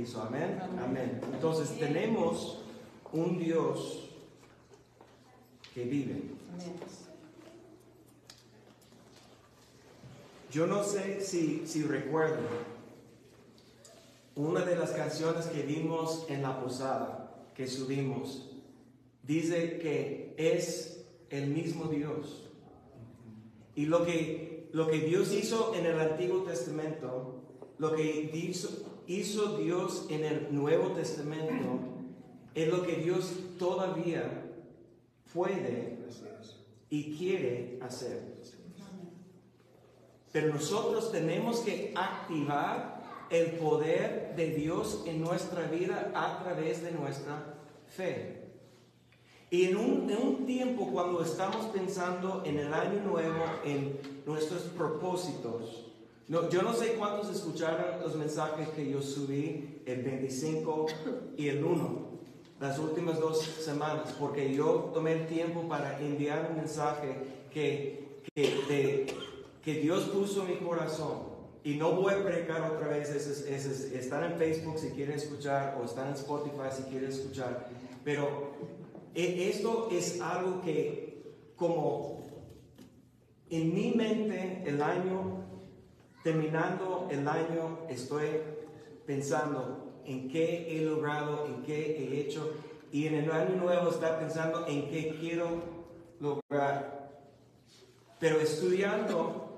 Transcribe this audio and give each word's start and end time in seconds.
Amén. 0.00 0.58
Amén. 0.82 1.20
Entonces 1.34 1.78
tenemos 1.78 2.58
un 3.12 3.38
Dios 3.38 4.08
que 5.74 5.84
vive. 5.84 6.22
Yo 10.50 10.66
no 10.66 10.82
sé 10.84 11.20
si, 11.20 11.66
si 11.66 11.82
recuerdo 11.82 12.48
una 14.36 14.64
de 14.64 14.74
las 14.74 14.92
canciones 14.92 15.46
que 15.46 15.62
vimos 15.62 16.24
en 16.28 16.42
la 16.42 16.60
posada, 16.62 17.44
que 17.54 17.66
subimos, 17.66 18.48
dice 19.22 19.78
que 19.78 20.34
es 20.38 21.04
el 21.28 21.48
mismo 21.48 21.84
Dios. 21.84 22.48
Y 23.76 23.84
lo 23.84 24.06
que, 24.06 24.70
lo 24.72 24.88
que 24.88 25.00
Dios 25.00 25.30
hizo 25.32 25.74
en 25.74 25.84
el 25.84 26.00
Antiguo 26.00 26.42
Testamento, 26.42 27.42
lo 27.78 27.94
que 27.94 28.30
hizo, 28.32 28.89
hizo 29.10 29.58
Dios 29.58 30.06
en 30.08 30.24
el 30.24 30.54
Nuevo 30.54 30.92
Testamento, 30.92 31.80
es 32.54 32.68
lo 32.68 32.82
que 32.82 32.96
Dios 32.96 33.32
todavía 33.58 34.52
puede 35.34 35.98
y 36.88 37.16
quiere 37.16 37.78
hacer. 37.82 38.40
Pero 40.32 40.54
nosotros 40.54 41.10
tenemos 41.10 41.58
que 41.60 41.92
activar 41.96 43.26
el 43.30 43.52
poder 43.52 44.34
de 44.36 44.50
Dios 44.50 45.02
en 45.06 45.20
nuestra 45.20 45.66
vida 45.66 46.12
a 46.14 46.42
través 46.44 46.82
de 46.82 46.92
nuestra 46.92 47.54
fe. 47.88 48.40
Y 49.50 49.64
en 49.64 49.76
un, 49.76 50.46
tiempo 50.46 50.88
cuando 50.92 51.24
estamos 51.24 51.66
pensando 51.66 52.42
en 52.44 52.58
el 52.58 52.72
año 52.72 53.02
nuevo, 53.02 53.44
en 53.64 53.98
nuestros 54.24 54.62
propósitos, 54.62 55.89
no, 56.30 56.48
yo 56.48 56.62
no 56.62 56.72
sé 56.72 56.94
cuántos 56.94 57.28
escucharon 57.28 58.00
los 58.00 58.14
mensajes 58.14 58.68
que 58.68 58.88
yo 58.88 59.02
subí 59.02 59.82
el 59.84 60.02
25 60.02 60.86
y 61.36 61.48
el 61.48 61.64
1, 61.64 62.08
las 62.60 62.78
últimas 62.78 63.18
dos 63.18 63.42
semanas, 63.42 64.14
porque 64.16 64.54
yo 64.54 64.92
tomé 64.94 65.14
el 65.14 65.26
tiempo 65.26 65.68
para 65.68 65.98
enviar 65.98 66.46
un 66.52 66.58
mensaje 66.58 67.16
que, 67.52 68.22
que, 68.32 69.12
que 69.60 69.74
Dios 69.80 70.04
puso 70.04 70.42
en 70.42 70.50
mi 70.50 70.56
corazón. 70.58 71.30
Y 71.64 71.74
no 71.74 71.94
voy 71.94 72.14
a 72.14 72.22
predicar 72.22 72.62
otra 72.70 72.86
vez, 72.86 73.10
están 73.10 74.22
en 74.30 74.38
Facebook 74.38 74.78
si 74.78 74.90
quieren 74.90 75.16
escuchar 75.16 75.76
o 75.80 75.84
están 75.84 76.10
en 76.10 76.14
Spotify 76.14 76.68
si 76.70 76.84
quieren 76.84 77.10
escuchar. 77.10 77.68
Pero 78.04 78.52
e, 79.16 79.48
esto 79.50 79.88
es 79.90 80.20
algo 80.20 80.62
que 80.62 81.34
como 81.56 82.22
en 83.50 83.74
mi 83.74 83.90
mente 83.96 84.62
el 84.64 84.80
año, 84.80 85.49
terminando 86.22 87.08
el 87.10 87.26
año, 87.26 87.80
estoy 87.88 88.26
pensando 89.06 90.02
en 90.04 90.28
qué 90.28 90.76
he 90.76 90.84
logrado, 90.84 91.46
en 91.46 91.62
qué 91.62 91.96
he 91.96 92.20
hecho. 92.20 92.52
Y 92.92 93.06
en 93.06 93.14
el 93.14 93.30
año 93.30 93.56
nuevo 93.56 93.90
está 93.90 94.18
pensando 94.18 94.66
en 94.66 94.88
qué 94.90 95.16
quiero 95.20 95.62
lograr. 96.20 97.10
Pero 98.18 98.40
estudiando 98.40 99.50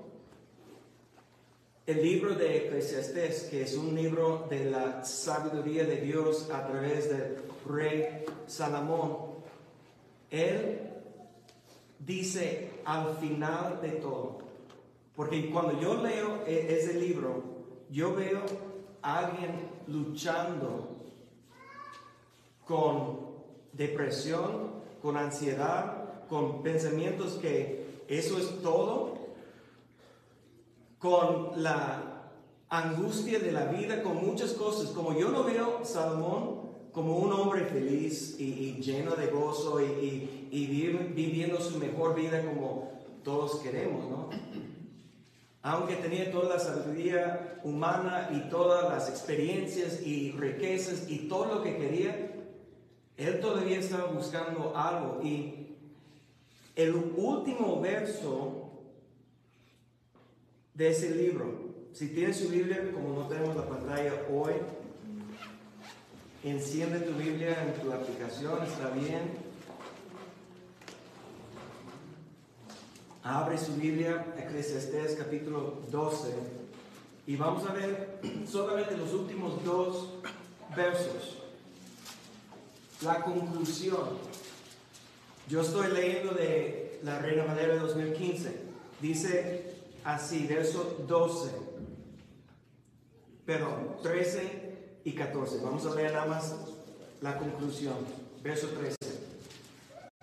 el 1.85 2.01
libro 2.01 2.33
de 2.35 2.67
Eclesiastés, 2.67 3.43
que 3.49 3.63
es 3.63 3.75
un 3.75 3.93
libro 3.93 4.47
de 4.49 4.65
la 4.65 5.03
sabiduría 5.03 5.83
de 5.83 5.97
Dios 5.97 6.49
a 6.49 6.65
través 6.65 7.09
del 7.09 7.37
rey 7.67 8.23
Salomón, 8.47 9.33
él 10.29 10.79
dice 11.99 12.71
al 12.85 13.17
final 13.17 13.81
de 13.81 13.89
todo, 13.89 14.42
porque 15.15 15.49
cuando 15.51 15.79
yo 15.79 15.95
leo 15.95 16.43
e-, 16.47 16.77
ese 16.77 16.95
libro, 16.95 17.43
yo 17.89 18.13
veo 18.13 18.41
a 19.01 19.19
alguien 19.19 19.69
luchando 19.87 20.97
con 22.65 23.19
depresión, 23.73 24.71
con 25.01 25.17
ansiedad, 25.17 26.25
con 26.27 26.63
pensamientos 26.63 27.33
que 27.33 28.03
eso 28.07 28.37
es 28.37 28.61
todo, 28.61 29.17
con 30.99 31.61
la 31.61 32.31
angustia 32.69 33.39
de 33.39 33.51
la 33.51 33.65
vida, 33.65 34.01
con 34.01 34.25
muchas 34.25 34.53
cosas. 34.53 34.89
Como 34.91 35.17
yo 35.17 35.29
no 35.29 35.43
veo 35.43 35.83
Salomón 35.83 36.63
como 36.93 37.17
un 37.17 37.33
hombre 37.33 37.65
feliz 37.65 38.39
y, 38.39 38.75
lleno 38.81 39.15
de 39.15 39.27
gozo 39.27 39.81
y, 39.81 40.47
viviendo 41.15 41.59
su 41.59 41.77
mejor 41.77 42.15
vida 42.15 42.45
como 42.45 42.91
todos 43.23 43.55
queremos, 43.57 44.09
¿no? 44.09 44.29
Aunque 45.63 45.95
tenía 45.95 46.31
toda 46.31 46.55
la 46.55 46.59
sabiduría 46.59 47.59
humana 47.63 48.29
y 48.31 48.49
todas 48.49 48.91
las 48.91 49.09
experiencias 49.09 50.01
y 50.01 50.31
riquezas 50.31 51.09
y 51.09 51.27
todo 51.27 51.55
lo 51.55 51.63
que 51.63 51.75
quería, 51.77 52.31
él 53.17 53.39
todavía 53.39 53.79
estaba 53.79 54.05
buscando 54.11 54.77
algo. 54.77 55.21
Y 55.23 55.75
el 56.75 56.93
último 57.15 57.81
verso 57.81 58.69
de 60.75 60.89
ese 60.89 61.15
libro, 61.15 61.73
si 61.93 62.09
tienes 62.09 62.37
su 62.37 62.49
Biblia, 62.49 62.91
como 62.93 63.13
no 63.19 63.27
tenemos 63.27 63.55
la 63.55 63.67
pantalla 63.67 64.13
hoy, 64.31 64.53
Enciende 66.43 66.99
tu 66.99 67.13
Biblia 67.13 67.55
en 67.63 67.81
tu 67.81 67.89
aplicación, 67.93 68.61
está 68.63 68.89
bien. 68.89 69.42
Abre 73.23 73.57
su 73.57 73.75
Biblia, 73.75 74.33
Eclesiastés 74.37 75.15
capítulo 75.15 75.79
12, 75.89 76.33
y 77.25 77.37
vamos 77.37 77.65
a 77.69 77.71
ver 77.71 78.19
solamente 78.45 78.97
los 78.97 79.13
últimos 79.13 79.63
dos 79.63 80.09
versos. 80.75 81.37
La 83.01 83.21
conclusión. 83.21 84.17
Yo 85.47 85.61
estoy 85.61 85.93
leyendo 85.93 86.33
de 86.33 86.99
la 87.03 87.19
Reina 87.19 87.45
Madera 87.45 87.75
de 87.75 87.79
2015. 87.79 88.59
Dice 89.01 89.73
así, 90.03 90.45
verso 90.45 91.05
12, 91.07 91.49
perdón, 93.45 93.95
13 94.03 94.99
y 95.05 95.13
14. 95.13 95.59
Vamos 95.63 95.85
a 95.85 95.95
leer 95.95 96.11
nada 96.11 96.25
más 96.25 96.55
la 97.21 97.37
conclusión. 97.37 97.95
Verso 98.43 98.67
13. 98.67 98.97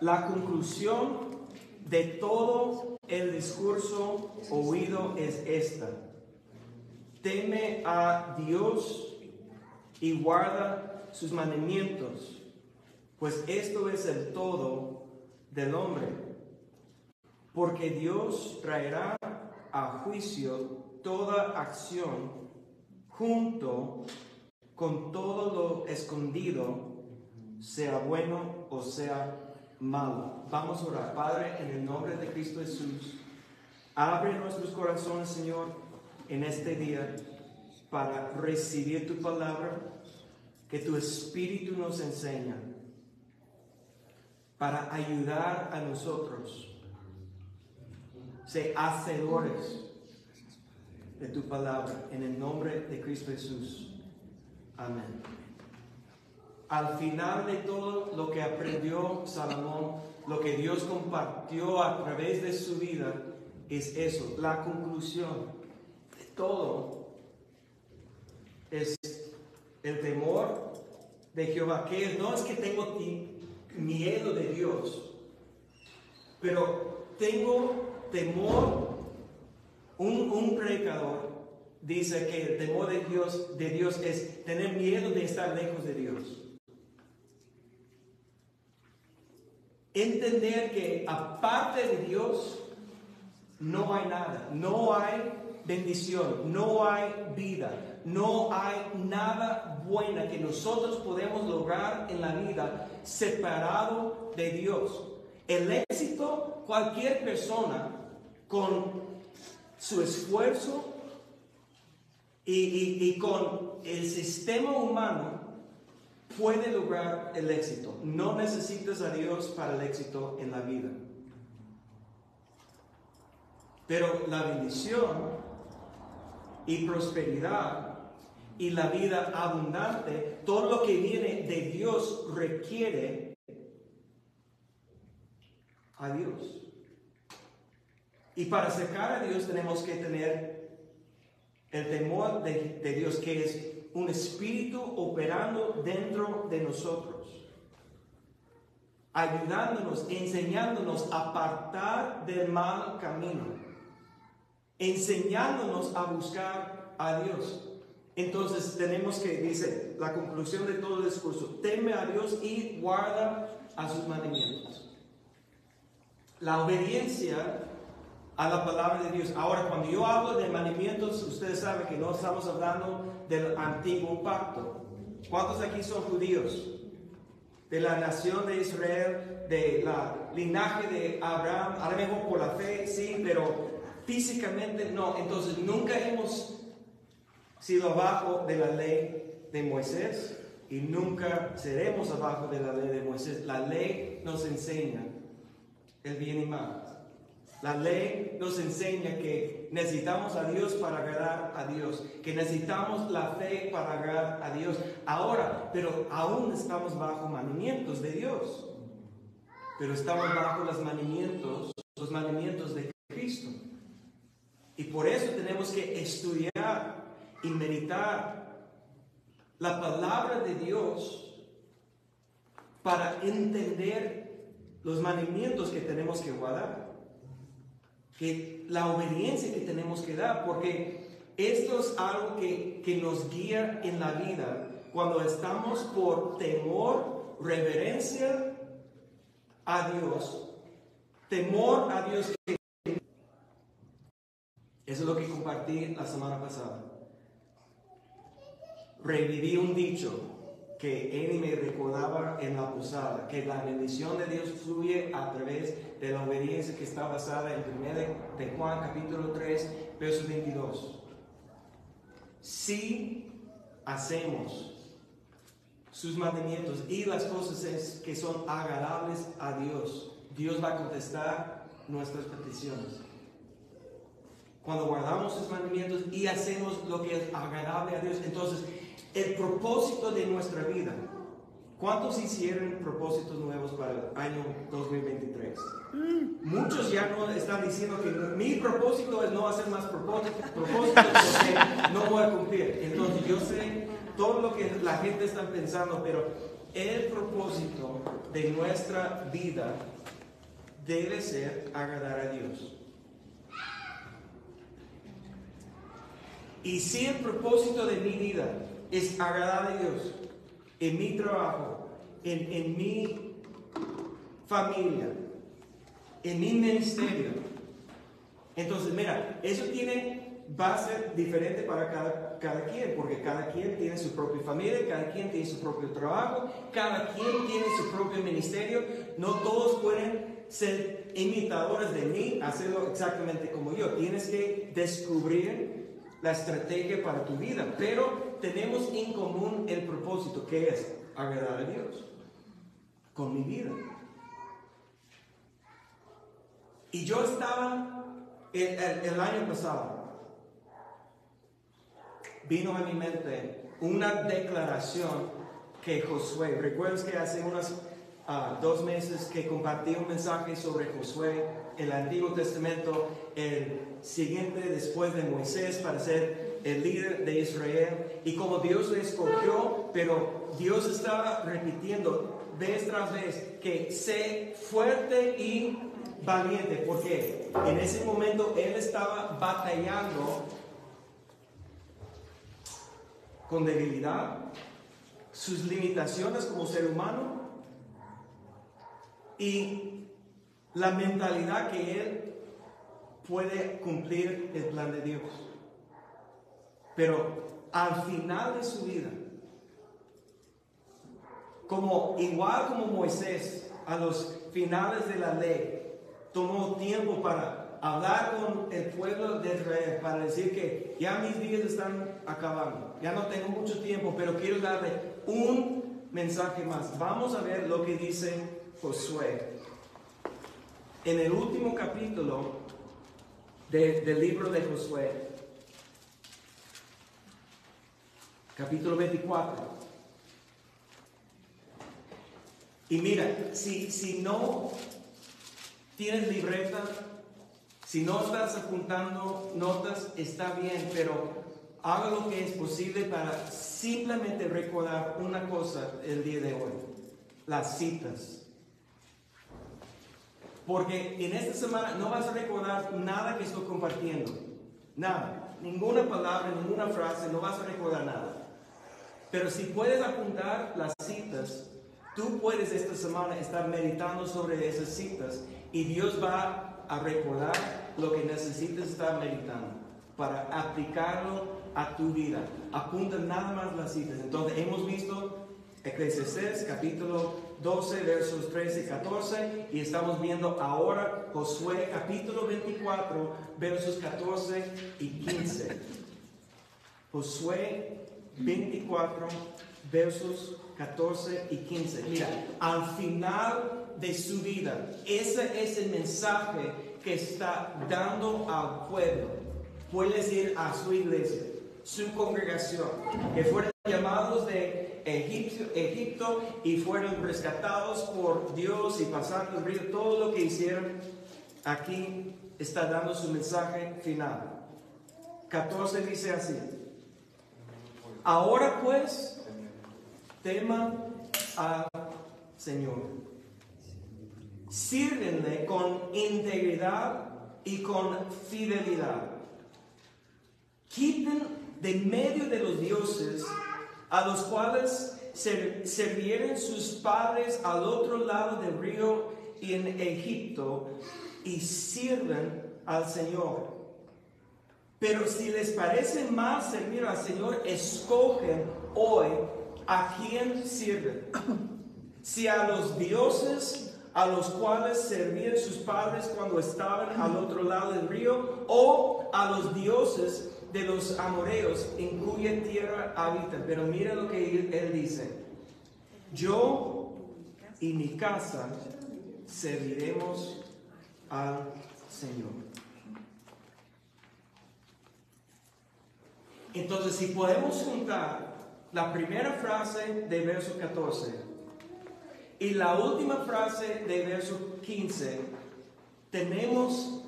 La 0.01 0.27
conclusión 0.27 1.40
de 1.87 2.05
todo 2.21 2.99
el 3.09 3.33
discurso 3.33 4.37
oído 4.51 5.15
es 5.17 5.43
esta. 5.47 5.89
Teme 7.23 7.83
a 7.85 8.37
Dios 8.39 9.19
y 10.01 10.21
guarda 10.23 11.09
sus 11.13 11.33
mandamientos, 11.33 12.43
pues 13.19 13.45
esto 13.47 13.91
es 13.91 14.07
el 14.07 14.33
todo 14.33 15.07
del 15.51 15.75
hombre. 15.75 16.09
Porque 17.53 17.91
Dios 17.91 18.61
traerá 18.63 19.17
a 19.73 20.03
juicio 20.05 20.81
toda 21.03 21.61
acción 21.61 22.49
junto 23.09 24.05
con 24.75 25.13
todo 25.13 25.53
lo 25.53 25.87
escondido, 25.87 26.95
sea 27.59 27.99
bueno 27.99 28.67
o 28.71 28.81
sea 28.81 29.40
malo. 29.81 30.45
Vamos 30.51 30.83
a 30.83 30.87
orar. 30.87 31.15
Padre, 31.15 31.57
en 31.61 31.71
el 31.71 31.85
nombre 31.85 32.17
de 32.17 32.31
Cristo 32.33 32.61
Jesús, 32.61 33.15
abre 33.95 34.39
nuestros 34.39 34.71
corazones, 34.71 35.29
Señor, 35.29 35.69
en 36.29 36.45
este 36.45 36.77
día 36.77 37.17
para 37.91 38.31
recibir 38.33 39.07
tu 39.07 39.21
palabra, 39.21 39.79
que 40.69 40.79
tu 40.79 40.97
Espíritu 40.97 41.77
nos 41.77 42.01
enseña, 42.01 42.57
para 44.57 44.95
ayudar 44.95 45.71
a 45.73 45.81
nosotros, 45.81 46.69
ser 48.47 48.73
hacedores 48.77 49.85
de 51.19 51.29
tu 51.29 51.43
palabra, 51.43 52.07
en 52.13 52.23
el 52.23 52.39
nombre 52.39 52.81
de 52.83 53.01
Cristo 53.01 53.33
Jesús. 53.33 53.95
Amén. 54.77 55.40
Al 56.71 56.99
final 56.99 57.47
de 57.47 57.57
todo 57.57 58.13
lo 58.17 58.31
que 58.31 58.43
aprendió 58.43 59.25
Salomón, 59.27 59.97
lo 60.29 60.41
que 60.41 60.57
Dios 60.57 60.85
compartió 60.85 61.83
a 61.83 62.05
través 62.05 62.43
de 62.43 62.53
su 62.53 62.77
vida, 62.77 63.13
es 63.69 63.97
eso, 63.97 64.37
la 64.39 64.63
conclusión 64.63 65.47
de 66.17 66.25
todo 66.37 67.09
es 68.71 68.97
el 69.83 70.01
temor 70.01 70.73
de 71.35 71.47
Jehová, 71.47 71.87
que 71.87 72.17
no 72.19 72.35
es 72.35 72.43
que 72.43 72.55
tengo 72.55 72.97
miedo 73.77 74.33
de 74.33 74.53
Dios, 74.53 75.11
pero 76.41 77.05
tengo 77.19 78.07
temor, 78.13 78.91
un, 79.99 80.31
un 80.31 80.57
predicador 80.57 81.31
dice 81.83 82.29
que 82.29 82.43
el 82.43 82.59
temor 82.59 82.89
de 82.89 83.01
Dios, 83.07 83.59
de 83.59 83.71
Dios 83.71 84.01
es 84.05 84.45
tener 84.45 84.77
miedo 84.77 85.11
de 85.11 85.25
estar 85.25 85.57
lejos 85.57 85.85
de 85.85 85.95
Dios. 85.95 86.40
Entender 89.93 90.71
que 90.73 91.05
aparte 91.09 91.87
de 91.87 91.97
Dios 92.07 92.59
no 93.59 93.93
hay 93.93 94.07
nada, 94.07 94.49
no 94.53 94.95
hay 94.95 95.33
bendición, 95.65 96.53
no 96.53 96.89
hay 96.89 97.13
vida, 97.37 97.73
no 98.05 98.53
hay 98.53 98.77
nada 99.05 99.83
buena 99.87 100.29
que 100.29 100.39
nosotros 100.39 100.99
podemos 100.99 101.49
lograr 101.49 102.07
en 102.09 102.21
la 102.21 102.35
vida 102.35 102.89
separado 103.03 104.33
de 104.37 104.51
Dios. 104.53 105.05
El 105.49 105.71
éxito, 105.73 106.63
cualquier 106.67 107.25
persona 107.25 107.91
con 108.47 108.93
su 109.79 110.03
esfuerzo 110.03 110.95
y, 112.45 112.99
y 113.05 113.19
con 113.19 113.73
el 113.85 114.09
sistema 114.09 114.73
humano 114.77 115.40
puede 116.41 116.73
lograr 116.73 117.33
el 117.35 117.51
éxito. 117.51 118.01
No 118.03 118.35
necesitas 118.35 119.03
a 119.03 119.13
Dios 119.13 119.49
para 119.49 119.77
el 119.77 119.83
éxito 119.83 120.39
en 120.41 120.51
la 120.51 120.61
vida. 120.63 120.89
Pero 123.87 124.25
la 124.27 124.43
bendición 124.45 125.39
y 126.67 126.87
prosperidad 126.87 127.99
y 128.57 128.71
la 128.71 128.89
vida 128.89 129.33
abundante, 129.35 130.41
todo 130.47 130.71
lo 130.71 130.83
que 130.83 130.97
viene 130.97 131.43
de 131.43 131.71
Dios 131.73 132.27
requiere 132.35 133.35
a 135.99 136.11
Dios. 136.11 136.63
Y 138.37 138.47
para 138.47 138.69
acercar 138.69 139.13
a 139.13 139.25
Dios 139.25 139.47
tenemos 139.47 139.83
que 139.83 139.97
tener 139.97 140.71
el 141.71 141.91
temor 141.91 142.43
de, 142.43 142.81
de 142.83 142.93
Dios, 142.95 143.17
que 143.17 143.45
es 143.45 143.80
un 143.95 144.09
espíritu 144.09 144.81
operando 144.83 145.83
dentro 145.85 146.47
de 146.51 146.61
nosotros, 146.61 147.27
ayudándonos, 149.13 150.07
enseñándonos 150.09 151.13
a 151.13 151.31
apartar 151.31 152.27
del 152.27 152.49
mal 152.51 152.99
camino 153.01 153.61
enseñándonos 154.81 155.95
a 155.95 156.05
buscar 156.05 156.95
a 156.99 157.21
Dios. 157.21 157.69
Entonces 158.17 158.77
tenemos 158.77 159.19
que, 159.19 159.37
dice, 159.37 159.95
la 160.01 160.15
conclusión 160.15 160.67
de 160.67 160.75
todo 160.75 160.99
el 160.99 161.05
discurso, 161.05 161.59
teme 161.63 161.93
a 161.93 162.07
Dios 162.07 162.39
y 162.43 162.81
guarda 162.81 163.61
a 163.77 163.89
sus 163.89 164.09
mandamientos. 164.09 164.89
La 166.41 166.65
obediencia 166.65 167.70
a 168.41 168.49
la 168.49 168.65
palabra 168.65 169.03
de 169.03 169.11
Dios. 169.11 169.35
Ahora, 169.37 169.69
cuando 169.69 169.91
yo 169.91 170.07
hablo 170.07 170.39
de 170.39 170.49
mandamientos, 170.49 171.23
ustedes 171.25 171.61
saben 171.61 171.87
que 171.87 171.99
no 171.99 172.13
estamos 172.13 172.47
hablando 172.47 173.27
del 173.29 173.55
antiguo 173.59 174.23
pacto. 174.23 174.87
¿Cuántos 175.29 175.61
aquí 175.61 175.83
son 175.83 176.03
judíos? 176.05 176.71
De 177.69 177.81
la 177.81 177.99
nación 177.99 178.47
de 178.47 178.57
Israel, 178.63 179.45
de 179.51 179.83
la 179.85 180.17
linaje 180.35 180.89
de 180.89 181.21
Abraham, 181.23 181.75
a 181.83 181.91
lo 181.91 181.97
mejor 181.99 182.29
por 182.31 182.41
la 182.41 182.49
fe, 182.53 182.87
sí, 182.87 183.21
pero 183.23 183.69
Físicamente 184.07 184.91
no. 184.91 185.19
Entonces 185.19 185.59
nunca 185.59 185.99
hemos 185.99 186.59
sido 187.59 187.91
abajo 187.91 188.47
de 188.47 188.57
la 188.57 188.69
ley 188.69 189.39
de 189.53 189.63
Moisés 189.63 190.41
y 190.71 190.81
nunca 190.81 191.53
seremos 191.57 192.11
abajo 192.11 192.49
de 192.49 192.61
la 192.61 192.73
ley 192.73 192.89
de 192.89 193.03
Moisés. 193.03 193.45
La 193.45 193.61
ley 193.61 194.23
nos 194.25 194.47
enseña 194.47 195.07
el 196.05 196.17
bien 196.17 196.41
y 196.41 196.47
mal. 196.47 196.80
La 197.63 197.77
ley 197.77 198.39
nos 198.41 198.59
enseña 198.59 199.19
que 199.19 199.69
necesitamos 199.71 200.35
a 200.35 200.51
Dios 200.51 200.73
para 200.75 200.99
agradar 200.99 201.53
a 201.57 201.67
Dios, 201.67 202.03
que 202.23 202.35
necesitamos 202.35 203.11
la 203.11 203.33
fe 203.33 203.69
para 203.71 203.99
agradar 203.99 204.43
a 204.43 204.51
Dios. 204.57 204.77
Ahora, 205.05 205.71
pero 205.73 206.07
aún 206.11 206.53
estamos 206.53 206.99
bajo 206.99 207.29
mandamientos 207.29 208.01
de 208.01 208.13
Dios. 208.13 208.67
Pero 209.79 209.95
estamos 209.95 210.35
bajo 210.35 210.65
los 210.65 210.83
mandamientos, 210.83 211.73
los 211.97 212.11
mandamientos 212.11 212.75
de 212.75 212.91
Cristo. 213.09 213.51
Y 214.77 214.85
por 214.85 215.07
eso 215.07 215.33
tenemos 215.33 215.71
que 215.71 216.03
estudiar 216.03 217.05
y 217.43 217.49
meditar 217.49 218.41
la 219.59 219.81
palabra 219.81 220.41
de 220.41 220.55
Dios 220.55 221.35
para 222.83 223.21
entender 223.23 224.49
los 224.83 225.01
mandamientos 225.01 225.71
que 225.71 225.81
tenemos 225.81 226.23
que 226.23 226.33
guardar, 226.33 226.90
que 228.21 228.67
la 228.69 228.93
obediencia 228.95 229.51
que 229.55 229.61
tenemos 229.61 230.03
que 230.03 230.15
dar, 230.15 230.45
porque 230.45 231.09
esto 231.39 231.81
es 231.81 231.95
algo 231.97 232.37
que, 232.37 232.83
que 232.85 232.99
nos 232.99 233.31
guía 233.31 233.81
en 233.83 233.99
la 233.99 234.13
vida 234.13 234.69
cuando 234.93 235.23
estamos 235.23 235.79
por 235.95 236.37
temor, 236.37 237.39
reverencia 237.41 238.59
a 239.65 239.91
Dios, 239.91 240.51
temor 241.31 241.91
a 241.91 242.03
Dios 242.11 242.31
que 242.45 242.57
eso 244.85 245.03
es 245.03 245.09
lo 245.09 245.17
que 245.17 245.27
compartí 245.27 245.87
la 245.95 246.05
semana 246.05 246.39
pasada. 246.39 246.85
Reviví 249.03 249.57
un 249.57 249.75
dicho 249.75 250.40
que 250.81 251.27
él 251.27 251.41
me 251.41 251.55
recordaba 251.55 252.39
en 252.41 252.57
la 252.57 252.73
posada, 252.73 253.29
que 253.29 253.45
la 253.45 253.63
bendición 253.63 254.17
de 254.17 254.27
Dios 254.27 254.49
fluye 254.65 255.13
a 255.15 255.31
través 255.31 256.01
de 256.01 256.11
la 256.11 256.23
obediencia 256.23 256.77
que 256.77 256.85
está 256.85 257.07
basada 257.07 257.53
en 257.53 257.65
1 257.79 258.39
de 258.39 258.57
Juan 258.57 258.81
capítulo 258.81 259.33
3, 259.33 259.71
verso 260.01 260.27
22. 260.27 260.99
Si 262.41 263.31
hacemos 263.85 264.75
sus 265.93 266.17
mandamientos 266.17 266.85
y 266.89 267.05
las 267.05 267.25
cosas 267.25 268.01
que 268.03 268.17
son 268.17 268.45
agradables 268.49 269.29
a 269.39 269.59
Dios, 269.59 270.13
Dios 270.35 270.65
va 270.65 270.69
a 270.69 270.77
contestar 270.79 271.67
nuestras 271.89 272.25
peticiones 272.25 273.01
cuando 274.63 274.87
guardamos 274.87 275.35
sus 275.35 275.51
mandamientos 275.51 276.03
y 276.13 276.27
hacemos 276.27 276.87
lo 276.89 277.03
que 277.03 277.17
es 277.17 277.35
agradable 277.35 277.97
a 277.97 278.01
Dios. 278.01 278.19
Entonces, 278.25 278.65
el 279.15 279.35
propósito 279.35 280.11
de 280.13 280.27
nuestra 280.27 280.65
vida. 280.65 280.95
¿Cuántos 281.79 282.23
hicieron 282.23 282.75
propósitos 282.83 283.39
nuevos 283.39 283.73
para 283.73 283.93
el 283.93 284.01
año 284.15 284.45
2023? 284.71 285.59
Muchos 286.43 286.93
ya 286.93 287.09
no 287.09 287.31
están 287.31 287.65
diciendo 287.65 287.99
que 288.03 288.11
mi 288.11 288.57
propósito 288.57 289.25
es 289.25 289.33
no 289.33 289.49
hacer 289.49 289.67
más 289.69 289.87
propósitos, 289.87 290.51
porque 290.55 290.73
no 291.95 292.05
voy 292.11 292.23
a 292.23 292.31
cumplir. 292.33 292.81
Entonces 292.83 293.27
yo 293.27 293.41
sé 293.41 293.89
todo 294.17 294.43
lo 294.43 294.55
que 294.55 294.71
la 294.83 294.99
gente 294.99 295.25
está 295.25 295.49
pensando, 295.49 296.03
pero 296.05 296.29
el 296.75 297.05
propósito 297.07 298.03
de 298.31 298.51
nuestra 298.51 299.31
vida 299.33 299.75
debe 300.87 301.23
ser 301.23 301.71
agradar 301.73 302.21
a 302.21 302.31
Dios. 302.31 302.77
Y 306.63 306.79
si 306.81 307.07
el 307.07 307.17
propósito 307.17 307.87
de 307.87 307.97
mi 307.97 308.11
vida 308.11 308.67
es 308.91 309.19
agradar 309.21 309.73
a 309.73 309.77
Dios 309.79 310.15
en 310.81 310.99
mi 310.99 311.17
trabajo, 311.17 311.89
en, 312.25 312.53
en 312.53 312.77
mi 312.77 313.37
familia, 314.47 315.09
en 316.23 316.41
mi 316.41 316.53
ministerio, 316.53 317.51
entonces 318.61 318.93
mira, 318.93 319.41
eso 319.43 319.65
tiene, 319.65 320.43
va 320.59 320.75
a 320.75 320.79
ser 320.79 321.15
diferente 321.15 321.63
para 321.63 321.91
cada, 321.91 322.39
cada 322.39 322.67
quien, 322.67 322.95
porque 322.97 323.23
cada 323.23 323.51
quien 323.53 323.77
tiene 323.77 323.97
su 323.97 324.11
propia 324.11 324.43
familia, 324.43 324.87
cada 324.89 325.11
quien 325.11 325.31
tiene 325.31 325.47
su 325.47 325.61
propio 325.61 325.91
trabajo, 325.91 326.51
cada 326.73 327.15
quien 327.15 327.47
tiene 327.47 327.67
su 327.77 327.91
propio 327.91 328.23
ministerio, 328.23 328.83
no 329.19 329.35
todos 329.41 329.81
pueden 329.81 330.41
ser 330.49 331.13
imitadores 331.15 331.95
de 331.95 332.03
mí, 332.03 332.41
hacerlo 332.43 332.89
exactamente 332.91 333.51
como 333.51 333.75
yo. 333.75 333.95
Tienes 333.95 334.29
que 334.29 334.73
descubrir 334.75 335.89
la 336.23 336.33
estrategia 336.33 337.03
para 337.03 337.25
tu 337.25 337.37
vida, 337.37 337.75
pero 337.79 338.30
tenemos 338.41 338.89
en 338.93 339.13
común 339.13 339.67
el 339.69 339.85
propósito, 339.85 340.47
que 340.47 340.69
es 340.69 340.93
agradar 341.17 341.61
a 341.61 341.65
Dios 341.65 342.05
con 343.15 343.35
mi 343.35 343.43
vida. 343.43 343.71
Y 346.93 347.05
yo 347.05 347.23
estaba 347.23 348.05
el, 348.53 349.21
año 349.21 349.47
pasado, 349.47 350.11
vino 352.49 352.77
a 352.77 352.81
mi 352.81 352.95
mente 352.95 353.71
una 353.81 354.23
declaración 354.25 355.31
que 355.83 356.03
Josué, 356.03 356.59
recuerdas 356.61 357.05
que 357.05 357.17
hace 357.17 357.43
unos 357.43 357.75
ah, 358.27 358.59
dos 358.61 358.83
meses 358.85 359.27
que 359.33 359.47
compartí 359.47 359.95
un 359.95 360.09
mensaje 360.09 360.57
sobre 360.57 360.87
Josué, 360.87 361.45
el 361.79 361.93
Antiguo 361.93 362.33
Testamento, 362.33 363.09
el 363.37 363.81
siguiente 364.03 364.61
después 364.61 365.15
de 365.15 365.23
Moisés 365.23 365.77
para 365.77 366.01
ser 366.01 366.50
el 366.65 366.83
líder 366.83 367.25
de 367.25 367.41
Israel 367.41 368.21
y 368.25 368.37
como 368.37 368.59
Dios 368.59 368.91
le 368.91 369.01
escogió, 369.01 369.91
pero 369.93 370.51
Dios 370.59 370.87
estaba 370.87 371.43
repitiendo 371.45 372.41
vez 372.59 372.87
tras 372.87 373.13
vez 373.13 373.59
que 373.63 373.91
sé 373.91 374.55
fuerte 374.69 375.37
y 375.39 375.79
valiente, 376.23 376.85
porque 376.87 377.51
en 377.67 377.79
ese 377.79 378.05
momento 378.05 378.55
él 378.57 378.75
estaba 378.75 379.39
batallando 379.41 380.45
con 383.49 383.65
debilidad, 383.65 384.39
sus 385.33 385.65
limitaciones 385.65 386.45
como 386.45 386.67
ser 386.67 386.87
humano 386.87 387.41
y 389.39 390.07
la 390.75 390.91
mentalidad 390.93 391.71
que 391.71 392.01
él 392.01 392.35
puede 393.27 393.81
cumplir 393.81 394.53
el 394.55 394.65
plan 394.67 394.93
de 394.93 395.01
Dios. 395.01 395.50
Pero 396.97 397.69
al 397.73 398.03
final 398.03 398.57
de 398.57 398.65
su 398.65 398.85
vida, 398.85 399.11
como 401.67 402.17
igual 402.19 402.69
como 402.69 402.87
Moisés 402.87 403.71
a 403.87 403.97
los 403.97 404.41
finales 404.53 405.09
de 405.09 405.17
la 405.17 405.35
ley, 405.35 405.99
tomó 406.33 406.77
tiempo 406.77 407.23
para 407.23 407.79
hablar 407.81 408.37
con 408.37 408.73
el 408.73 408.87
pueblo 408.91 409.39
de 409.39 409.55
Israel, 409.55 409.99
para 410.03 410.25
decir 410.25 410.53
que 410.53 410.97
ya 411.01 411.19
mis 411.21 411.41
días 411.41 411.63
están 411.63 412.21
acabando, 412.27 412.97
ya 413.01 413.13
no 413.13 413.27
tengo 413.27 413.49
mucho 413.49 413.81
tiempo, 413.81 414.15
pero 414.17 414.37
quiero 414.37 414.59
darle 414.59 414.91
un 415.27 416.07
mensaje 416.11 416.65
más. 416.65 416.99
Vamos 416.99 417.35
a 417.35 417.41
ver 417.41 417.69
lo 417.69 417.85
que 417.85 417.97
dice 417.97 418.35
Josué. 418.83 419.61
En 421.05 421.19
el 421.19 421.33
último 421.33 421.75
capítulo 421.75 422.61
del 423.71 424.21
libro 424.21 424.51
de 424.51 424.63
Josué, 424.63 425.30
capítulo 428.61 428.95
24. 428.97 429.57
Y 432.91 432.99
mira, 433.01 433.25
si, 433.55 433.91
si 433.91 434.21
no 434.21 434.71
tienes 435.97 436.29
libreta, 436.29 436.83
si 437.87 438.03
no 438.03 438.23
estás 438.23 438.57
apuntando 438.57 439.53
notas, 439.57 440.09
está 440.17 440.53
bien, 440.53 440.91
pero 440.93 441.43
haga 441.83 442.11
lo 442.11 442.29
que 442.29 442.45
es 442.45 442.53
posible 442.53 443.05
para 443.05 443.51
simplemente 443.51 444.47
recordar 444.47 445.17
una 445.21 445.49
cosa 445.49 445.93
el 446.05 446.23
día 446.23 446.41
de 446.41 446.53
hoy, 446.53 446.73
las 447.47 447.79
citas. 447.79 448.43
Porque 450.67 451.17
en 451.25 451.33
esta 451.33 451.55
semana 451.55 451.95
no 451.95 452.11
vas 452.11 452.27
a 452.27 452.33
recordar 452.33 452.93
nada 452.93 453.39
que 453.39 453.45
estoy 453.45 453.65
compartiendo, 453.65 454.31
nada, 454.97 455.57
ninguna 455.63 456.03
palabra, 456.07 456.53
ninguna 456.63 456.89
frase, 456.89 457.33
no 457.33 457.41
vas 457.41 457.59
a 457.59 457.65
recordar 457.65 458.05
nada. 458.05 458.40
Pero 459.31 459.51
si 459.51 459.65
puedes 459.65 460.03
apuntar 460.03 460.75
las 460.77 460.93
citas, 461.03 461.71
tú 462.17 462.39
puedes 462.41 462.73
esta 462.73 462.95
semana 462.95 463.39
estar 463.39 463.69
meditando 463.69 464.27
sobre 464.27 464.69
esas 464.69 464.89
citas 464.89 465.43
y 465.73 465.85
Dios 465.85 466.23
va 466.23 466.85
a 466.89 466.99
recordar 466.99 467.53
lo 467.97 468.13
que 468.13 468.25
necesitas 468.25 468.89
estar 468.89 469.21
meditando 469.21 469.69
para 470.17 470.43
aplicarlo 470.51 471.61
a 471.75 471.97
tu 471.97 472.13
vida. 472.13 472.41
Apunta 472.73 473.19
nada 473.19 473.53
más 473.53 473.77
las 473.77 473.93
citas. 473.95 474.19
Entonces 474.19 474.59
hemos 474.59 474.85
visto 474.87 475.47
Eclesiastes 475.85 476.65
capítulo 476.65 477.37
12 477.63 478.03
versos 478.03 478.51
13 478.51 478.83
y 478.83 478.87
14 478.87 479.69
y 479.73 479.81
estamos 479.81 480.21
viendo 480.21 480.61
ahora 480.61 481.29
Josué 481.33 481.89
capítulo 481.91 482.47
24 482.47 483.35
versos 483.59 483.97
14 483.97 484.65
y 484.99 485.09
15. 485.09 485.81
Josué 487.13 488.00
24, 488.41 489.29
versos 489.91 490.57
14 490.77 491.49
y 491.51 491.57
15. 491.59 492.05
Mira, 492.09 492.29
al 492.59 492.87
final 492.97 493.87
de 493.99 494.15
su 494.15 494.41
vida, 494.41 494.87
ese 495.07 495.63
es 495.63 495.79
el 495.79 495.91
mensaje 495.91 496.73
que 497.05 497.15
está 497.15 497.75
dando 497.89 498.47
al 498.49 498.89
pueblo. 498.89 499.29
Puede 499.93 500.19
decir 500.19 500.55
a 500.57 500.73
su 500.75 500.93
iglesia, 500.93 501.43
su 501.83 502.13
congregación, 502.13 502.89
que 503.35 503.45
fueron 503.45 503.71
llamados 503.89 504.47
de 504.47 505.03
Egipto, 505.05 506.43
y 506.65 506.77
fueron 506.79 507.23
rescatados 507.23 508.03
por 508.11 508.55
Dios 508.55 509.01
y 509.01 509.05
pasando 509.05 509.59
el 509.59 509.65
río, 509.65 509.91
todo 509.91 510.27
lo 510.27 510.35
que 510.35 510.43
hicieron, 510.43 511.01
aquí 511.65 512.35
está 512.59 512.87
dando 512.87 513.15
su 513.15 513.31
mensaje 513.31 513.95
final. 514.03 514.61
14 515.49 516.03
dice 516.03 516.31
así. 516.31 516.80
Ahora 518.25 518.81
pues, 518.83 519.41
teman 520.43 521.15
al 521.57 521.87
Señor. 522.57 523.21
Sírvenle 524.69 525.65
con 525.67 526.15
integridad 526.15 527.31
y 527.65 527.83
con 527.83 528.19
fidelidad. 528.49 529.31
Quiten 530.89 531.43
de 531.81 531.95
medio 531.95 532.47
de 532.49 532.59
los 532.59 532.81
dioses 532.81 533.45
a 534.11 534.27
los 534.27 534.41
cuales 534.43 535.17
servieron 535.33 536.59
sus 536.59 536.97
padres 537.03 537.61
al 537.65 537.85
otro 537.85 538.19
lado 538.19 538.61
del 538.61 538.79
río 538.79 539.33
en 539.61 539.87
Egipto 540.01 540.99
y 541.45 541.61
sirven 541.61 542.63
al 542.87 543.09
Señor. 543.09 543.70
Pero 545.01 545.27
si 545.27 545.51
les 545.51 545.71
parece 545.71 546.31
más 546.31 546.71
servir 546.71 547.05
al 547.05 547.17
Señor, 547.17 547.63
escogen 547.65 548.65
hoy 548.95 549.27
a 549.87 550.17
quién 550.17 550.65
sirven. 550.65 551.29
Si 552.23 552.47
a 552.47 552.69
los 552.69 552.99
dioses 552.99 553.91
a 554.15 554.27
los 554.27 554.51
cuales 554.51 555.01
servían 555.01 555.57
sus 555.57 555.77
padres 555.79 556.27
cuando 556.37 556.59
estaban 556.59 557.21
al 557.21 557.37
otro 557.37 557.63
lado 557.63 557.93
del 557.93 558.09
río, 558.09 558.65
o 558.67 559.31
a 559.33 559.51
los 559.51 559.75
dioses 559.75 560.51
de 560.73 560.83
los 560.83 561.19
amoreos 561.19 561.89
en 561.99 562.19
cuya 562.19 562.63
tierra 562.63 563.13
habitan. 563.17 563.65
Pero 563.67 563.85
mira 563.85 564.15
lo 564.15 564.29
que 564.29 564.69
él 564.73 564.93
dice. 564.93 565.31
Yo 566.33 567.13
y 567.81 567.93
mi 567.93 568.17
casa 568.17 568.69
serviremos 569.47 570.61
al 571.29 571.73
Señor. 572.11 572.70
Entonces, 576.75 577.17
si 577.17 577.27
podemos 577.29 577.83
juntar 577.83 578.55
la 578.93 579.13
primera 579.13 579.53
frase 579.53 580.27
de 580.29 580.41
verso 580.41 580.77
14 580.79 581.35
y 582.59 582.71
la 582.71 582.95
última 582.99 583.37
frase 583.39 584.05
de 584.07 584.27
verso 584.27 584.79
15, 584.83 585.41
tenemos 586.31 587.25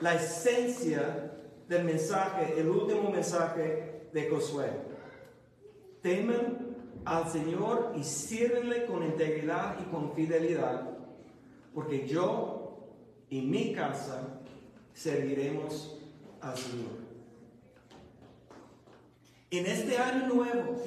la 0.00 0.14
esencia 0.14 1.32
del 1.68 1.84
mensaje, 1.84 2.58
el 2.58 2.68
último 2.68 3.10
mensaje 3.10 4.08
de 4.12 4.28
Josué. 4.28 4.70
Temen 6.00 6.72
al 7.04 7.30
Señor 7.30 7.92
y 7.96 8.02
sírvenle 8.02 8.86
con 8.86 9.04
integridad 9.04 9.76
y 9.80 9.90
con 9.90 10.12
fidelidad, 10.12 10.90
porque 11.74 12.06
yo 12.06 12.88
y 13.30 13.42
mi 13.42 13.72
casa 13.72 14.40
serviremos 14.92 15.98
al 16.40 16.56
Señor. 16.56 17.01
En 19.52 19.66
este 19.66 19.98
año 19.98 20.28
nuevo, 20.28 20.78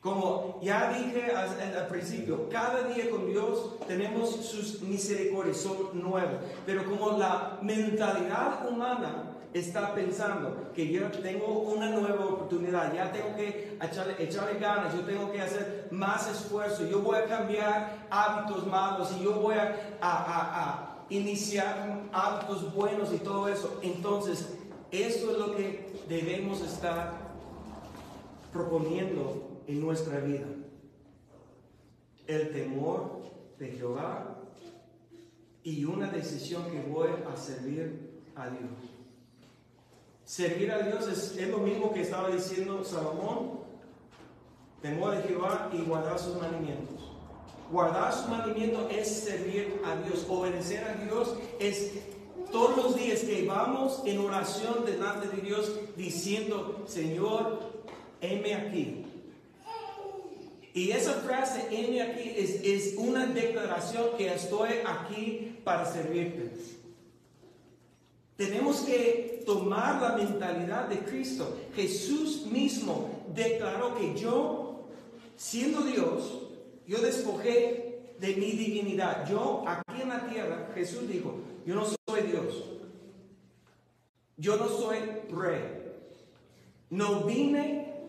como 0.00 0.58
ya 0.62 0.90
dije 0.90 1.34
al, 1.34 1.86
principio, 1.88 2.48
cada 2.48 2.84
día 2.84 3.10
con 3.10 3.26
Dios 3.26 3.76
tenemos 3.86 4.36
sus 4.36 4.80
misericordias, 4.80 5.58
son 5.58 5.90
nuevas. 5.92 6.36
Pero 6.64 6.86
como 6.86 7.18
la 7.18 7.58
mentalidad 7.60 8.66
humana 8.66 9.36
está 9.52 9.94
pensando 9.94 10.72
que 10.74 10.90
yo 10.90 11.10
tengo 11.10 11.46
una 11.46 11.90
nueva 11.90 12.24
oportunidad, 12.24 12.94
ya 12.94 13.12
tengo 13.12 13.36
que 13.36 13.76
echarle, 14.18 14.58
ganas, 14.58 14.94
yo 14.94 15.00
tengo 15.00 15.30
que 15.30 15.42
hacer 15.42 15.88
más 15.90 16.26
esfuerzo, 16.26 16.86
yo 16.86 17.00
voy 17.00 17.18
a 17.18 17.26
cambiar 17.26 18.06
hábitos 18.08 18.66
malos 18.66 19.12
y 19.20 19.24
yo 19.24 19.34
voy 19.34 19.56
a, 19.56 19.98
a 20.00 21.04
iniciar 21.10 22.00
hábitos 22.14 22.74
buenos 22.74 23.12
y 23.12 23.18
todo 23.18 23.46
eso. 23.46 23.78
Entonces, 23.82 24.56
eso 24.90 25.30
es 25.30 25.38
lo 25.38 25.56
que 25.56 25.86
debemos 26.08 26.60
estar 26.62 27.30
proponiendo 28.52 29.62
en 29.66 29.80
nuestra 29.80 30.18
vida. 30.20 30.46
El 32.26 32.52
temor 32.52 33.22
de 33.58 33.68
Jehová 33.68 34.36
y 35.62 35.84
una 35.84 36.10
decisión 36.10 36.64
que 36.70 36.80
voy 36.80 37.08
a 37.32 37.36
servir 37.36 38.22
a 38.34 38.48
Dios. 38.48 38.70
Servir 40.24 40.70
a 40.70 40.78
Dios 40.82 41.08
es, 41.08 41.48
lo 41.48 41.58
mismo 41.58 41.92
que 41.92 42.02
estaba 42.02 42.30
diciendo 42.30 42.84
Salomón. 42.84 43.60
Temor 44.80 45.16
de 45.16 45.22
Jehová 45.24 45.70
y 45.72 45.82
guardar 45.82 46.18
sus 46.18 46.40
mandamientos. 46.40 47.12
Guardar 47.70 48.12
sus 48.12 48.28
mandamientos 48.28 48.90
es 48.90 49.08
servir 49.08 49.82
a 49.84 49.96
Dios. 49.96 50.24
Obedecer 50.28 50.84
a 50.84 50.94
Dios 50.94 51.34
es 51.58 51.92
todos 52.50 52.76
los 52.76 52.96
días 52.96 53.20
que 53.20 53.44
vamos 53.46 54.02
en 54.04 54.18
oración 54.18 54.84
delante 54.84 55.28
de 55.28 55.42
Dios 55.42 55.72
diciendo, 55.96 56.84
Señor, 56.86 57.60
heme 58.20 58.54
aquí. 58.54 59.04
Y 60.72 60.90
esa 60.92 61.14
frase, 61.14 61.66
heme 61.70 62.02
aquí, 62.02 62.32
es, 62.36 62.62
es 62.62 62.94
una 62.96 63.26
declaración 63.26 64.16
que 64.16 64.32
estoy 64.32 64.70
aquí 64.86 65.58
para 65.64 65.84
servirte. 65.84 66.52
Tenemos 68.36 68.80
que 68.80 69.42
tomar 69.44 70.00
la 70.00 70.16
mentalidad 70.16 70.88
de 70.88 70.98
Cristo. 71.00 71.56
Jesús 71.74 72.46
mismo 72.46 73.24
declaró 73.34 73.96
que 73.96 74.18
yo, 74.18 74.86
siendo 75.36 75.82
Dios, 75.82 76.40
yo 76.86 76.98
despojé 77.00 78.14
de 78.18 78.36
mi 78.36 78.52
divinidad. 78.52 79.28
Yo 79.28 79.64
aquí 79.66 80.02
en 80.02 80.08
la 80.08 80.26
tierra, 80.26 80.70
Jesús 80.74 81.08
dijo, 81.08 81.34
yo 81.70 81.76
no 81.76 81.84
soy 81.86 82.22
Dios. 82.22 82.64
Yo 84.36 84.56
no 84.56 84.66
soy 84.68 84.98
rey. 85.30 85.76
no 86.90 87.20
vine, 87.20 88.08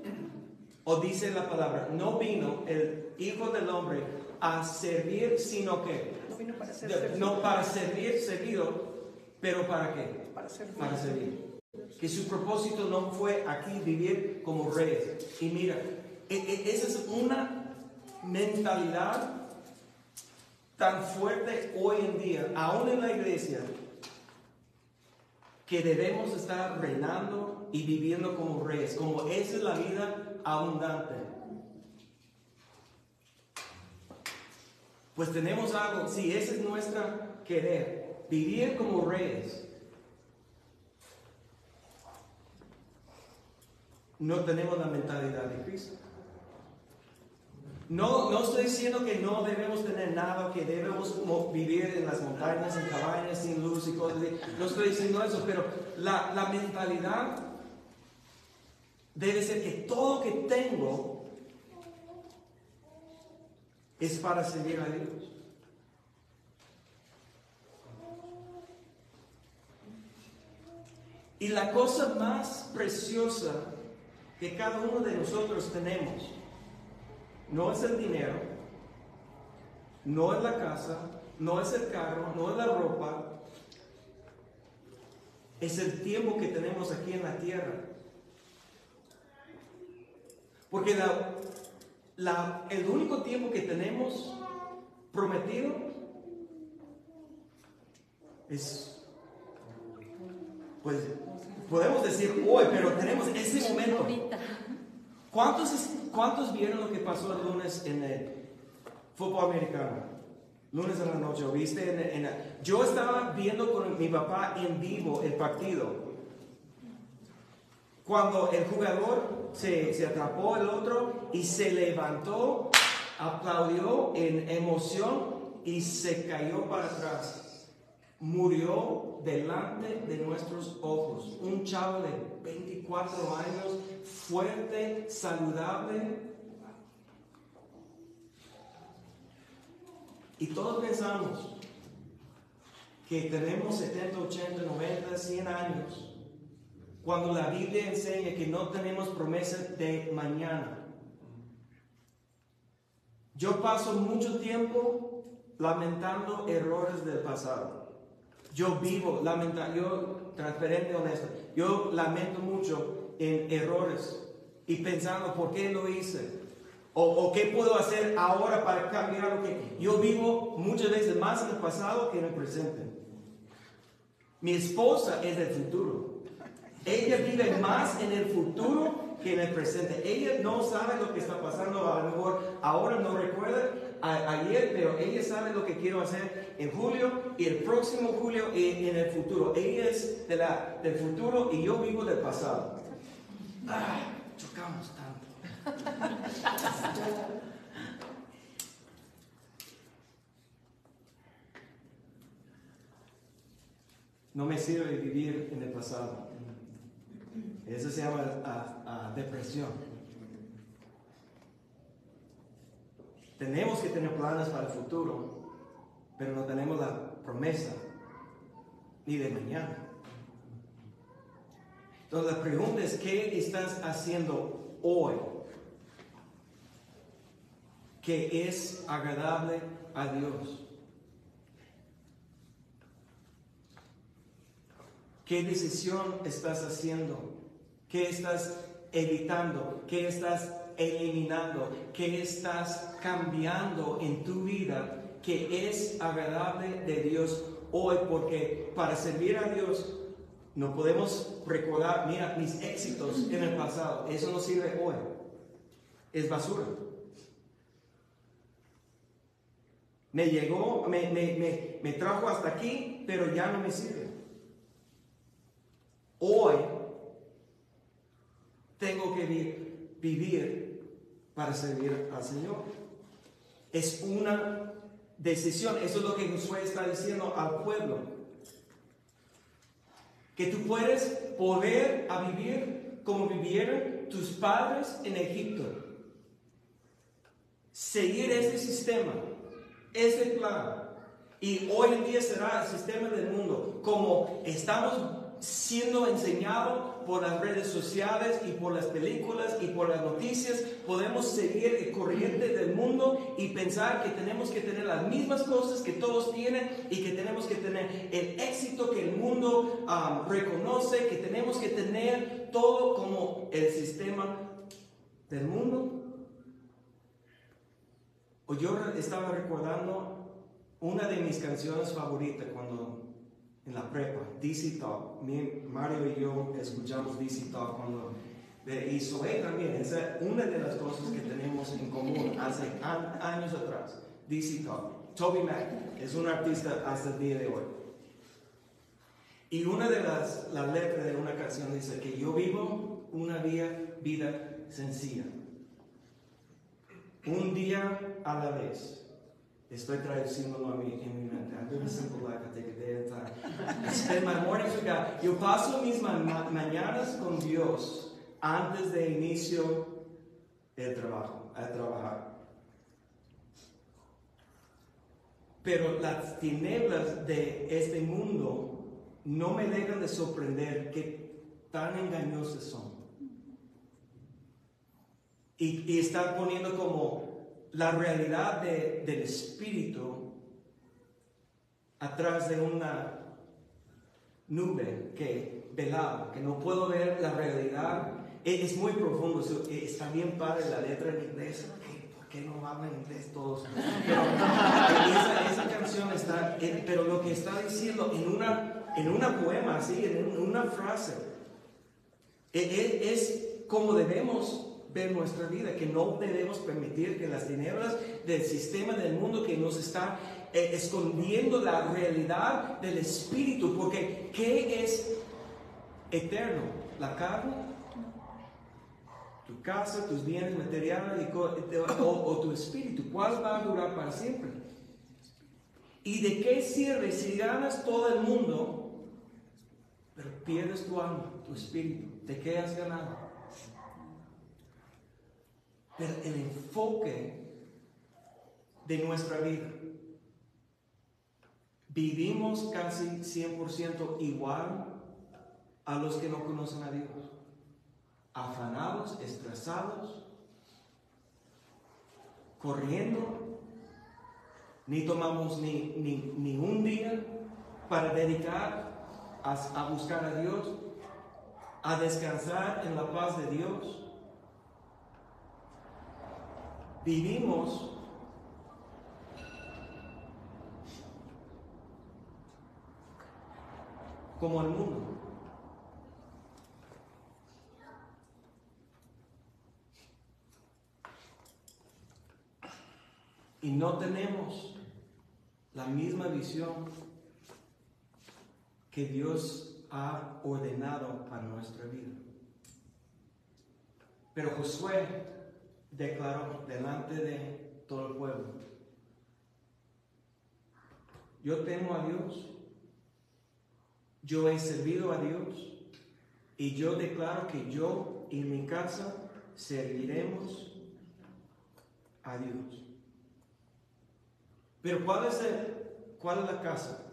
o 0.84 0.96
dice 1.00 1.30
la 1.30 1.48
palabra, 1.48 1.89
no 1.91 2.18
vino 2.18 2.63
el 2.65 3.10
Hijo 3.20 3.50
del 3.51 3.70
Hombre 3.70 4.00
a 4.39 4.63
servir, 4.63 5.38
sino 5.38 5.84
que, 5.86 6.13
No 6.27 6.38
vino 6.38 6.56
para 6.56 6.74
ser 6.74 6.89
servido. 6.91 7.18
no 7.20 7.39
para 7.44 7.63
servir, 7.63 8.18
servido, 8.20 9.12
pero 9.39 9.68
para 9.68 9.94
qué? 9.94 10.06
Para 10.34 10.50
servir. 10.50 10.75
Para 10.77 10.98
servir. 10.98 11.51
Que 12.00 12.10
su 12.10 12.27
propósito 12.27 12.86
no 12.86 13.12
fue 13.12 13.46
aquí 13.48 13.80
vivir 13.86 14.41
como 14.44 14.72
reyes. 14.72 15.39
Y 15.39 15.50
mira, 15.50 15.75
e- 16.27 16.36
e- 16.36 16.72
esa 16.74 16.88
es 16.88 17.06
una 17.08 17.75
mentalidad 18.24 19.40
tan 20.82 21.04
fuerte 21.04 21.72
hoy 21.80 21.98
en 22.00 22.18
día, 22.18 22.52
aún 22.56 22.90
en 22.90 23.02
la 23.02 23.12
iglesia, 23.12 23.60
que 25.68 25.84
debemos 25.84 26.34
estar 26.34 26.82
reinando 26.82 27.70
y 27.72 27.84
viviendo 27.84 28.36
como 28.36 28.64
reyes, 28.64 28.96
como 28.96 29.28
esa 29.28 29.58
es 29.58 29.64
la 29.64 29.76
vida 29.76 30.40
abundante. 30.44 31.14
Pues 35.16 35.32
tenemos 35.32 35.76
algo, 35.76 36.08
si 36.10 36.36
ese 36.36 36.56
es 36.56 36.66
nuestra 36.66 37.44
querer, 37.46 38.26
vivir 38.28 38.76
como 38.76 39.08
reyes, 39.08 39.68
no 44.18 44.40
tenemos 44.46 44.80
la 44.80 44.86
mentalidad 44.86 45.44
de 45.44 45.64
Cristo. 45.64 45.94
No, 47.91 48.31
no 48.31 48.43
estoy 48.45 48.63
diciendo 48.63 49.03
que 49.03 49.19
no 49.19 49.43
debemos 49.43 49.83
tener 49.83 50.13
nada, 50.13 50.53
que 50.53 50.63
debemos 50.63 51.25
mo- 51.25 51.51
vivir 51.51 51.83
en 51.98 52.05
las 52.05 52.21
montañas, 52.21 52.77
en 52.77 52.88
cabañas, 52.88 53.39
sin 53.39 53.62
luz 53.62 53.86
y 53.89 53.93
cosas. 53.98 54.19
No 54.57 54.65
estoy 54.65 54.89
diciendo 54.91 55.21
eso, 55.21 55.43
pero 55.45 55.65
la, 55.98 56.31
la 56.33 56.45
mentalidad 56.45 57.38
debe 59.13 59.43
ser 59.43 59.62
que 59.62 59.71
todo 59.89 60.21
que 60.21 60.31
tengo 60.48 61.25
es 64.00 64.19
para 64.19 64.41
servir 64.45 64.79
a 64.79 64.86
Dios. 64.86 65.29
Y 71.39 71.48
la 71.50 71.71
cosa 71.71 72.15
más 72.19 72.69
preciosa 72.74 73.51
que 74.39 74.55
cada 74.55 74.79
uno 74.81 75.00
de 75.00 75.15
nosotros 75.17 75.71
tenemos 75.74 76.24
no 77.51 77.72
es 77.72 77.84
el 77.84 77.98
dinero, 77.98 78.34
no 80.05 80.34
es 80.34 80.41
la 80.43 80.58
casa, 80.58 81.10
no 81.39 81.62
es 81.62 81.74
el 81.74 81.91
carro, 81.91 82.34
no 82.36 82.51
es 82.51 82.58
la 82.58 82.65
ropa, 82.65 83.25
es 85.60 85.77
el 85.77 86.01
tiempo 86.01 86.38
que 86.38 86.48
tenemos 86.48 86.91
aquí 86.91 87.13
en 87.13 87.24
la 87.24 87.38
tierra. 87.38 87.74
Porque 90.70 90.96
la- 92.15 92.65
el 92.70 92.88
único 92.88 93.22
tiempo 93.24 93.51
que 93.51 93.62
tenemos 93.62 94.34
prometido 95.12 95.74
es, 98.50 98.98
pues, 100.84 100.98
podemos 101.70 102.03
decir 102.03 102.46
hoy, 102.50 102.65
pero 102.72 102.93
tenemos 102.93 103.27
ese 103.27 103.70
momento. 103.70 104.03
¿Cuántos, 105.32 105.70
¿Cuántos 106.14 106.54
vieron 106.54 106.82
lo 106.82 106.92
que 106.92 107.00
pasó 107.00 107.34
el 107.34 107.44
lunes 107.54 107.86
en 107.86 108.04
el 108.04 108.36
fútbol 109.16 109.46
americano? 109.52 110.04
Lunes 110.74 111.00
en 111.00 111.08
la 111.10 111.16
noche, 111.16 111.44
¿o 111.46 111.52
¿viste? 111.52 111.90
En- 112.16 112.26
en 112.26 112.32
yo 112.64 112.84
estaba 112.84 113.32
viendo 113.36 113.72
con 113.74 113.98
mi 113.98 114.08
papá 114.08 114.56
en 114.58 114.80
vivo 114.80 115.22
el 115.24 115.34
partido. 115.34 116.12
Cuando 118.06 118.50
el 118.52 118.66
jugador 118.66 119.50
se, 119.54 119.94
se 119.94 120.08
atrapó 120.08 120.58
el 120.58 120.68
otro 120.68 121.30
y 121.34 121.44
se 121.44 121.72
levantó, 121.72 122.70
aplaudió 123.20 124.14
en 124.16 124.50
emoción 124.50 125.36
y 125.63 125.82
se 125.82 126.26
cayó 126.28 126.65
para 126.65 126.86
atrás. 126.86 127.51
Murió 128.21 129.19
delante 129.25 130.03
de 130.07 130.17
nuestros 130.17 130.77
ojos. 130.81 131.38
Un 131.41 131.65
chavo 131.65 132.01
de 132.03 132.12
24 132.43 133.36
años, 133.36 133.79
fuerte, 134.05 135.10
saludable. 135.10 136.31
Y 140.38 140.47
todos 140.47 140.84
pensamos 140.84 141.57
que 143.10 143.23
tenemos 143.23 143.75
70, 143.75 144.19
80, 144.19 144.63
90, 144.63 145.17
100 145.17 145.47
años 145.47 146.12
cuando 147.03 147.34
la 147.34 147.49
Biblia 147.49 147.89
enseña 147.89 148.36
que 148.36 148.47
no 148.47 148.69
tenemos 148.69 149.10
promesa 149.10 149.57
de 149.75 150.12
mañana. 150.13 150.88
Yo 153.36 153.62
paso 153.62 153.93
mucho 153.93 154.39
tiempo 154.39 155.23
lamentando 155.57 156.47
errores 156.47 157.03
del 157.03 157.19
pasado. 157.19 157.81
Yo 158.54 158.80
vivo 158.80 159.22
lamentando, 159.24 159.76
yo 159.76 160.34
transparente, 160.36 160.96
honesto, 160.96 161.28
yo 161.56 161.92
lamento 161.94 162.40
mucho 162.40 163.14
en 163.20 163.52
errores 163.52 164.28
y 164.68 164.78
pensando 164.78 165.34
por 165.34 165.52
qué 165.52 165.72
lo 165.72 165.88
hice 165.88 166.42
o, 166.94 167.04
o 167.04 167.32
qué 167.32 167.46
puedo 167.56 167.76
hacer 167.76 168.16
ahora 168.18 168.64
para 168.64 168.90
cambiar 168.90 169.36
lo 169.36 169.44
que 169.44 169.78
yo 169.80 169.98
vivo 169.98 170.56
muchas 170.58 170.92
veces 170.92 171.16
más 171.18 171.44
en 171.44 171.52
el 171.52 171.58
pasado 171.58 172.12
que 172.12 172.20
en 172.20 172.26
el 172.26 172.34
presente. 172.34 172.82
Mi 174.42 174.54
esposa 174.54 175.22
es 175.24 175.38
del 175.38 175.50
futuro. 175.50 176.22
Ella 176.84 177.18
vive 177.18 177.58
más 177.58 178.02
en 178.02 178.12
el 178.12 178.26
futuro 178.26 179.18
que 179.22 179.34
en 179.34 179.40
el 179.40 179.54
presente. 179.54 180.02
Ella 180.04 180.40
no 180.42 180.64
sabe 180.64 181.00
lo 181.00 181.14
que 181.14 181.20
está 181.20 181.40
pasando, 181.40 181.94
a 181.94 182.04
lo 182.04 182.10
mejor 182.10 182.42
ahora 182.62 182.98
no 183.00 183.16
recuerda 183.16 183.70
a- 184.02 184.40
ayer, 184.42 184.72
pero 184.74 184.98
ella 184.98 185.24
sabe 185.24 185.54
lo 185.54 185.66
que 185.66 185.78
quiero 185.78 186.02
hacer 186.02 186.56
en 186.58 186.72
julio 186.72 187.34
y 187.38 187.46
el 187.46 187.56
próximo 187.58 188.10
julio 188.14 188.54
y 188.56 188.90
en 188.90 188.96
el 188.96 189.12
futuro. 189.12 189.54
Ella 189.56 189.90
es 189.90 190.28
de 190.28 190.36
la, 190.36 190.78
del 190.84 190.96
futuro 190.96 191.50
y 191.54 191.64
yo 191.64 191.78
vivo 191.80 192.04
del 192.06 192.20
pasado. 192.20 192.80
Ah, 193.68 194.00
chocamos 194.38 194.92
tanto. 194.96 196.32
No 204.34 204.46
me 204.46 204.58
sirve 204.58 204.96
vivir 204.98 205.50
en 205.52 205.62
el 205.62 205.72
pasado. 205.72 206.28
Eso 207.68 207.90
se 207.90 208.02
llama 208.02 208.42
ah, 208.46 208.84
ah, 208.86 209.14
depresión. 209.16 209.70
Tenemos 213.41 213.80
que 213.80 213.89
tener 213.89 214.15
planes 214.15 214.49
para 214.49 214.67
el 214.67 214.71
futuro, 214.71 215.41
pero 216.19 216.36
no 216.36 216.43
tenemos 216.43 216.80
la 216.80 217.15
promesa 217.23 217.73
ni 219.08 219.17
de 219.17 219.32
mañana. 219.32 219.77
Entonces 222.04 222.34
la 222.34 222.43
pregunta 222.43 222.84
es, 222.84 222.99
¿qué 222.99 223.39
estás 223.39 223.82
haciendo 223.84 224.77
hoy 224.84 225.15
que 228.04 228.47
es 228.47 228.86
agradable 228.88 229.60
a 229.95 230.13
Dios? 230.13 230.67
¿Qué 235.25 235.41
decisión 235.41 236.17
estás 236.25 236.63
haciendo? 236.63 237.17
¿Qué 237.89 238.08
estás 238.08 238.56
evitando? 238.91 239.84
¿Qué 239.88 240.08
estás 240.08 240.61
eliminando? 240.82 241.70
¿Qué 241.94 242.22
estás 242.22 242.96
cambiando 243.02 244.00
en 244.02 244.24
tu 244.24 244.44
vida 244.44 244.98
que 245.22 245.67
es 245.70 246.00
agradable 246.02 246.82
de 246.86 247.04
Dios 247.04 247.44
hoy? 247.72 247.98
Porque 248.10 248.72
para 248.76 248.96
servir 248.96 249.38
a 249.38 249.50
Dios 249.54 249.98
no 250.56 250.76
podemos 250.76 251.41
recordar, 251.46 252.08
mira, 252.08 252.36
mis 252.38 252.62
éxitos 252.62 253.30
en 253.32 253.44
el 253.44 253.56
pasado. 253.56 254.08
Eso 254.08 254.32
no 254.32 254.39
sirve 254.39 254.80
hoy. 254.84 254.96
Es 256.13 256.30
basura. 256.30 256.65
Me 260.13 260.26
llegó, 260.28 260.86
me, 260.89 261.10
me, 261.10 261.38
me, 261.38 261.80
me 261.82 261.94
trajo 261.94 262.28
hasta 262.28 262.50
aquí, 262.50 263.06
pero 263.08 263.34
ya 263.34 263.50
no 263.52 263.60
me 263.60 263.72
sirve. 263.72 264.10
Hoy 266.20 266.56
tengo 268.78 269.15
que 269.15 269.26
vi- 269.26 269.56
vivir 270.02 270.61
para 271.36 271.54
servir 271.54 272.10
al 272.13 272.24
Señor. 272.24 272.63
Es 273.72 274.02
una 274.04 274.74
decisión. 275.17 275.78
Eso 275.84 276.00
es 276.00 276.04
lo 276.04 276.15
que 276.15 276.28
Josué 276.28 276.63
está 276.63 276.88
diciendo 276.88 277.34
al 277.38 277.63
pueblo. 277.63 278.00
Que 280.36 280.48
tú 280.48 280.60
puedes 280.65 281.04
poder 281.38 282.08
a 282.10 282.22
vivir 282.30 283.02
como 283.04 283.28
vivieron 283.28 284.10
tus 284.10 284.30
padres 284.30 285.00
en 285.04 285.15
Egipto. 285.17 285.63
Seguir 287.72 288.32
este 288.32 288.58
sistema, 288.58 289.13
este 289.94 290.32
plan. 290.32 290.89
Y 291.39 291.70
hoy 291.74 291.94
en 291.94 292.06
día 292.06 292.22
será 292.22 292.63
el 292.63 292.70
sistema 292.70 293.10
del 293.10 293.32
mundo. 293.32 293.82
Como 293.84 294.44
estamos 294.46 294.94
siendo 295.39 296.08
enseñados 296.08 296.90
por 297.06 297.22
las 297.22 297.40
redes 297.42 297.68
sociales 297.68 298.42
y 298.48 298.52
por 298.52 298.74
las 298.74 298.86
películas 298.86 299.58
y 299.62 299.68
por 299.68 299.90
las 299.90 300.02
noticias, 300.02 300.62
podemos 300.86 301.28
seguir 301.28 301.76
el 301.76 301.92
corriente 301.92 302.50
del 302.50 302.76
mundo 302.76 303.36
y 303.38 303.50
pensar 303.50 304.04
que 304.04 304.10
tenemos 304.10 304.50
que 304.50 304.62
tener 304.62 304.86
las 304.86 305.08
mismas 305.08 305.44
cosas 305.44 305.82
que 305.82 305.94
todos 305.94 306.34
tienen 306.34 306.70
y 306.90 307.04
que 307.04 307.12
tenemos 307.12 307.46
que 307.46 307.56
tener 307.56 308.10
el 308.12 308.40
éxito 308.40 308.92
que 308.92 309.10
el 309.10 309.18
mundo 309.18 309.86
um, 309.88 310.30
reconoce, 310.30 311.08
que 311.08 311.18
tenemos 311.18 311.58
que 311.58 311.70
tener 311.70 312.50
todo 312.52 312.96
como 312.96 313.50
el 313.52 313.72
sistema 313.72 314.38
del 315.30 315.46
mundo. 315.46 316.04
O 318.46 318.56
yo 318.56 318.78
estaba 318.98 319.30
recordando 319.30 320.22
una 320.82 321.08
de 321.08 321.18
mis 321.18 321.38
canciones 321.38 321.94
favoritas 321.94 322.48
cuando 322.54 323.11
en 323.65 323.74
la 323.74 323.89
prepa, 323.89 324.21
DC 324.41 324.80
Talk. 324.80 325.21
Mario 325.69 326.13
y 326.15 326.21
yo 326.21 326.54
escuchamos 326.60 327.19
DC 327.19 327.52
Talk 327.52 327.78
cuando 327.78 328.15
y 328.65 329.00
Zoe 329.00 329.41
también, 329.41 329.76
esa 329.76 330.17
es 330.17 330.21
una 330.21 330.45
de 330.45 330.60
las 330.60 330.76
cosas 330.76 331.10
que 331.12 331.21
tenemos 331.21 331.74
en 331.74 331.89
común 331.89 332.38
hace 332.39 332.63
años 332.84 333.54
atrás. 333.54 334.02
DC 334.28 334.63
Talk. 334.63 335.15
Toby 335.15 335.43
Mac 335.43 335.97
es 336.00 336.15
un 336.15 336.28
artista 336.28 336.84
hasta 336.86 337.10
el 337.10 337.19
día 337.19 337.38
de 337.39 337.47
hoy. 337.47 337.63
Y 339.50 339.65
una 339.65 339.89
de 339.89 340.02
las, 340.02 340.50
las 340.54 340.71
letras 340.71 341.06
de 341.06 341.15
una 341.15 341.36
canción 341.36 341.74
dice 341.74 342.00
que 342.00 342.17
yo 342.17 342.34
vivo 342.34 343.10
una 343.12 343.39
vida, 343.39 343.67
vida 344.02 344.58
sencilla. 344.69 345.26
Un 347.26 347.54
día 347.54 348.00
a 348.24 348.36
la 348.36 348.52
vez. 348.52 349.06
Estoy 349.71 349.99
traduciéndolo 349.99 350.73
a 350.73 350.75
mí 350.75 350.99
en 351.01 351.15
mi 351.15 351.29
mente. 351.31 351.55
I'm 351.55 351.69
doing 351.69 351.88
simple 351.88 352.27
life, 352.27 352.41
I 352.45 352.53
take 352.53 352.67
a 352.67 352.77
day 352.77 352.95
at 352.95 353.05
a 353.05 353.10
time. 353.10 353.93
Spend 353.93 354.25
my 354.25 354.41
mornings 354.41 354.75
with 354.75 354.84
God. 354.84 355.23
Yo 355.23 355.36
paso 355.36 355.81
mis 355.81 356.01
ma 356.01 356.19
mañanas 356.51 357.17
con 357.21 357.39
Dios 357.39 358.12
antes 358.41 358.91
de 358.91 359.12
inicio 359.12 359.88
el 360.75 360.93
trabajo, 360.93 361.53
a 361.55 361.67
trabajar. 361.67 362.47
Pero 365.63 366.01
las 366.01 366.38
tinieblas 366.41 367.25
de 367.25 367.67
este 367.69 368.01
mundo 368.01 368.84
no 369.23 369.53
me 369.53 369.67
dejan 369.67 370.01
de 370.01 370.10
sorprender 370.10 370.91
que 370.91 371.31
tan 371.71 371.97
engañosas 371.97 372.63
son. 372.63 372.91
Y, 375.57 375.89
y 375.89 375.99
están 375.99 376.36
poniendo 376.36 376.75
como 376.75 377.31
la 377.73 377.91
realidad 377.91 378.62
del 378.62 379.21
espíritu 379.21 380.34
atrás 381.99 382.49
de 382.49 382.60
una 382.60 383.19
nube 384.47 385.12
que 385.15 385.69
velada, 385.73 386.31
que 386.34 386.41
no 386.41 386.60
puedo 386.60 386.88
ver 386.88 387.19
la 387.21 387.31
realidad. 387.31 388.12
E, 388.43 388.65
es 388.65 388.75
muy 388.75 388.91
profundo, 388.93 389.45
e, 389.69 389.86
está 389.86 390.10
bien 390.12 390.38
padre 390.38 390.69
la 390.69 390.81
letra 390.81 391.10
en 391.10 391.23
inglés. 391.29 391.67
¿Por 392.17 392.27
qué 392.27 392.41
no 392.41 392.65
hablan 392.67 392.91
inglés 393.01 393.31
todos? 393.34 393.63
Pero 394.05 394.21
esa, 395.51 395.69
canción 395.69 396.12
está, 396.12 396.57
pero 396.86 397.03
lo 397.03 397.21
que 397.21 397.31
está 397.31 397.62
diciendo 397.62 398.12
en 398.13 398.27
una, 398.27 398.84
en 398.97 399.07
una 399.10 399.39
poema, 399.39 399.77
así, 399.77 400.03
en 400.03 400.38
una 400.38 400.63
frase, 400.63 401.13
e, 402.51 403.13
es 403.13 403.65
como 403.67 403.93
debemos 403.93 404.70
ver 404.93 405.12
nuestra 405.12 405.47
vida, 405.47 405.75
que 405.75 405.86
no 405.86 406.17
debemos 406.19 406.58
permitir 406.60 407.17
que 407.17 407.27
las 407.27 407.47
tinieblas 407.47 407.95
del 408.25 408.41
sistema 408.41 408.93
del 408.93 409.13
mundo 409.13 409.43
que 409.45 409.58
nos 409.58 409.77
está 409.77 410.19
eh, 410.54 410.71
escondiendo 410.73 411.62
la 411.62 411.93
realidad 411.93 412.80
del 412.82 412.97
espíritu, 412.97 413.77
porque 413.77 414.30
¿qué 414.34 414.84
es 414.84 415.13
eterno? 416.12 416.62
¿La 416.99 417.15
carne? 417.15 417.54
¿Tu 419.47 419.62
casa, 419.62 420.08
tus 420.08 420.25
bienes 420.25 420.58
materiales 420.58 421.30
o, 421.34 422.04
o 422.04 422.41
tu 422.41 422.51
espíritu? 422.51 423.04
¿Cuál 423.12 423.43
va 423.43 423.60
a 423.60 423.63
durar 423.63 423.95
para 423.95 424.12
siempre? 424.12 424.51
¿Y 426.04 426.21
de 426.21 426.41
qué 426.41 426.62
sirve 426.62 427.12
si 427.12 427.38
ganas 427.38 427.86
todo 427.86 428.13
el 428.13 428.21
mundo, 428.21 428.91
pero 430.15 430.30
pierdes 430.43 430.86
tu 430.86 430.99
alma, 430.99 431.32
tu 431.45 431.54
espíritu? 431.54 432.10
¿De 432.25 432.39
qué 432.39 432.58
has 432.58 432.75
ganado? 432.75 433.31
Pero 435.97 436.13
el 436.23 436.36
enfoque 436.36 437.41
de 438.86 438.97
nuestra 439.06 439.38
vida. 439.39 439.69
Vivimos 441.88 442.69
casi 442.73 443.06
100% 443.19 444.19
igual 444.19 445.01
a 445.86 445.95
los 445.95 446.15
que 446.15 446.30
no 446.30 446.43
conocen 446.43 446.84
a 446.84 446.91
Dios. 446.91 447.32
Afanados, 448.34 449.19
estresados, 449.21 450.25
corriendo. 452.60 453.60
Ni 454.88 455.06
tomamos 455.06 455.60
ni, 455.60 455.95
ni, 455.97 456.58
un 456.58 456.84
día 456.84 457.23
para 457.88 458.13
dedicar 458.13 459.39
a, 459.43 459.54
a 459.54 459.89
buscar 459.89 460.23
a 460.23 460.36
Dios, 460.41 460.69
a 461.84 461.99
descansar 461.99 462.84
en 462.86 462.95
la 462.95 463.10
paz 463.12 463.38
de 463.38 463.58
Dios 463.58 464.01
vivimos 467.06 467.92
como 474.40 474.62
el 474.62 474.70
mundo. 474.70 475.08
Y 483.64 483.72
no 483.72 484.00
tenemos 484.00 484.76
la 485.76 485.86
misma 485.86 486.28
visión 486.28 486.90
que 488.90 489.06
Dios 489.06 489.86
ha 489.92 490.42
ordenado 490.44 491.26
para 491.26 491.44
nuestra 491.44 491.86
vida. 491.86 492.10
Pero 494.34 494.50
Josué 494.58 495.40
declaró 495.91 496.65
delante 496.67 497.15
de 497.15 497.84
todo 497.88 498.08
el 498.08 498.15
pueblo, 498.15 498.45
yo 501.43 501.60
temo 501.60 501.93
a 501.95 502.06
Dios, 502.06 502.49
yo 504.23 504.49
he 504.49 504.60
servido 504.60 505.12
a 505.12 505.17
Dios 505.17 505.71
y 506.58 506.75
yo 506.75 506.95
declaro 506.95 507.47
que 507.47 507.69
yo 507.71 508.27
y 508.30 508.43
mi 508.43 508.65
casa 508.65 509.30
serviremos 509.56 510.71
a 512.23 512.38
Dios. 512.38 512.84
Pero 514.82 515.06
¿cuál 515.06 515.25
es, 515.25 515.41
el, 515.41 516.17
cuál 516.19 516.39
es 516.39 516.45
la 516.45 516.62
casa 516.62 517.04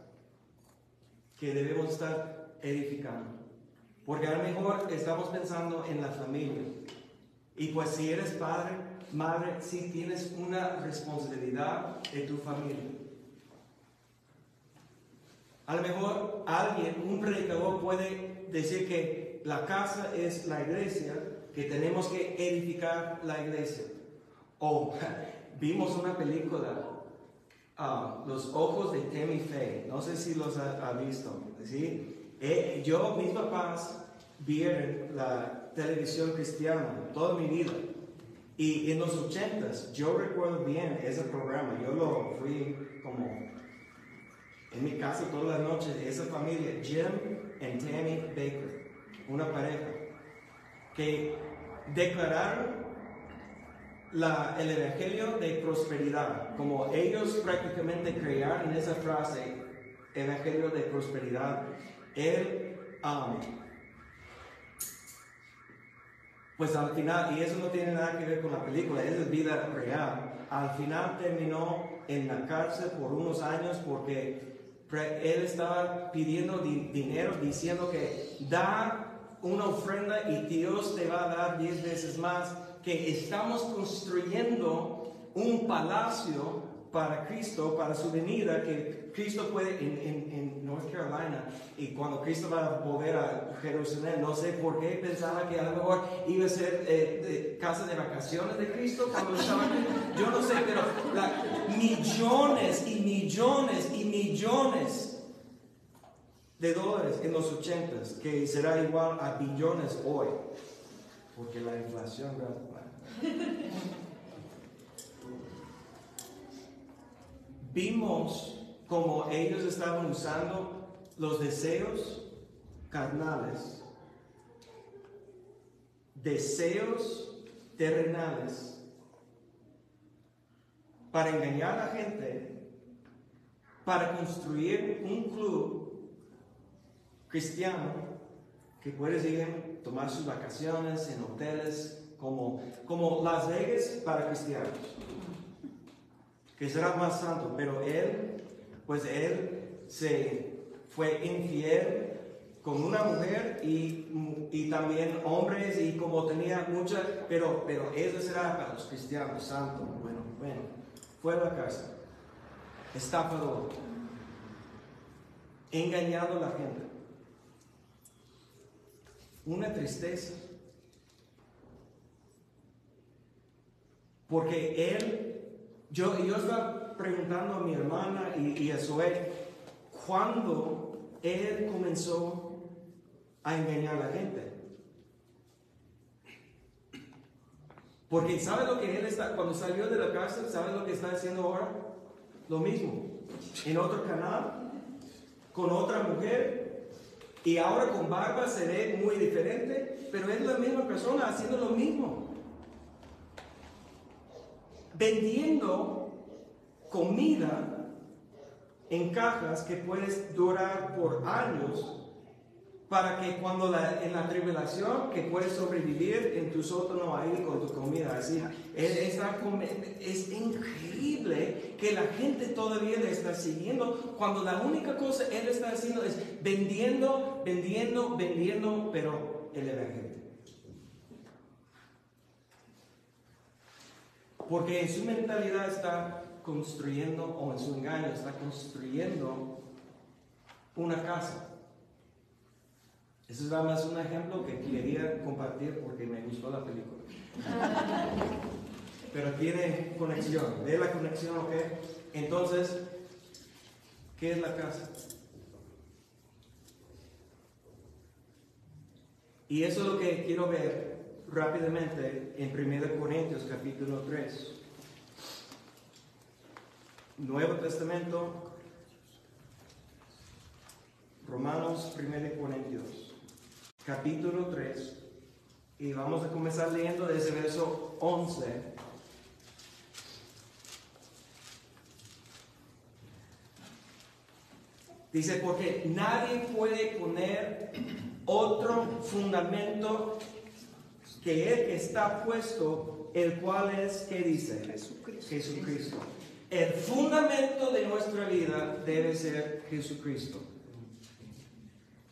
que 1.36 1.52
debemos 1.52 1.90
estar 1.92 2.54
edificando? 2.62 3.30
Porque 4.06 4.26
a 4.26 4.38
lo 4.38 4.44
mejor 4.44 4.86
estamos 4.90 5.28
pensando 5.28 5.84
en 5.84 6.00
la 6.00 6.08
familia, 6.08 6.62
y 7.58 7.68
pues 7.68 7.90
si 7.90 8.12
eres 8.12 8.30
padre, 8.30 8.76
madre, 9.12 9.56
sí 9.60 9.90
tienes 9.92 10.32
una 10.38 10.76
responsabilidad 10.76 12.00
de 12.12 12.20
tu 12.20 12.36
familia. 12.38 12.76
A 15.66 15.74
lo 15.74 15.82
mejor 15.82 16.44
alguien, 16.46 17.02
un 17.04 17.20
predicador 17.20 17.80
puede 17.80 18.46
decir 18.50 18.88
que 18.88 19.42
la 19.44 19.66
casa 19.66 20.14
es 20.16 20.46
la 20.46 20.62
iglesia, 20.62 21.14
que 21.52 21.64
tenemos 21.64 22.06
que 22.06 22.36
edificar 22.38 23.20
la 23.24 23.42
iglesia. 23.44 23.84
O 24.60 24.94
vimos 25.60 25.96
una 25.96 26.16
película, 26.16 26.84
ah, 27.76 28.24
Los 28.26 28.54
ojos 28.54 28.92
de 28.92 29.00
Tammy 29.00 29.40
Faye, 29.40 29.86
no 29.88 30.00
sé 30.00 30.16
si 30.16 30.36
los 30.36 30.56
ha, 30.58 30.92
visto, 30.92 31.30
¿sí? 31.64 32.34
Eh, 32.40 32.82
yo, 32.86 33.16
mis 33.16 33.30
papás 33.30 34.04
vieron 34.38 35.16
la 35.16 35.57
televisión 35.74 36.32
cristiana 36.32 37.10
toda 37.12 37.38
mi 37.38 37.46
vida. 37.46 37.72
Y 38.56 38.90
en 38.90 38.98
los 38.98 39.16
ochentas, 39.16 39.92
yo 39.92 40.18
recuerdo 40.18 40.64
bien 40.64 40.98
ese 41.04 41.22
programa. 41.22 41.78
Yo 41.80 41.92
lo 41.92 42.34
fui 42.40 42.76
como 43.02 43.50
en 44.72 44.84
mi 44.84 44.98
casa 44.98 45.30
todas 45.30 45.60
las 45.60 45.68
noches. 45.68 45.94
Esa 46.04 46.24
familia, 46.24 46.72
Jim 46.82 47.06
y 47.60 47.78
Tammy 47.78 48.20
Baker, 48.30 48.90
una 49.28 49.52
pareja, 49.52 49.86
que 50.96 51.36
declararon 51.94 52.88
la, 54.12 54.56
el 54.58 54.70
evangelio 54.70 55.38
de 55.38 55.54
prosperidad. 55.62 56.56
Como 56.56 56.92
ellos 56.92 57.40
prácticamente 57.44 58.14
crearon 58.14 58.72
esa 58.74 58.96
frase, 58.96 59.54
evangelio 60.14 60.70
de 60.70 60.80
prosperidad, 60.80 61.62
él 62.16 62.76
um, 63.04 63.36
pues 66.58 66.74
al 66.74 66.90
final, 66.90 67.38
y 67.38 67.42
eso 67.42 67.56
no 67.60 67.66
tiene 67.66 67.92
nada 67.92 68.18
que 68.18 68.24
ver 68.24 68.42
con 68.42 68.50
la 68.50 68.64
película, 68.64 69.02
es 69.04 69.30
vida 69.30 69.70
real, 69.72 70.46
al 70.50 70.70
final 70.70 71.16
terminó 71.18 71.84
en 72.08 72.26
la 72.26 72.44
cárcel 72.46 72.90
por 73.00 73.12
unos 73.12 73.42
años 73.42 73.76
porque 73.86 74.58
él 74.90 75.42
estaba 75.44 76.10
pidiendo 76.10 76.58
dinero 76.58 77.36
diciendo 77.40 77.88
que 77.90 78.38
da 78.40 79.36
una 79.42 79.66
ofrenda 79.66 80.28
y 80.28 80.46
Dios 80.46 80.96
te 80.96 81.06
va 81.06 81.24
a 81.24 81.36
dar 81.36 81.58
diez 81.58 81.80
veces 81.82 82.18
más, 82.18 82.56
que 82.82 83.12
estamos 83.12 83.62
construyendo 83.62 85.30
un 85.34 85.66
palacio 85.68 86.67
para 86.92 87.26
Cristo, 87.26 87.76
para 87.76 87.94
su 87.94 88.10
venida, 88.10 88.62
que 88.62 89.10
Cristo 89.14 89.48
puede 89.48 89.78
en, 89.78 89.98
en, 89.98 90.32
en, 90.32 90.66
North 90.66 90.90
Carolina, 90.92 91.44
y 91.76 91.88
cuando 91.88 92.20
Cristo 92.22 92.48
va 92.50 92.66
a 92.66 92.78
volver 92.80 93.16
a 93.16 93.56
Jerusalén, 93.60 94.20
no 94.20 94.34
sé 94.34 94.52
por 94.52 94.80
qué 94.80 95.00
pensaba 95.02 95.48
que 95.48 95.58
a 95.58 95.64
lo 95.64 95.76
mejor 95.76 96.04
iba 96.26 96.46
a 96.46 96.48
ser 96.48 96.84
eh, 96.86 97.24
de 97.26 97.58
casa 97.58 97.86
de 97.86 97.94
vacaciones 97.94 98.58
de 98.58 98.70
Cristo 98.70 99.08
cuando 99.10 99.34
estaba 99.34 99.64
aquí. 99.64 99.86
Yo 100.18 100.30
no 100.30 100.42
sé, 100.42 100.54
pero 100.66 100.82
la, 101.14 101.42
millones 101.76 102.86
y 102.86 103.00
millones 103.00 103.90
y 103.94 104.04
millones 104.04 105.18
de 106.58 106.74
dólares 106.74 107.20
en 107.22 107.32
los 107.32 107.52
ochentas, 107.52 108.12
que 108.22 108.46
será 108.46 108.82
igual 108.82 109.18
a 109.20 109.34
billones 109.34 109.98
hoy, 110.04 110.28
porque 111.36 111.60
la 111.60 111.76
inflación... 111.76 112.32
vimos 117.78 118.58
como 118.88 119.28
ellos 119.30 119.62
estaban 119.62 120.10
usando 120.10 120.88
los 121.16 121.38
deseos 121.38 122.24
carnales, 122.90 123.84
deseos 126.16 127.36
terrenales, 127.76 128.82
para 131.12 131.30
engañar 131.30 131.78
a 131.78 131.86
la 131.86 131.92
gente, 131.92 132.52
para 133.84 134.16
construir 134.16 135.00
un 135.04 135.24
club 135.30 136.10
cristiano 137.28 138.18
que 138.82 138.90
puedes 138.90 139.24
ir 139.24 139.80
tomar 139.84 140.10
sus 140.10 140.26
vacaciones 140.26 141.08
en 141.10 141.22
hoteles 141.22 142.04
como, 142.18 142.60
como 142.86 143.22
Las 143.22 143.48
Vegas 143.48 144.02
para 144.04 144.26
cristianos 144.26 144.76
que 146.58 146.68
será 146.68 146.94
más 146.96 147.20
santo, 147.20 147.54
pero 147.56 147.82
él, 147.82 148.42
pues 148.86 149.04
él 149.04 149.84
se 149.86 150.58
fue 150.88 151.24
infiel 151.24 152.18
con 152.62 152.82
una 152.82 153.04
mujer 153.04 153.60
y, 153.62 154.48
y, 154.50 154.68
también 154.68 155.20
hombres 155.24 155.80
y 155.80 155.96
como 155.96 156.26
tenía 156.26 156.66
muchas, 156.68 157.02
pero, 157.28 157.64
pero 157.66 157.92
eso 157.92 158.20
será 158.20 158.56
para 158.56 158.74
los 158.74 158.84
cristianos, 158.86 159.42
santo, 159.42 159.84
bueno, 160.02 160.18
bueno, 160.38 160.60
fue 161.22 161.34
a 161.34 161.44
la 161.44 161.56
casa, 161.56 161.94
estafador, 162.94 163.70
engañado 165.70 166.36
a 166.38 166.40
la 166.40 166.50
gente. 166.50 166.82
Una 169.46 169.72
tristeza. 169.72 170.34
Porque 174.28 174.94
él 174.94 175.28
yo, 175.90 176.18
yo 176.24 176.36
estaba 176.36 176.96
preguntando 176.96 177.54
a 177.54 177.60
mi 177.60 177.74
hermana 177.74 178.34
y, 178.36 178.70
a 178.70 178.78
Zoe, 178.78 179.32
¿cuándo 180.06 180.98
él 181.22 181.68
comenzó 181.72 182.62
a 183.42 183.56
engañar 183.56 183.96
a 183.96 184.06
la 184.06 184.12
gente? 184.12 184.52
Porque 188.08 188.40
¿sabe 188.40 188.66
lo 188.66 188.80
que 188.80 188.98
él 188.98 189.06
está, 189.06 189.36
cuando 189.36 189.54
salió 189.54 189.88
de 189.88 189.98
la 189.98 190.12
cárcel, 190.12 190.46
¿sabe 190.50 190.72
lo 190.72 190.84
que 190.84 190.92
está 190.92 191.10
haciendo 191.10 191.42
ahora? 191.42 191.68
Lo 192.48 192.58
mismo. 192.58 193.06
En 193.66 193.76
otro 193.76 194.04
canal, 194.04 194.72
con 195.52 195.70
otra 195.70 196.02
mujer, 196.02 196.90
y 197.44 197.58
ahora 197.58 197.90
con 197.90 198.08
barba 198.08 198.46
se 198.46 198.66
ve 198.66 199.00
muy 199.02 199.16
diferente, 199.16 200.08
pero 200.10 200.30
es 200.30 200.40
la 200.40 200.58
misma 200.58 200.86
persona 200.86 201.28
haciendo 201.28 201.58
lo 201.58 201.70
mismo 201.70 202.28
vendiendo 204.98 205.98
comida 206.90 207.94
en 208.90 209.10
cajas 209.10 209.62
que 209.62 209.76
puedes 209.76 210.34
durar 210.34 210.96
por 210.96 211.22
años 211.26 211.98
para 212.88 213.20
que 213.20 213.36
cuando 213.36 213.66
en 213.66 214.12
la 214.14 214.28
tribulación 214.28 215.10
que 215.12 215.22
puedes 215.22 215.52
sobrevivir 215.52 216.32
en 216.36 216.50
tu 216.50 216.62
sótano 216.62 217.14
ahí 217.16 217.44
con 217.46 217.60
tu 217.60 217.72
comida. 217.74 218.16
Así 218.18 218.42
es, 218.74 219.20
es 220.00 220.32
increíble 220.32 221.74
que 221.78 221.92
la 221.92 222.04
gente 222.18 222.46
todavía 222.46 222.98
le 222.98 223.10
está 223.10 223.34
siguiendo 223.34 224.14
cuando 224.16 224.42
la 224.42 224.62
única 224.62 224.96
cosa 224.96 225.24
él 225.30 225.48
está 225.48 225.70
haciendo 225.70 226.02
es 226.02 226.16
vendiendo 226.42 227.42
vendiendo 227.44 228.16
vendiendo 228.16 228.90
pero 228.92 229.50
el 229.54 229.68
evangelio 229.68 230.07
Porque 234.48 234.80
en 234.80 234.88
su 234.88 235.04
mentalidad 235.04 235.68
está 235.68 236.24
construyendo, 236.42 237.24
o 237.24 237.52
en 237.52 237.58
su 237.58 237.74
engaño 237.74 238.06
está 238.06 238.32
construyendo 238.32 239.60
una 240.74 241.02
casa. 241.02 241.48
Ese 243.28 243.44
es 243.44 243.50
nada 243.50 243.64
más 243.64 243.84
un 243.84 243.98
ejemplo 243.98 244.46
que 244.46 244.58
quería 244.60 245.22
compartir 245.22 245.80
porque 245.80 246.06
me 246.06 246.22
gustó 246.22 246.50
la 246.50 246.64
película. 246.64 247.02
Pero 249.12 249.32
tiene 249.32 249.94
conexión. 249.98 250.64
¿Ve 250.64 250.78
la 250.78 250.92
conexión 250.92 251.36
ok? 251.36 251.52
Entonces, 252.14 252.84
¿qué 254.18 254.32
es 254.32 254.38
la 254.38 254.56
casa? 254.56 254.88
Y 259.48 259.62
eso 259.64 259.80
es 259.80 259.86
lo 259.86 259.98
que 259.98 260.24
quiero 260.24 260.48
ver 260.48 260.97
rápidamente 261.32 262.34
en 262.38 262.50
1 262.50 262.98
Corintios 262.98 263.42
capítulo 263.48 264.00
3. 264.02 264.54
Nuevo 267.18 267.54
Testamento, 267.54 268.52
Romanos 271.26 271.94
1 271.98 272.40
Corintios, 272.40 273.14
capítulo 273.84 274.46
3. 274.46 274.94
Y 275.80 275.92
vamos 275.92 276.24
a 276.24 276.30
comenzar 276.30 276.72
leyendo 276.72 277.06
desde 277.06 277.32
verso 277.32 277.96
11. 278.00 278.78
Dice, 285.12 285.36
porque 285.36 285.84
nadie 285.86 286.40
puede 286.54 286.98
poner 286.98 287.72
otro 288.26 289.00
fundamento 289.02 290.18
que 291.22 291.52
Él 291.52 291.70
está 291.70 292.24
puesto, 292.24 293.10
el 293.14 293.34
cual 293.40 293.78
es, 293.78 294.06
¿qué 294.08 294.20
dice? 294.20 294.62
Jesucristo. 294.64 295.26
Jesucristo. 295.28 295.96
El 296.50 296.72
fundamento 296.72 297.70
de 297.70 297.86
nuestra 297.86 298.28
vida 298.28 298.82
debe 298.86 299.14
ser 299.14 299.64
Jesucristo. 299.70 300.40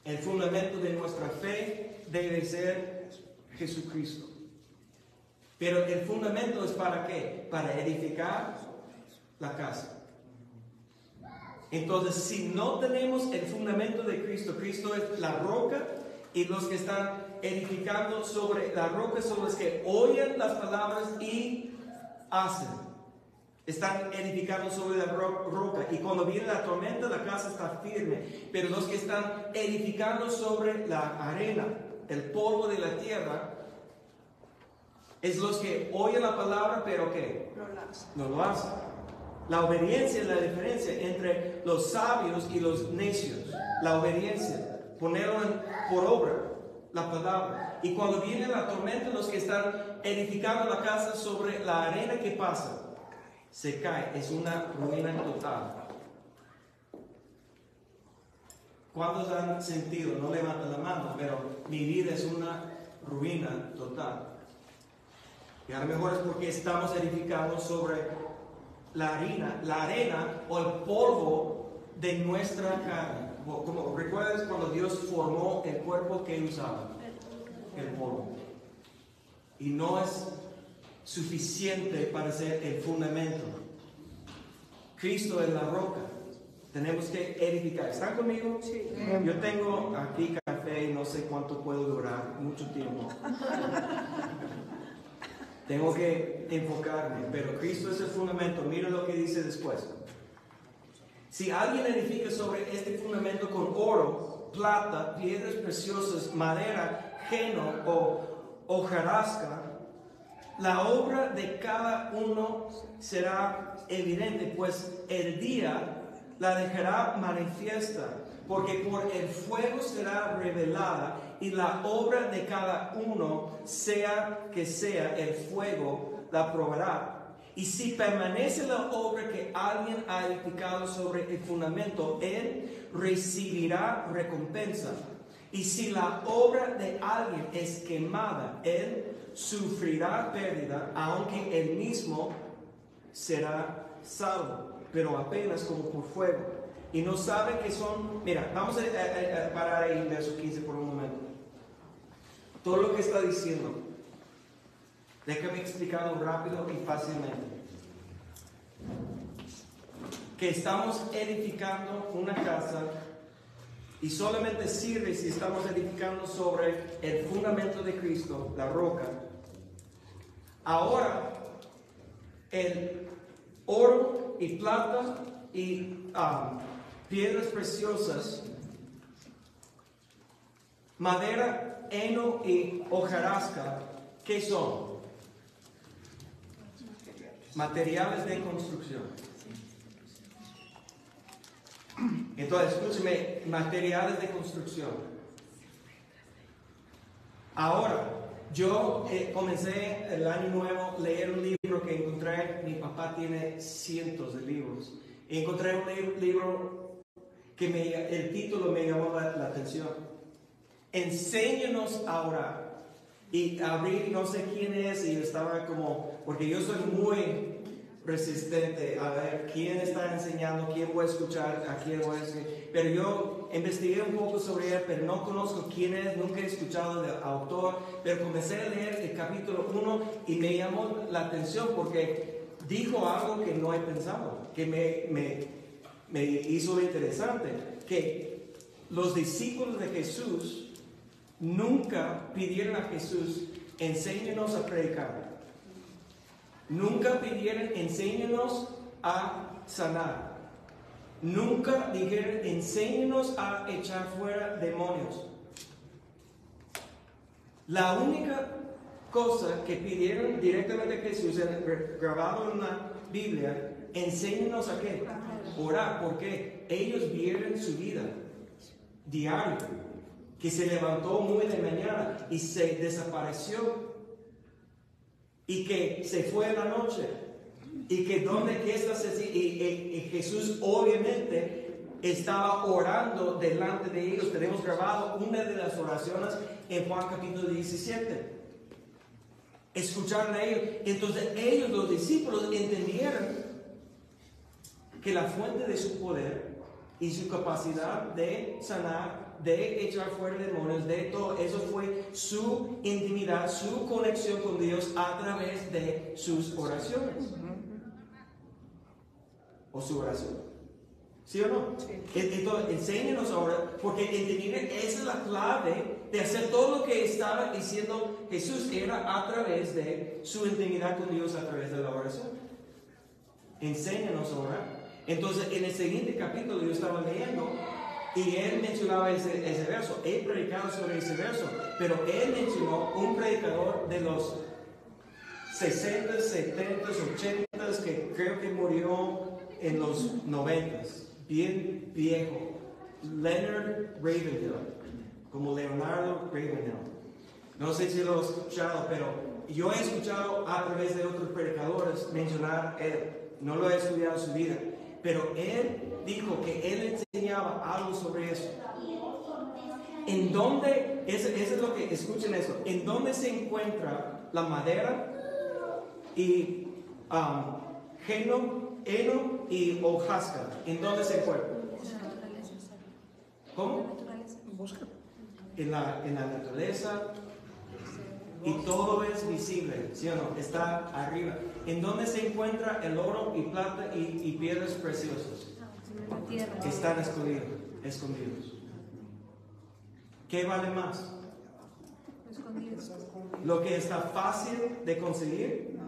El 0.04 0.18
fundamento 0.18 0.78
de 0.78 0.92
nuestra 0.92 1.28
fe 1.28 1.96
debe 2.10 2.44
ser 2.44 3.08
Jesucristo. 3.56 4.26
Pero 5.58 5.84
el 5.86 6.00
fundamento 6.00 6.64
es 6.64 6.72
para 6.72 7.06
qué? 7.06 7.48
Para 7.50 7.80
edificar 7.80 8.60
la 9.40 9.56
casa. 9.56 9.96
Entonces, 11.70 12.14
si 12.22 12.48
no 12.48 12.78
tenemos 12.78 13.32
el 13.32 13.42
fundamento 13.42 14.02
de 14.02 14.22
Cristo, 14.22 14.56
Cristo 14.56 14.94
es 14.94 15.18
la 15.18 15.38
roca 15.38 15.86
y 16.32 16.44
los 16.44 16.64
que 16.66 16.76
están 16.76 17.25
edificando 17.46 18.24
sobre 18.24 18.74
la 18.74 18.88
roca 18.88 19.22
son 19.22 19.44
los 19.44 19.54
que 19.54 19.82
oyen 19.86 20.38
las 20.38 20.52
palabras 20.52 21.20
y 21.20 21.70
hacen. 22.30 22.68
Están 23.66 24.12
edificando 24.12 24.70
sobre 24.70 24.98
la 24.98 25.06
roca 25.06 25.86
y 25.90 25.96
cuando 25.96 26.24
viene 26.24 26.46
la 26.46 26.62
tormenta 26.62 27.08
la 27.08 27.24
casa 27.24 27.48
está 27.48 27.80
firme. 27.82 28.48
Pero 28.52 28.68
los 28.68 28.84
que 28.84 28.96
están 28.96 29.46
edificando 29.54 30.30
sobre 30.30 30.86
la 30.86 31.18
arena, 31.18 31.66
el 32.08 32.30
polvo 32.30 32.68
de 32.68 32.78
la 32.78 32.96
tierra, 32.98 33.50
es 35.20 35.38
los 35.38 35.58
que 35.58 35.90
oyen 35.92 36.22
la 36.22 36.36
palabra 36.36 36.82
pero 36.84 37.12
que 37.12 37.50
no 38.14 38.28
lo 38.28 38.42
hacen. 38.42 38.70
La 39.48 39.64
obediencia 39.64 40.22
es 40.22 40.26
la 40.26 40.36
diferencia 40.36 40.92
entre 41.00 41.62
los 41.64 41.92
sabios 41.92 42.48
y 42.52 42.60
los 42.60 42.90
necios. 42.92 43.38
La 43.82 44.00
obediencia, 44.00 44.96
ponerlo 44.98 45.40
por 45.90 46.04
obra 46.04 46.55
la 46.96 47.10
palabra. 47.10 47.78
Y 47.82 47.94
cuando 47.94 48.22
viene 48.22 48.48
la 48.48 48.66
tormenta, 48.66 49.10
los 49.10 49.26
que 49.26 49.36
están 49.36 50.00
edificando 50.02 50.70
la 50.70 50.80
casa 50.80 51.14
sobre 51.14 51.64
la 51.64 51.84
arena 51.84 52.18
que 52.18 52.32
pasa, 52.32 52.82
se 53.50 53.80
cae. 53.80 54.18
Es 54.18 54.30
una 54.30 54.72
ruina 54.78 55.14
total. 55.22 55.74
¿Cuántos 58.94 59.30
han 59.30 59.62
sentido? 59.62 60.18
No 60.18 60.34
levanten 60.34 60.72
la 60.72 60.78
mano, 60.78 61.14
pero 61.18 61.38
mi 61.68 61.84
vida 61.84 62.14
es 62.14 62.24
una 62.24 62.64
ruina 63.06 63.50
total. 63.76 64.28
Y 65.68 65.72
a 65.72 65.80
lo 65.80 65.86
mejor 65.86 66.14
es 66.14 66.18
porque 66.20 66.48
estamos 66.48 66.96
edificando 66.96 67.60
sobre 67.60 67.96
la 68.94 69.16
arena, 69.16 69.60
la 69.64 69.82
arena 69.82 70.42
o 70.48 70.58
el 70.58 70.66
polvo 70.84 71.82
de 71.96 72.20
nuestra 72.20 72.80
carne. 72.80 73.25
Como 73.46 73.96
recuerdas 73.96 74.42
cuando 74.42 74.70
Dios 74.70 74.98
formó 75.08 75.62
el 75.64 75.76
cuerpo 75.78 76.24
que 76.24 76.42
usaba? 76.42 76.96
el 77.76 77.88
polvo. 77.88 78.36
Y 79.58 79.70
no 79.70 80.02
es 80.02 80.28
suficiente 81.04 82.06
para 82.06 82.32
ser 82.32 82.62
el 82.62 82.80
fundamento. 82.80 83.44
Cristo 84.96 85.42
es 85.42 85.50
la 85.50 85.60
roca. 85.60 86.00
Tenemos 86.72 87.06
que 87.06 87.36
edificar. 87.40 87.88
¿Están 87.88 88.16
conmigo? 88.16 88.58
Sí. 88.62 88.88
Yo 89.24 89.38
tengo 89.40 89.94
aquí 89.96 90.36
café 90.44 90.90
y 90.90 90.92
no 90.92 91.04
sé 91.04 91.22
cuánto 91.22 91.62
puedo 91.62 91.84
durar, 91.84 92.34
mucho 92.40 92.70
tiempo. 92.70 93.08
Tengo 95.68 95.92
que 95.94 96.46
enfocarme, 96.48 97.26
pero 97.32 97.58
Cristo 97.58 97.90
es 97.90 98.00
el 98.00 98.06
fundamento. 98.06 98.62
Mira 98.62 98.88
lo 98.88 99.04
que 99.04 99.14
dice 99.14 99.42
después. 99.42 99.88
Si 101.36 101.50
alguien 101.50 101.84
edifica 101.84 102.30
sobre 102.30 102.62
este 102.74 102.96
fundamento 102.96 103.50
con 103.50 103.74
oro, 103.76 104.50
plata, 104.54 105.14
piedras 105.16 105.52
preciosas, 105.56 106.34
madera, 106.34 107.12
geno 107.28 107.74
o 107.84 108.64
hojarasca, 108.66 109.60
la 110.58 110.88
obra 110.88 111.28
de 111.28 111.58
cada 111.58 112.10
uno 112.14 112.68
será 112.98 113.76
evidente, 113.88 114.54
pues 114.56 114.90
el 115.10 115.38
día 115.38 116.04
la 116.38 116.56
dejará 116.56 117.18
manifiesta, 117.18 118.14
porque 118.48 118.88
por 118.90 119.02
el 119.14 119.28
fuego 119.28 119.82
será 119.82 120.38
revelada 120.38 121.20
y 121.38 121.50
la 121.50 121.82
obra 121.84 122.28
de 122.28 122.46
cada 122.46 122.94
uno, 122.94 123.58
sea 123.66 124.48
que 124.54 124.64
sea 124.64 125.14
el 125.18 125.34
fuego, 125.34 126.18
la 126.32 126.50
probará. 126.50 127.15
Y 127.56 127.64
si 127.64 127.92
permanece 127.92 128.66
la 128.66 128.90
obra 128.92 129.28
que 129.30 129.50
alguien 129.54 130.04
ha 130.08 130.26
edificado 130.26 130.86
sobre 130.86 131.22
el 131.34 131.38
fundamento, 131.40 132.18
él 132.22 132.86
recibirá 132.92 134.06
recompensa. 134.12 134.92
Y 135.52 135.64
si 135.64 135.90
la 135.90 136.22
obra 136.26 136.74
de 136.74 136.98
alguien 137.00 137.48
es 137.54 137.78
quemada, 137.80 138.60
él 138.62 139.04
sufrirá 139.32 140.30
pérdida, 140.32 140.92
aunque 140.94 141.58
él 141.60 141.76
mismo 141.76 142.30
será 143.12 143.86
salvo, 144.02 144.72
pero 144.92 145.16
apenas 145.16 145.62
como 145.62 145.84
por 145.90 146.04
fuego. 146.04 146.38
Y 146.92 147.00
no 147.02 147.16
sabe 147.16 147.58
que 147.60 147.70
son, 147.72 148.22
mira, 148.24 148.50
vamos 148.54 148.76
a, 148.76 148.80
a- 148.80 149.46
a 149.46 149.50
parar 149.54 149.84
ahí 149.84 149.98
en 149.98 150.10
verso 150.10 150.36
15 150.36 150.60
por 150.60 150.74
un 150.76 150.86
momento. 150.88 151.16
Todo 152.62 152.76
lo 152.78 152.94
que 152.94 153.00
está 153.00 153.20
diciendo, 153.22 153.72
déjame 155.26 155.60
explicarlo 155.60 156.22
rápido 156.24 156.66
y 156.70 156.84
fácilmente. 156.86 157.56
Que 160.38 160.50
estamos 160.50 161.02
edificando 161.12 162.10
una 162.14 162.34
casa 162.34 162.82
y 164.00 164.10
solamente 164.10 164.68
sirve 164.68 165.14
si 165.14 165.28
estamos 165.28 165.66
edificando 165.66 166.26
sobre 166.26 166.98
el 167.02 167.24
fundamento 167.26 167.82
de 167.82 167.96
Cristo, 167.96 168.54
la 168.56 168.68
roca. 168.68 169.08
Ahora, 170.64 171.32
el 172.50 173.08
oro 173.66 174.36
y 174.38 174.56
plata 174.56 175.24
y 175.52 176.10
ah, 176.14 176.58
piedras 177.08 177.46
preciosas, 177.46 178.44
madera, 180.98 181.88
heno 181.90 182.42
y 182.44 182.84
hojarasca, 182.90 183.80
¿qué 184.24 184.40
son? 184.40 184.85
Materiales 187.56 188.26
de 188.26 188.40
construcción. 188.42 189.02
Entonces, 192.36 192.74
escúcheme, 192.74 193.40
materiales 193.46 194.20
de 194.20 194.28
construcción. 194.28 194.90
Ahora, 197.54 198.10
yo 198.52 199.06
eh, 199.10 199.30
comencé 199.32 200.06
el 200.14 200.26
año 200.28 200.50
nuevo 200.50 200.94
a 200.98 201.00
leer 201.00 201.30
un 201.30 201.42
libro 201.42 201.82
que 201.82 201.96
encontré, 201.96 202.62
mi 202.66 202.74
papá 202.74 203.14
tiene 203.16 203.58
cientos 203.58 204.34
de 204.34 204.42
libros, 204.42 204.92
encontré 205.30 205.76
un 205.76 205.86
li- 205.86 206.20
libro 206.26 207.00
que 207.56 207.68
me, 207.70 207.94
el 208.14 208.32
título 208.34 208.72
me 208.72 208.86
llamó 208.86 209.14
la, 209.18 209.34
la 209.34 209.46
atención. 209.46 209.88
Enséñanos 210.92 212.02
a 212.06 212.28
orar. 212.28 212.66
Y 213.32 213.58
abrí, 213.60 214.08
no 214.12 214.24
sé 214.26 214.44
quién 214.54 214.72
es, 214.74 215.04
y 215.04 215.16
estaba 215.16 215.66
como, 215.66 216.20
porque 216.24 216.48
yo 216.48 216.60
soy 216.60 216.78
muy 216.92 217.45
resistente 218.06 218.98
a 219.00 219.10
ver 219.10 219.50
quién 219.52 219.78
está 219.78 220.14
enseñando, 220.14 220.72
quién 220.72 220.90
voy 220.94 221.04
a 221.04 221.08
escuchar, 221.08 221.66
a 221.68 221.76
quién 221.76 222.00
voy 222.00 222.16
a 222.16 222.22
escuchar. 222.22 222.46
Pero 222.72 222.90
yo 222.90 223.48
investigué 223.52 224.02
un 224.02 224.14
poco 224.14 224.38
sobre 224.38 224.72
él, 224.72 224.82
pero 224.86 225.04
no 225.04 225.24
conozco 225.24 225.68
quién 225.74 225.94
es, 225.94 226.16
nunca 226.16 226.40
he 226.40 226.46
escuchado 226.46 227.02
del 227.02 227.16
autor, 227.22 227.80
pero 228.04 228.22
comencé 228.22 228.60
a 228.60 228.68
leer 228.68 229.00
el 229.02 229.16
capítulo 229.16 229.66
1 229.72 230.00
y 230.28 230.36
me 230.36 230.56
llamó 230.56 231.06
la 231.10 231.26
atención 231.26 231.70
porque 231.74 232.44
dijo 232.68 233.08
algo 233.08 233.44
que 233.44 233.52
no 233.54 233.74
he 233.74 233.78
pensado, 233.80 234.48
que 234.54 234.66
me, 234.66 235.06
me, 235.10 235.48
me 236.10 236.24
hizo 236.24 236.80
interesante, 236.80 237.50
que 237.86 238.54
los 238.90 239.14
discípulos 239.14 239.80
de 239.80 239.88
Jesús 239.88 240.70
nunca 241.40 242.32
pidieron 242.34 242.76
a 242.76 242.82
Jesús, 242.82 243.48
enséñanos 243.78 244.54
a 244.54 244.64
predicar. 244.64 245.25
Nunca 246.68 247.20
pidieron, 247.20 247.70
enséñanos 247.74 248.68
a 249.02 249.62
sanar. 249.66 250.36
Nunca 251.22 251.90
dijeron, 251.92 252.44
enséñanos 252.44 253.34
a 253.38 253.66
echar 253.70 254.08
fuera 254.18 254.56
demonios. 254.56 255.26
La 257.68 257.98
única 257.98 258.48
cosa 259.10 259.64
que 259.64 259.76
pidieron 259.76 260.40
directamente 260.40 260.98
a 260.98 261.00
Jesús, 261.02 261.40
grabado 262.00 262.52
en 262.52 262.60
la 262.60 262.92
Biblia, 263.12 263.76
enséñanos 263.94 264.68
a 264.68 264.80
qué? 264.80 265.04
Orar, 265.58 266.02
porque 266.02 266.66
ellos 266.68 267.12
vieron 267.12 267.58
su 267.58 267.76
vida 267.76 268.02
diario, 269.06 269.56
que 270.38 270.50
se 270.50 270.66
levantó 270.66 271.20
muy 271.20 271.46
de 271.46 271.58
mañana 271.58 272.26
y 272.28 272.38
se 272.38 272.76
desapareció 272.76 273.95
y 275.46 275.64
que 275.64 276.02
se 276.04 276.24
fue 276.24 276.48
en 276.48 276.56
la 276.56 276.64
noche 276.66 277.08
y 277.88 278.04
que 278.04 278.20
donde 278.20 278.60
que 278.62 278.74
está 278.74 278.94
y, 279.22 279.38
y- 279.38 279.96
y 279.96 280.00
Jesús 280.10 280.58
obviamente 280.60 281.80
estaba 282.02 282.64
orando 282.64 283.34
delante 283.34 283.90
de 283.90 284.14
ellos. 284.14 284.32
Tenemos 284.32 284.62
grabado 284.64 285.24
una 285.24 285.44
de 285.44 285.56
las 285.56 285.76
oraciones 285.78 286.34
en 286.68 286.88
Juan 286.88 287.08
capítulo 287.08 287.48
17. 287.48 288.36
Escucharon 289.74 290.34
a 290.34 290.42
ellos. 290.42 290.60
Entonces 290.84 291.28
ellos, 291.36 291.70
los 291.70 291.90
discípulos, 291.90 292.44
entendieron 292.52 293.44
que 295.02 295.12
la 295.14 295.24
fuente 295.24 295.66
de 295.66 295.76
su 295.76 296.00
poder 296.00 296.56
y 296.98 297.12
su 297.12 297.28
capacidad 297.28 298.02
de 298.14 298.58
sanar, 298.62 299.25
de 299.42 299.84
echar 299.88 300.10
fuera 300.10 300.36
demonios, 300.36 300.86
de 300.86 301.04
todo 301.04 301.36
eso 301.38 301.58
fue 301.72 302.04
su 302.12 302.78
intimidad, 302.82 303.50
su 303.50 303.86
conexión 303.86 304.40
con 304.42 304.58
Dios 304.58 304.92
a 304.96 305.18
través 305.18 305.72
de 305.72 306.14
sus 306.16 306.56
oraciones. 306.56 307.34
O 309.72 309.80
su 309.80 309.98
oración. 309.98 310.46
¿Sí 311.24 311.40
o 311.42 311.48
no? 311.48 311.74
Sí. 311.78 311.88
Entonces, 312.14 312.70
enséñanos 312.70 313.30
ahora, 313.30 313.76
porque 313.82 314.04
entendieron, 314.04 314.64
esa 314.66 314.98
es 314.98 315.04
la 315.04 315.24
clave 315.24 315.96
de 316.12 316.20
hacer 316.20 316.48
todo 316.50 316.78
lo 316.78 316.84
que 316.84 317.04
estaba 317.04 317.52
diciendo 317.52 318.26
Jesús, 318.30 318.70
era 318.72 319.18
a 319.18 319.26
través 319.26 319.74
de 319.74 320.20
su 320.22 320.46
intimidad 320.46 320.98
con 320.98 321.14
Dios, 321.14 321.34
a 321.34 321.46
través 321.46 321.72
de 321.72 321.78
la 321.78 321.90
oración. 321.90 322.28
Enséñanos 323.60 324.32
a 324.32 324.38
orar. 324.38 324.86
Entonces, 325.06 325.48
en 325.52 325.64
el 325.64 325.72
siguiente 325.72 326.16
capítulo 326.16 326.62
yo 326.62 326.72
estaba 326.72 327.00
leyendo 327.00 327.50
y 328.16 328.36
él 328.36 328.60
mencionaba 328.62 329.10
ese, 329.10 329.66
verso. 329.68 330.00
He 330.04 330.24
predicado 330.24 330.70
sobre 330.70 330.98
ese 330.98 331.14
verso, 331.16 331.48
pero 331.78 331.94
él 332.06 332.34
mencionó 332.34 332.92
un 332.94 333.14
predicador 333.16 333.86
de 333.88 334.00
los 334.00 334.36
60, 335.52 336.20
70, 336.20 336.88
80 337.14 337.46
que 337.84 338.12
creo 338.16 338.40
que 338.40 338.48
murió 338.50 339.38
en 339.60 339.78
los 339.78 340.24
90, 340.24 340.82
bien 341.28 341.92
viejo. 341.94 342.52
Leonard 343.02 343.96
Ravenhill, 344.02 344.54
como 345.30 345.54
Leonardo 345.54 346.28
Ravenhill. 346.32 346.72
No 347.58 347.72
sé 347.72 347.90
si 347.90 348.02
lo 348.02 348.20
he 348.20 348.24
escuchado, 348.24 348.86
pero 348.88 349.06
yo 349.48 349.72
he 349.72 349.80
escuchado 349.80 350.48
a 350.48 350.64
través 350.64 350.96
de 350.96 351.04
otros 351.04 351.30
predicadores 351.30 352.12
mencionar 352.12 352.76
él. 352.80 353.10
No 353.40 353.56
lo 353.56 353.70
he 353.70 353.76
estudiado 353.76 354.18
su 354.18 354.32
vida, 354.32 354.56
pero 355.06 355.32
él 355.36 356.00
dijo 356.04 356.40
que 356.44 356.72
él 356.72 356.98
enseñaba 357.14 357.62
algo 357.76 357.94
sobre 357.94 358.32
eso. 358.32 358.50
¿En 360.08 360.32
dónde, 360.32 361.04
eso, 361.06 361.28
eso 361.28 361.54
es 361.54 361.62
lo 361.62 361.76
que, 361.76 361.94
escuchen 361.94 362.34
eso, 362.34 362.60
en 362.64 362.84
dónde 362.84 363.14
se 363.14 363.44
encuentra 363.44 364.28
la 364.32 364.42
madera 364.42 365.14
y 366.16 366.66
um, 367.12 367.54
geno, 368.04 368.80
heno 368.84 369.46
y 369.48 369.80
hojarasca? 369.80 370.48
¿En 370.66 370.80
dónde 370.80 371.04
se 371.04 371.20
encuentra? 371.20 371.50
¿Cómo? 373.54 373.96
En 375.56 375.70
la, 375.70 376.02
en 376.04 376.14
la 376.16 376.26
naturaleza, 376.26 377.12
y 378.44 378.52
todo 378.64 379.02
es 379.04 379.28
visible, 379.28 379.90
¿sí 379.92 380.08
o 380.08 380.16
no? 380.16 380.36
Está 380.38 380.88
arriba. 380.94 381.36
¿En 381.66 381.80
dónde 381.82 382.06
se 382.06 382.28
encuentra 382.28 382.80
el 382.82 382.98
oro 382.98 383.32
y 383.36 383.42
plata 383.42 383.92
y, 383.94 384.20
y 384.24 384.36
piedras 384.38 384.72
preciosas? 384.72 385.52
Están 386.64 386.98
escondidos, 387.00 387.44
escondidos. 387.82 388.52
¿Qué 390.28 390.44
vale 390.44 390.70
más? 390.70 391.12
Escondidos. 392.30 392.90
Lo 393.44 393.62
que 393.62 393.76
está 393.76 393.98
fácil 393.98 394.78
de 394.84 394.98
conseguir. 394.98 395.78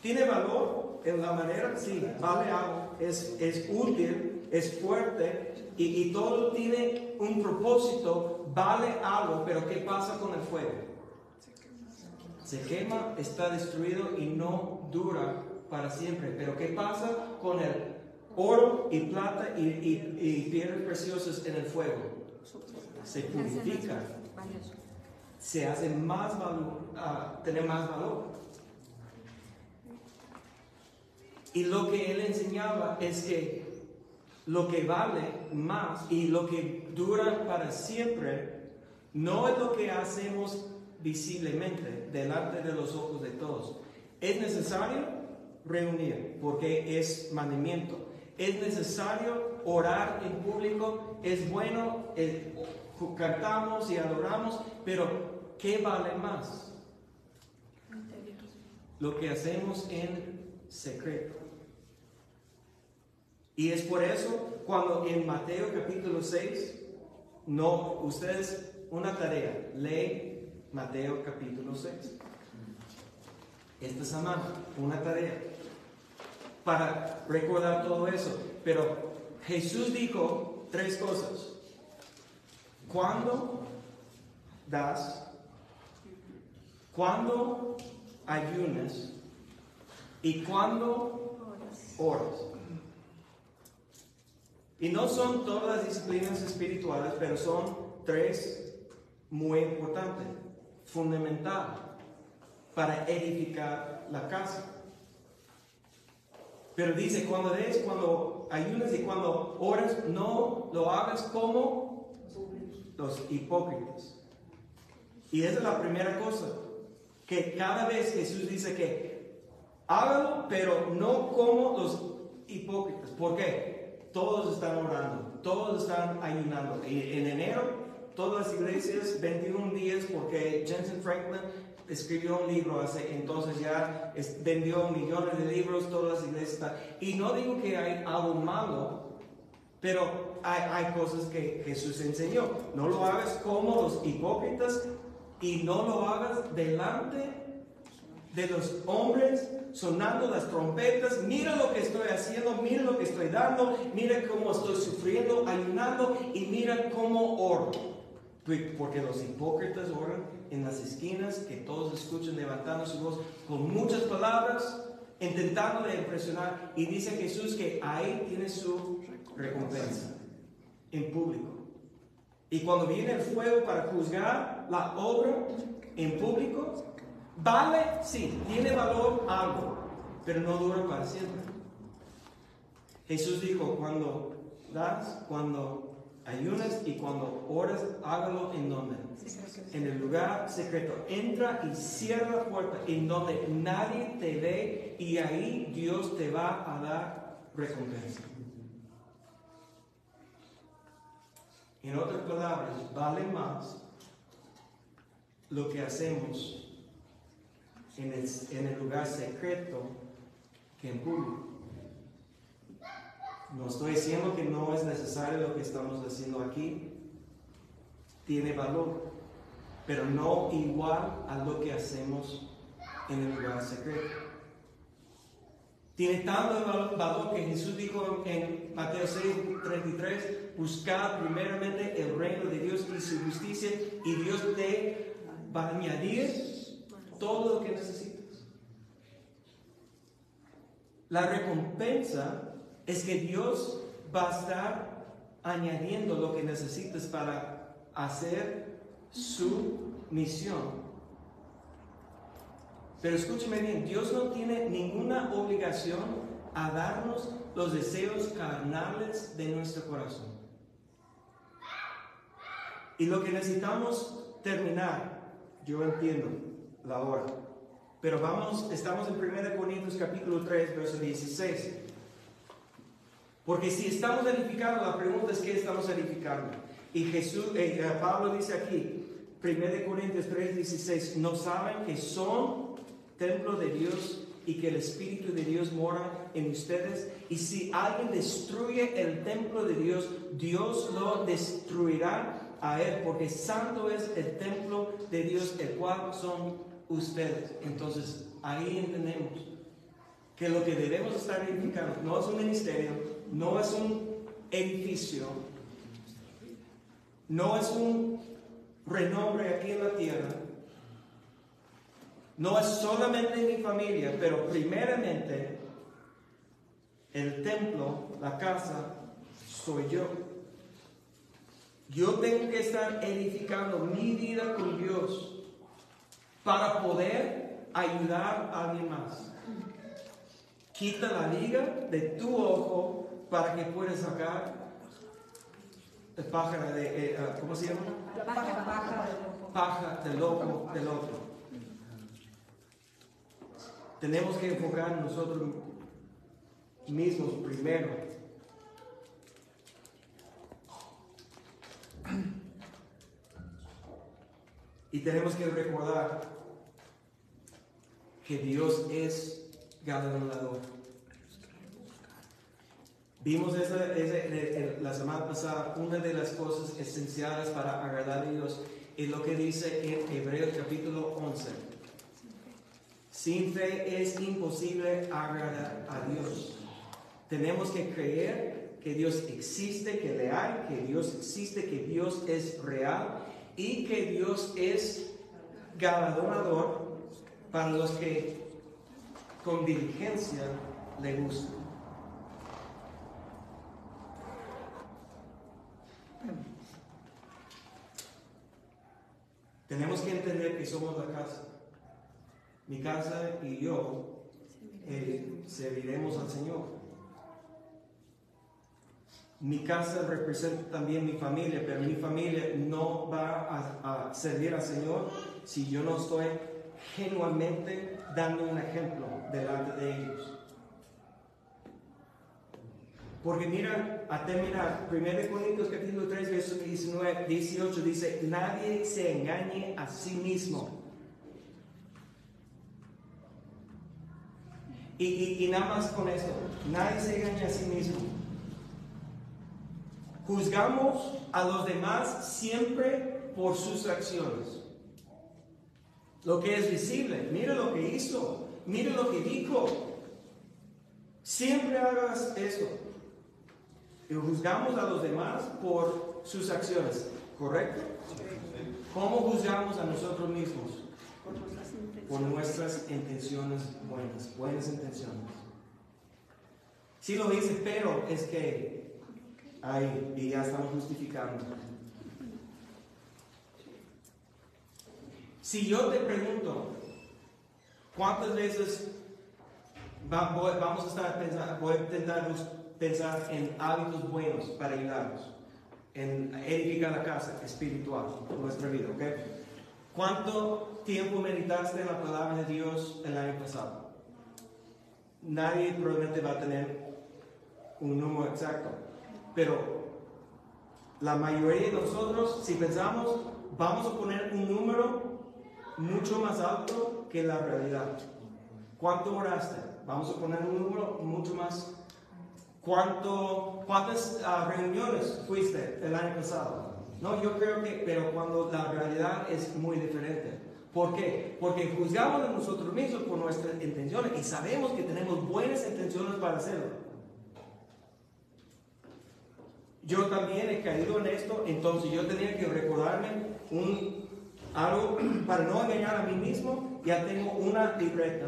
¿Tiene 0.00 0.24
valor 0.24 1.00
en 1.04 1.22
la 1.22 1.32
manera? 1.32 1.76
Sí, 1.76 2.04
vale 2.20 2.50
algo. 2.50 2.96
Es, 2.98 3.36
es 3.40 3.68
útil, 3.72 4.48
es 4.50 4.80
fuerte 4.80 5.54
y, 5.76 5.84
y 6.02 6.12
todo 6.12 6.52
tiene 6.52 7.14
un 7.18 7.42
propósito, 7.42 8.46
vale 8.54 8.96
algo, 9.02 9.44
pero 9.44 9.66
¿qué 9.68 9.76
pasa 9.76 10.18
con 10.18 10.34
el 10.34 10.40
fuego? 10.40 10.91
Se 12.52 12.60
quema, 12.60 13.14
está 13.16 13.48
destruido 13.48 14.10
y 14.18 14.26
no 14.26 14.86
dura 14.92 15.42
para 15.70 15.88
siempre. 15.88 16.34
Pero 16.36 16.54
¿qué 16.58 16.66
pasa 16.66 17.38
con 17.40 17.58
el 17.60 17.72
oro 18.36 18.90
y 18.92 19.00
plata 19.06 19.54
y, 19.56 19.62
y- 19.62 20.18
y 20.20 20.50
piedras 20.50 20.82
preciosas 20.82 21.46
en 21.46 21.54
el 21.56 21.64
fuego? 21.64 22.02
Se 23.04 23.22
purifica, 23.22 24.02
se 25.40 25.66
hace 25.66 25.88
más 25.96 26.38
valor, 26.38 26.90
ah, 26.94 27.40
tener 27.42 27.64
más 27.66 27.88
valor. 27.90 28.24
Y 31.54 31.64
lo 31.64 31.90
que 31.90 32.12
él 32.12 32.20
enseñaba 32.20 32.98
es 33.00 33.22
que 33.24 33.64
lo 34.44 34.68
que 34.68 34.84
vale 34.84 35.22
más 35.54 36.04
y 36.10 36.28
lo 36.28 36.46
que 36.46 36.86
dura 36.94 37.46
para 37.46 37.72
siempre 37.72 38.60
no 39.14 39.48
es 39.48 39.56
lo 39.58 39.72
que 39.72 39.90
hacemos 39.90 40.66
visiblemente 41.02 42.08
delante 42.12 42.62
de 42.62 42.72
los 42.72 42.94
ojos 42.94 43.22
de 43.22 43.30
todos. 43.30 43.76
Es 44.20 44.40
necesario 44.40 45.06
reunir 45.64 46.38
porque 46.40 46.98
es 46.98 47.30
mandamiento. 47.32 48.08
Es 48.38 48.60
necesario 48.60 49.60
orar 49.64 50.22
en 50.24 50.32
público. 50.42 51.18
Es 51.22 51.50
bueno, 51.50 52.06
eh, 52.16 52.54
cantamos 53.16 53.90
y 53.90 53.96
adoramos, 53.96 54.60
pero 54.84 55.54
¿qué 55.58 55.78
vale 55.78 56.14
más? 56.16 56.72
Lo 59.00 59.18
que 59.18 59.30
hacemos 59.30 59.88
en 59.90 60.52
secreto. 60.68 61.34
Y 63.56 63.70
es 63.70 63.82
por 63.82 64.02
eso 64.02 64.62
cuando 64.64 65.04
en 65.06 65.26
Mateo 65.26 65.72
capítulo 65.74 66.22
6, 66.22 66.78
no, 67.46 68.00
ustedes, 68.02 68.72
una 68.90 69.16
tarea, 69.16 69.72
lee 69.74 70.31
Mateo 70.72 71.22
capítulo 71.22 71.74
6. 71.74 71.92
Esta 73.80 74.04
semana, 74.04 74.42
una 74.78 75.02
tarea 75.02 75.34
para 76.64 77.24
recordar 77.28 77.84
todo 77.84 78.08
eso. 78.08 78.38
Pero 78.64 79.12
Jesús 79.46 79.92
dijo 79.92 80.66
tres 80.70 80.96
cosas. 80.96 81.52
¿Cuándo 82.88 83.66
das? 84.66 85.24
¿Cuándo 86.94 87.76
ayunas? 88.26 89.12
¿Y 90.22 90.44
Horas. 90.46 91.94
oras? 91.98 92.40
Y 94.78 94.88
no 94.88 95.08
son 95.08 95.44
todas 95.44 95.76
las 95.76 95.86
disciplinas 95.86 96.40
espirituales, 96.42 97.12
pero 97.18 97.36
son 97.36 97.76
tres 98.06 98.72
muy 99.30 99.60
importantes, 99.60 100.26
fundamental 100.92 101.96
para 102.74 103.06
edificar 103.06 104.06
la 104.10 104.28
casa. 104.28 104.64
Pero 106.74 106.94
dice, 106.94 107.26
cuando 107.26 107.50
des, 107.50 107.78
cuando 107.78 108.48
ayunas 108.50 108.92
y 108.94 108.98
cuando 108.98 109.56
oras, 109.60 110.04
no 110.08 110.70
lo 110.72 110.90
hagas 110.90 111.22
como 111.24 112.08
los 112.96 113.30
hipócritas. 113.30 114.18
Y 115.30 115.42
esa 115.42 115.58
es 115.58 115.62
la 115.64 115.80
primera 115.80 116.18
cosa, 116.18 116.46
que 117.26 117.54
cada 117.56 117.86
vez 117.86 118.14
Jesús 118.14 118.48
dice 118.48 118.74
que 118.74 119.42
hágalo, 119.86 120.46
pero 120.48 120.90
no 120.94 121.32
como 121.32 121.78
los 121.78 122.02
hipócritas. 122.46 123.10
¿Por 123.10 123.36
qué? 123.36 124.10
Todos 124.12 124.54
están 124.54 124.84
orando, 124.84 125.40
todos 125.42 125.82
están 125.82 126.22
ayunando. 126.22 126.86
Y 126.86 127.18
en 127.18 127.26
enero, 127.26 127.81
todas 128.14 128.46
las 128.46 128.60
iglesias, 128.60 129.20
21 129.20 129.74
días, 129.74 130.04
porque 130.12 130.64
Jensen 130.66 131.02
Franklin 131.02 131.40
escribió 131.88 132.40
un 132.44 132.52
libro 132.52 132.80
hace 132.80 133.14
entonces 133.14 133.60
ya 133.60 134.14
vendió 134.42 134.88
millones 134.88 135.38
de 135.38 135.52
libros, 135.52 135.90
todas 135.90 136.20
las 136.20 136.28
iglesias. 136.28 136.72
Y 137.00 137.14
no 137.14 137.32
digo 137.32 137.60
que 137.60 137.76
hay 137.76 138.02
algo 138.06 138.34
malo, 138.34 139.02
pero 139.80 140.40
hay 140.42 140.92
cosas 140.92 141.26
que 141.26 141.62
Jesús 141.64 142.00
enseñó. 142.00 142.50
No 142.74 142.88
lo 142.88 143.04
hagas 143.04 143.40
como 143.42 143.82
los 143.82 144.06
hipócritas 144.06 144.88
y 145.40 145.62
no 145.64 145.82
lo 145.82 146.08
hagas 146.08 146.54
delante 146.54 147.42
de 148.34 148.46
los 148.46 148.76
hombres 148.86 149.48
sonando 149.72 150.28
las 150.28 150.48
trompetas. 150.48 151.22
Mira 151.24 151.56
lo 151.56 151.72
que 151.72 151.80
estoy 151.80 152.08
haciendo, 152.08 152.60
mira 152.62 152.82
lo 152.82 152.98
que 152.98 153.04
estoy 153.04 153.28
dando, 153.28 153.78
mira 153.94 154.22
cómo 154.28 154.52
estoy 154.52 154.76
sufriendo, 154.76 155.44
ayunando 155.46 156.16
y 156.32 156.46
mira 156.46 156.90
cómo 156.90 157.36
oro. 157.44 157.91
Porque 158.76 159.00
los 159.00 159.22
hipócritas 159.22 159.88
oran 159.90 160.24
en 160.50 160.64
las 160.64 160.80
esquinas, 160.80 161.36
que 161.38 161.56
todos 161.56 161.94
escuchan 161.94 162.36
levantando 162.36 162.86
su 162.86 162.98
voz 162.98 163.20
con 163.46 163.72
muchas 163.72 164.02
palabras, 164.02 164.84
intentando 165.20 165.86
de 165.86 165.96
impresionar. 165.96 166.72
Y 166.74 166.86
dice 166.86 167.12
Jesús 167.12 167.54
que 167.54 167.78
ahí 167.82 168.26
tiene 168.28 168.48
su 168.48 169.04
recompensa, 169.36 170.16
en 170.90 171.12
público. 171.12 171.52
Y 172.50 172.60
cuando 172.60 172.86
viene 172.86 173.12
el 173.12 173.20
fuego 173.20 173.64
para 173.64 173.84
juzgar 173.84 174.66
la 174.70 174.94
obra 174.98 175.46
en 175.96 176.18
público, 176.18 176.94
vale, 177.38 177.78
sí, 178.02 178.38
tiene 178.48 178.74
valor 178.74 179.24
algo, 179.28 179.78
pero 180.26 180.40
no 180.40 180.58
dura 180.58 180.84
para 180.86 181.06
siempre. 181.06 181.40
Jesús 183.08 183.40
dijo, 183.40 183.76
cuando 183.76 184.36
das, 184.72 185.24
cuando 185.28 185.91
ayunas 186.24 186.82
y 186.86 186.94
cuando 186.94 187.46
oras, 187.48 187.80
hágalo 188.04 188.52
en 188.54 188.68
donde? 188.68 188.96
En 189.72 189.86
el 189.86 189.98
lugar 189.98 190.50
secreto. 190.50 191.04
Entra 191.08 191.60
y 191.70 191.74
cierra 191.74 192.36
la 192.36 192.44
puerta 192.44 192.78
en 192.86 193.08
donde 193.08 193.46
nadie 193.48 194.16
te 194.18 194.36
ve 194.40 194.96
y 194.98 195.18
ahí 195.18 195.72
Dios 195.74 196.16
te 196.16 196.30
va 196.30 196.64
a 196.74 196.80
dar 196.80 197.40
recompensa. 197.54 198.22
En 201.82 201.98
otras 201.98 202.20
palabras, 202.22 202.94
vale 202.94 203.24
más 203.24 203.82
lo 205.50 205.68
que 205.68 205.82
hacemos 205.82 206.68
en 207.96 208.12
el, 208.12 208.28
en 208.50 208.66
el 208.68 208.78
lugar 208.78 209.06
secreto 209.06 209.82
que 210.80 210.90
en 210.90 211.00
público. 211.00 211.51
No 213.56 213.68
estoy 213.68 213.92
diciendo 213.92 214.34
que 214.34 214.44
no 214.44 214.74
es 214.74 214.84
necesario 214.84 215.40
lo 215.48 215.54
que 215.54 215.60
estamos 215.62 216.04
haciendo 216.06 216.42
aquí. 216.42 216.88
Tiene 218.26 218.52
valor, 218.52 219.10
pero 219.86 220.04
no 220.06 220.50
igual 220.52 221.24
a 221.28 221.38
lo 221.44 221.60
que 221.60 221.72
hacemos 221.72 222.48
en 223.08 223.20
el 223.20 223.34
lugar 223.34 223.62
secreto. 223.62 224.08
Tiene 225.94 226.20
tanto 226.20 226.64
val- 226.66 226.96
valor 226.96 227.34
que 227.34 227.42
Jesús 227.44 227.76
dijo 227.76 228.22
en 228.24 228.72
Mateo 228.74 229.06
6, 229.06 229.24
33, 229.62 230.56
buscad 230.56 231.20
primeramente 231.20 232.00
el 232.00 232.16
reino 232.18 232.48
de 232.48 232.58
Dios 232.60 232.86
y 232.96 233.00
su 233.00 233.18
justicia 233.24 233.70
y 234.04 234.14
Dios 234.22 234.40
te 234.56 235.14
va 235.54 235.66
a 235.66 235.76
añadir 235.76 236.30
todo 237.18 237.56
lo 237.56 237.64
que 237.64 237.72
necesitas. 237.72 238.46
La 241.10 241.26
recompensa 241.26 242.51
es 242.86 243.04
que 243.04 243.14
Dios 243.14 243.82
va 244.14 244.28
a 244.28 244.40
estar 244.40 245.04
añadiendo 245.42 246.14
lo 246.14 246.34
que 246.34 246.42
necesitas 246.42 247.04
para 247.04 247.74
hacer 247.94 248.80
su 249.10 250.04
misión. 250.10 250.82
Pero 253.00 253.16
escúcheme 253.16 253.58
bien, 253.58 253.84
Dios 253.84 254.12
no 254.12 254.30
tiene 254.30 254.70
ninguna 254.70 255.32
obligación 255.34 256.32
a 256.54 256.70
darnos 256.70 257.30
los 257.56 257.72
deseos 257.72 258.28
carnales 258.28 259.36
de 259.36 259.48
nuestro 259.48 259.84
corazón. 259.86 260.26
Y 262.98 263.06
lo 263.06 263.24
que 263.24 263.32
necesitamos 263.32 264.38
terminar, 264.44 265.32
yo 265.66 265.82
entiendo 265.82 266.28
la 266.84 267.00
hora, 267.00 267.26
pero 268.00 268.20
vamos, 268.20 268.70
estamos 268.72 269.08
en 269.08 269.14
1 269.14 269.56
Corintios 269.56 269.96
capítulo 269.96 270.44
3, 270.44 270.76
verso 270.76 270.98
16. 270.98 271.91
Porque 273.44 273.70
si 273.70 273.88
estamos 273.88 274.24
edificando, 274.26 274.82
la 274.82 274.96
pregunta 274.96 275.32
es 275.32 275.38
qué 275.38 275.52
estamos 275.58 275.88
edificando. 275.88 276.56
Y 276.94 277.04
Jesús, 277.04 277.46
eh, 277.56 277.80
eh, 277.80 277.92
Pablo 278.00 278.34
dice 278.34 278.54
aquí, 278.54 279.06
1 279.42 279.84
Corintios 279.86 280.26
3:16, 280.28 281.16
no 281.16 281.34
saben 281.34 281.84
que 281.84 281.96
son 281.96 282.76
templo 283.18 283.56
de 283.56 283.70
Dios 283.70 284.28
y 284.46 284.54
que 284.54 284.68
el 284.68 284.76
Espíritu 284.76 285.32
de 285.32 285.44
Dios 285.44 285.72
mora 285.72 286.30
en 286.34 286.50
ustedes. 286.50 287.08
Y 287.28 287.38
si 287.38 287.70
alguien 287.72 288.12
destruye 288.12 289.00
el 289.00 289.24
templo 289.24 289.64
de 289.64 289.74
Dios, 289.74 290.08
Dios 290.32 290.90
lo 290.94 291.24
destruirá 291.24 292.56
a 292.60 292.80
él, 292.80 293.02
porque 293.04 293.28
santo 293.28 293.90
es 293.90 294.10
el 294.16 294.38
templo 294.38 294.94
de 295.10 295.22
Dios, 295.24 295.56
el 295.58 295.70
cual 295.70 296.12
son 296.14 296.58
ustedes. 296.88 297.52
Entonces, 297.62 298.26
ahí 298.42 298.78
entendemos 298.78 299.32
que 300.36 300.48
lo 300.48 300.64
que 300.64 300.74
debemos 300.74 301.14
estar 301.14 301.48
edificando 301.48 302.00
no 302.02 302.20
es 302.20 302.26
un 302.26 302.36
ministerio, 302.36 302.90
no 303.32 303.58
es 303.58 303.72
un 303.72 304.26
edificio, 304.50 305.26
no 307.28 307.56
es 307.56 307.70
un 307.70 308.20
renombre 308.86 309.54
aquí 309.54 309.72
en 309.72 309.84
la 309.84 309.94
tierra, 309.94 310.34
no 312.36 312.58
es 312.58 312.66
solamente 312.66 313.56
mi 313.56 313.62
familia, 313.62 314.14
pero 314.20 314.46
primeramente 314.48 315.58
el 317.14 317.42
templo, 317.42 318.08
la 318.20 318.36
casa, 318.36 318.94
soy 319.48 319.88
yo. 319.88 320.06
Yo 321.88 322.14
tengo 322.14 322.50
que 322.50 322.60
estar 322.60 323.04
edificando 323.04 323.78
mi 323.80 324.14
vida 324.14 324.54
con 324.54 324.82
Dios 324.82 325.42
para 326.42 326.82
poder 326.82 327.66
ayudar 327.72 328.50
a 328.52 328.70
alguien 328.70 328.90
más. 328.90 329.30
Quita 330.72 331.12
la 331.12 331.28
liga 331.28 331.60
de 331.90 332.00
tu 332.00 332.34
ojo 332.34 333.01
para 333.32 333.56
que 333.56 333.64
puedas 333.72 333.98
sacar 333.98 334.52
el 336.18 336.24
pájaro 336.24 336.70
de, 336.74 337.12
eh, 337.12 337.16
ah, 337.18 337.34
¿cómo 337.40 337.56
se 337.56 337.68
llama? 337.68 337.80
Paja, 338.26 338.62
paja. 338.62 339.08
Paja 339.54 340.02
del 340.04 340.22
ojo 340.22 340.70
del 340.74 340.86
otro. 340.86 341.32
Tenemos 344.00 344.36
que 344.36 344.52
enfocar 344.52 344.92
en 344.92 345.00
nosotros 345.00 345.48
mismos 346.88 347.30
primero. 347.42 347.88
Y 354.90 354.98
tenemos 354.98 355.34
que 355.36 355.46
recordar 355.46 356.20
que 358.26 358.36
Dios 358.36 358.88
es 358.90 359.46
galardonador. 359.86 360.81
Vimos 363.24 363.54
esa- 363.56 363.92
eh, 363.96 364.78
la 364.82 364.92
semana 364.92 365.26
pasada, 365.28 365.74
una 365.76 365.98
de 365.98 366.12
las 366.12 366.30
cosas 366.30 366.76
esenciales 366.78 367.50
para 367.50 367.84
agradar 367.84 368.26
a 368.26 368.30
Dios 368.30 368.62
es 368.96 369.08
lo 369.08 369.22
que 369.22 369.36
dice 369.36 369.80
en 369.84 370.16
Hebreos 370.16 370.50
capítulo 370.56 371.14
11. 371.16 371.50
Sin 373.10 373.52
fe 373.52 374.02
es 374.02 374.18
imposible 374.20 375.08
agradar 375.12 375.86
a 375.88 376.00
Dios. 376.10 376.58
Tenemos 377.28 377.70
que 377.70 377.90
creer 377.90 378.72
que 378.82 378.94
Dios 378.94 379.22
existe, 379.28 379.98
que 380.00 380.14
le 380.14 380.30
hay, 380.32 380.66
que 380.68 380.84
Dios 380.84 381.14
existe, 381.16 381.66
que 381.66 381.78
Dios 381.84 382.24
es 382.26 382.60
real 382.62 383.18
y 383.56 383.84
que 383.84 384.06
Dios 384.10 384.52
es 384.56 385.12
galardonador 385.78 386.98
para 387.52 387.70
los 387.70 387.92
que 387.92 388.36
con 389.44 389.64
diligencia 389.64 390.42
le 391.00 391.14
gustan. 391.18 391.61
Tenemos 399.72 400.02
que 400.02 400.10
entender 400.10 400.58
que 400.58 400.66
somos 400.66 400.98
la 400.98 401.10
casa. 401.14 401.44
Mi 402.66 402.82
casa 402.82 403.38
y 403.42 403.56
yo 403.56 404.26
eh, 404.86 405.42
serviremos 405.46 406.18
al 406.18 406.28
Señor. 406.28 406.66
Mi 409.40 409.64
casa 409.64 410.06
representa 410.06 410.70
también 410.70 411.06
mi 411.06 411.14
familia, 411.14 411.62
pero 411.64 411.80
mi 411.80 411.94
familia 411.94 412.52
no 412.54 413.08
va 413.08 413.48
a, 413.82 414.08
a 414.10 414.14
servir 414.14 414.52
al 414.52 414.60
Señor 414.60 415.10
si 415.42 415.66
yo 415.70 415.82
no 415.82 415.96
estoy 415.96 416.26
genuinamente 416.94 417.98
dando 418.14 418.50
un 418.50 418.58
ejemplo 418.58 419.06
delante 419.32 419.82
de 419.82 419.96
ellos. 419.96 420.41
Porque 423.22 423.46
mira, 423.46 424.04
a 424.10 424.26
terminar, 424.26 424.88
1 424.90 425.30
Corintios 425.30 425.68
capítulo 425.68 426.08
3, 426.08 426.30
verso 426.30 426.56
19, 426.56 427.26
18 427.28 427.80
dice, 427.82 428.20
nadie 428.24 428.84
se 428.84 429.12
engañe 429.20 429.74
a 429.76 429.86
sí 429.86 430.14
mismo. 430.14 430.82
Y, 434.98 435.44
y- 435.44 435.48
nada 435.50 435.66
más 435.66 435.86
con 435.92 436.08
esto, 436.08 436.32
nadie 436.70 437.00
se 437.00 437.22
engaña 437.22 437.46
a 437.46 437.50
sí 437.50 437.64
mismo. 437.66 437.96
Juzgamos 440.26 441.18
a 441.32 441.44
los 441.44 441.66
demás 441.66 442.28
siempre 442.36 443.30
por 443.36 443.56
sus 443.56 443.86
acciones. 443.88 444.60
Lo 446.24 446.40
que 446.40 446.56
es 446.56 446.70
visible, 446.70 447.28
mire 447.32 447.54
lo 447.54 447.72
que 447.74 447.96
hizo, 447.96 448.48
mire 448.66 448.90
lo 448.90 449.10
que 449.10 449.20
dijo. 449.20 449.66
Siempre 451.22 451.78
hagas 451.78 452.36
esto. 452.36 452.66
Y 454.12 454.14
juzgamos 454.14 454.76
a 454.76 454.90
los 454.90 455.02
demás 455.02 455.40
por 455.62 456.20
sus 456.22 456.50
acciones, 456.50 457.08
¿correcto? 457.38 457.80
¿Cómo 458.92 459.16
juzgamos 459.20 459.78
a 459.78 459.84
nosotros 459.84 460.28
mismos? 460.28 460.70
Por 462.10 462.20
nuestras 462.20 462.90
intenciones. 462.90 463.62
buenas, 463.88 464.36
buenas 464.36 464.68
intenciones. 464.68 465.30
Sí 467.00 467.16
lo 467.16 467.30
dice, 467.30 467.62
pero 467.64 468.04
es 468.06 468.24
que 468.24 469.00
ahí 469.62 470.12
y 470.14 470.28
ya 470.28 470.44
estamos 470.44 470.72
justificando. 470.74 471.42
Si 475.40 475.66
yo 475.66 475.86
te 475.86 476.00
pregunto, 476.00 476.76
¿cuántas 477.96 478.34
veces 478.34 478.90
vamos 480.10 480.84
a 480.84 480.88
estar 480.88 481.18
pensando, 481.18 481.58
voy 481.60 481.76
a 481.76 481.80
intentar 481.80 482.28
pensar 482.82 483.28
en 483.30 483.54
hábitos 483.60 484.10
buenos 484.10 484.44
para 484.58 484.74
ayudarnos, 484.74 485.30
en 485.94 486.34
edificar 486.34 486.90
la 486.90 487.04
casa 487.04 487.40
espiritual, 487.44 488.06
nuestra 488.40 488.68
vida, 488.70 488.88
¿ok? 488.92 489.02
¿Cuánto 489.94 490.82
tiempo 490.84 491.20
meditaste 491.20 491.80
en 491.80 491.86
la 491.86 492.02
palabra 492.02 492.42
de 492.42 492.52
Dios 492.52 493.00
el 493.04 493.16
año 493.16 493.38
pasado? 493.38 493.90
Nadie 495.22 495.74
probablemente 495.74 496.20
va 496.22 496.32
a 496.32 496.40
tener 496.40 497.06
un 497.78 498.00
número 498.00 498.32
exacto, 498.32 498.70
pero 499.32 499.58
la 501.00 501.14
mayoría 501.14 501.68
de 501.68 501.72
nosotros, 501.74 502.40
si 502.42 502.54
pensamos, 502.54 503.20
vamos 503.56 503.86
a 503.86 503.96
poner 503.96 504.32
un 504.32 504.52
número 504.52 505.20
mucho 505.78 506.18
más 506.18 506.40
alto 506.40 507.06
que 507.12 507.22
la 507.22 507.38
realidad. 507.38 507.96
¿Cuánto 508.76 509.16
oraste? 509.18 509.54
Vamos 509.86 510.10
a 510.10 510.20
poner 510.20 510.40
un 510.40 510.64
número 510.64 510.98
mucho 511.00 511.36
más. 511.36 511.76
¿Cuánto, 512.64 513.64
¿Cuántas 513.66 514.20
ah, 514.24 514.52
reuniones 514.56 515.24
fuiste 515.26 515.80
el 515.82 515.94
año 515.96 516.14
pasado? 516.14 516.76
No, 517.00 517.20
yo 517.20 517.36
creo 517.36 517.60
que, 517.64 517.82
pero 517.84 518.12
cuando 518.12 518.50
la 518.52 518.70
realidad 518.70 519.26
es 519.28 519.56
muy 519.56 519.78
diferente. 519.78 520.38
¿Por 520.72 520.94
qué? 520.94 521.36
Porque 521.40 521.74
juzgamos 521.76 522.22
a 522.22 522.30
nosotros 522.30 522.72
mismos 522.72 523.02
por 523.02 523.18
nuestras 523.18 523.60
intenciones 523.60 524.12
y 524.18 524.22
sabemos 524.22 524.72
que 524.72 524.84
tenemos 524.84 525.28
buenas 525.28 525.66
intenciones 525.66 526.14
para 526.14 526.36
hacerlo. 526.36 526.66
Yo 529.82 530.06
también 530.06 530.48
he 530.48 530.62
caído 530.62 531.00
en 531.00 531.08
esto, 531.08 531.42
entonces 531.44 531.90
yo 531.90 532.06
tenía 532.06 532.38
que 532.38 532.46
recordarme 532.46 533.08
un, 533.50 534.08
algo 534.54 534.98
para 535.26 535.44
no 535.44 535.64
engañar 535.64 535.96
a 535.96 536.02
mí 536.04 536.14
mismo. 536.14 536.80
Ya 536.84 537.04
tengo 537.04 537.32
una 537.32 537.76
libreta 537.76 538.26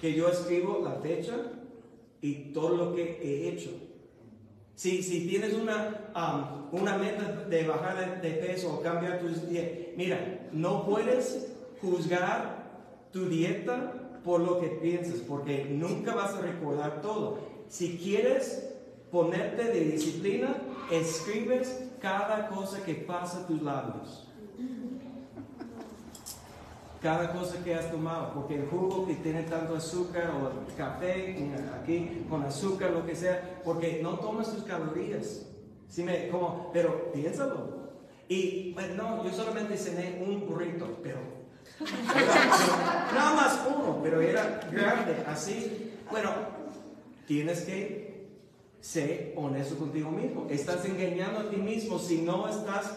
que 0.00 0.14
yo 0.14 0.28
escribo 0.28 0.80
la 0.84 0.92
fecha 1.00 1.34
y 2.22 2.52
todo 2.52 2.76
lo 2.76 2.94
que 2.94 3.18
he 3.20 3.48
hecho. 3.50 3.70
Si, 4.74 5.02
si 5.02 5.28
tienes 5.28 5.52
una, 5.52 6.12
una 6.72 6.96
meta 6.96 7.44
de 7.48 7.66
bajar 7.66 8.22
de, 8.22 8.28
de 8.28 8.36
peso 8.36 8.74
o 8.74 8.82
cambiar 8.82 9.20
tus 9.20 9.48
dietas, 9.48 9.94
mira, 9.96 10.48
no 10.52 10.86
puedes 10.86 11.52
juzgar 11.82 12.62
tu 13.12 13.26
dieta 13.28 14.20
por 14.24 14.40
lo 14.40 14.60
que 14.60 14.68
piensas, 14.68 15.20
porque 15.20 15.66
nunca 15.66 16.14
vas 16.14 16.34
a 16.34 16.40
recordar 16.40 17.02
todo. 17.02 17.38
Si 17.68 17.98
quieres 17.98 18.70
ponerte 19.10 19.64
de 19.64 19.80
disciplina, 19.80 20.56
escribes 20.90 21.90
cada 22.00 22.48
cosa 22.48 22.82
que 22.84 22.94
pasa 22.94 23.40
a 23.40 23.46
tus 23.46 23.60
labios. 23.62 24.31
Cada 27.02 27.32
cosa 27.32 27.56
que 27.64 27.74
has 27.74 27.90
tomado, 27.90 28.32
porque 28.32 28.54
el 28.54 28.68
jugo 28.68 29.04
que 29.04 29.14
tiene 29.14 29.42
tanto 29.42 29.74
azúcar 29.74 30.30
o 30.30 30.70
el 30.70 30.76
café 30.76 31.36
aquí 31.82 32.24
con 32.30 32.44
azúcar, 32.44 32.92
lo 32.92 33.04
que 33.04 33.16
sea, 33.16 33.60
porque 33.64 33.98
no 34.00 34.20
tomas 34.20 34.54
tus 34.54 34.62
calorías. 34.62 35.44
Sí 35.88 36.04
me, 36.04 36.28
como, 36.28 36.70
pero 36.72 37.10
piénsalo. 37.12 37.90
Y, 38.28 38.72
bueno, 38.74 38.94
no, 38.94 39.24
yo 39.24 39.32
solamente 39.32 39.76
cené 39.76 40.22
un 40.24 40.46
burrito, 40.46 41.00
pero, 41.02 41.18
nada 43.12 43.34
más 43.34 43.60
uno, 43.66 43.98
pero 44.00 44.20
era 44.20 44.60
grande, 44.70 45.24
así. 45.26 45.94
Bueno, 46.08 46.30
tienes 47.26 47.62
que 47.62 48.28
ser 48.80 49.34
honesto 49.36 49.76
contigo 49.76 50.08
mismo. 50.08 50.46
Estás 50.48 50.84
engañando 50.84 51.40
a 51.40 51.50
ti 51.50 51.56
mismo 51.56 51.98
si 51.98 52.22
no 52.22 52.48
estás 52.48 52.94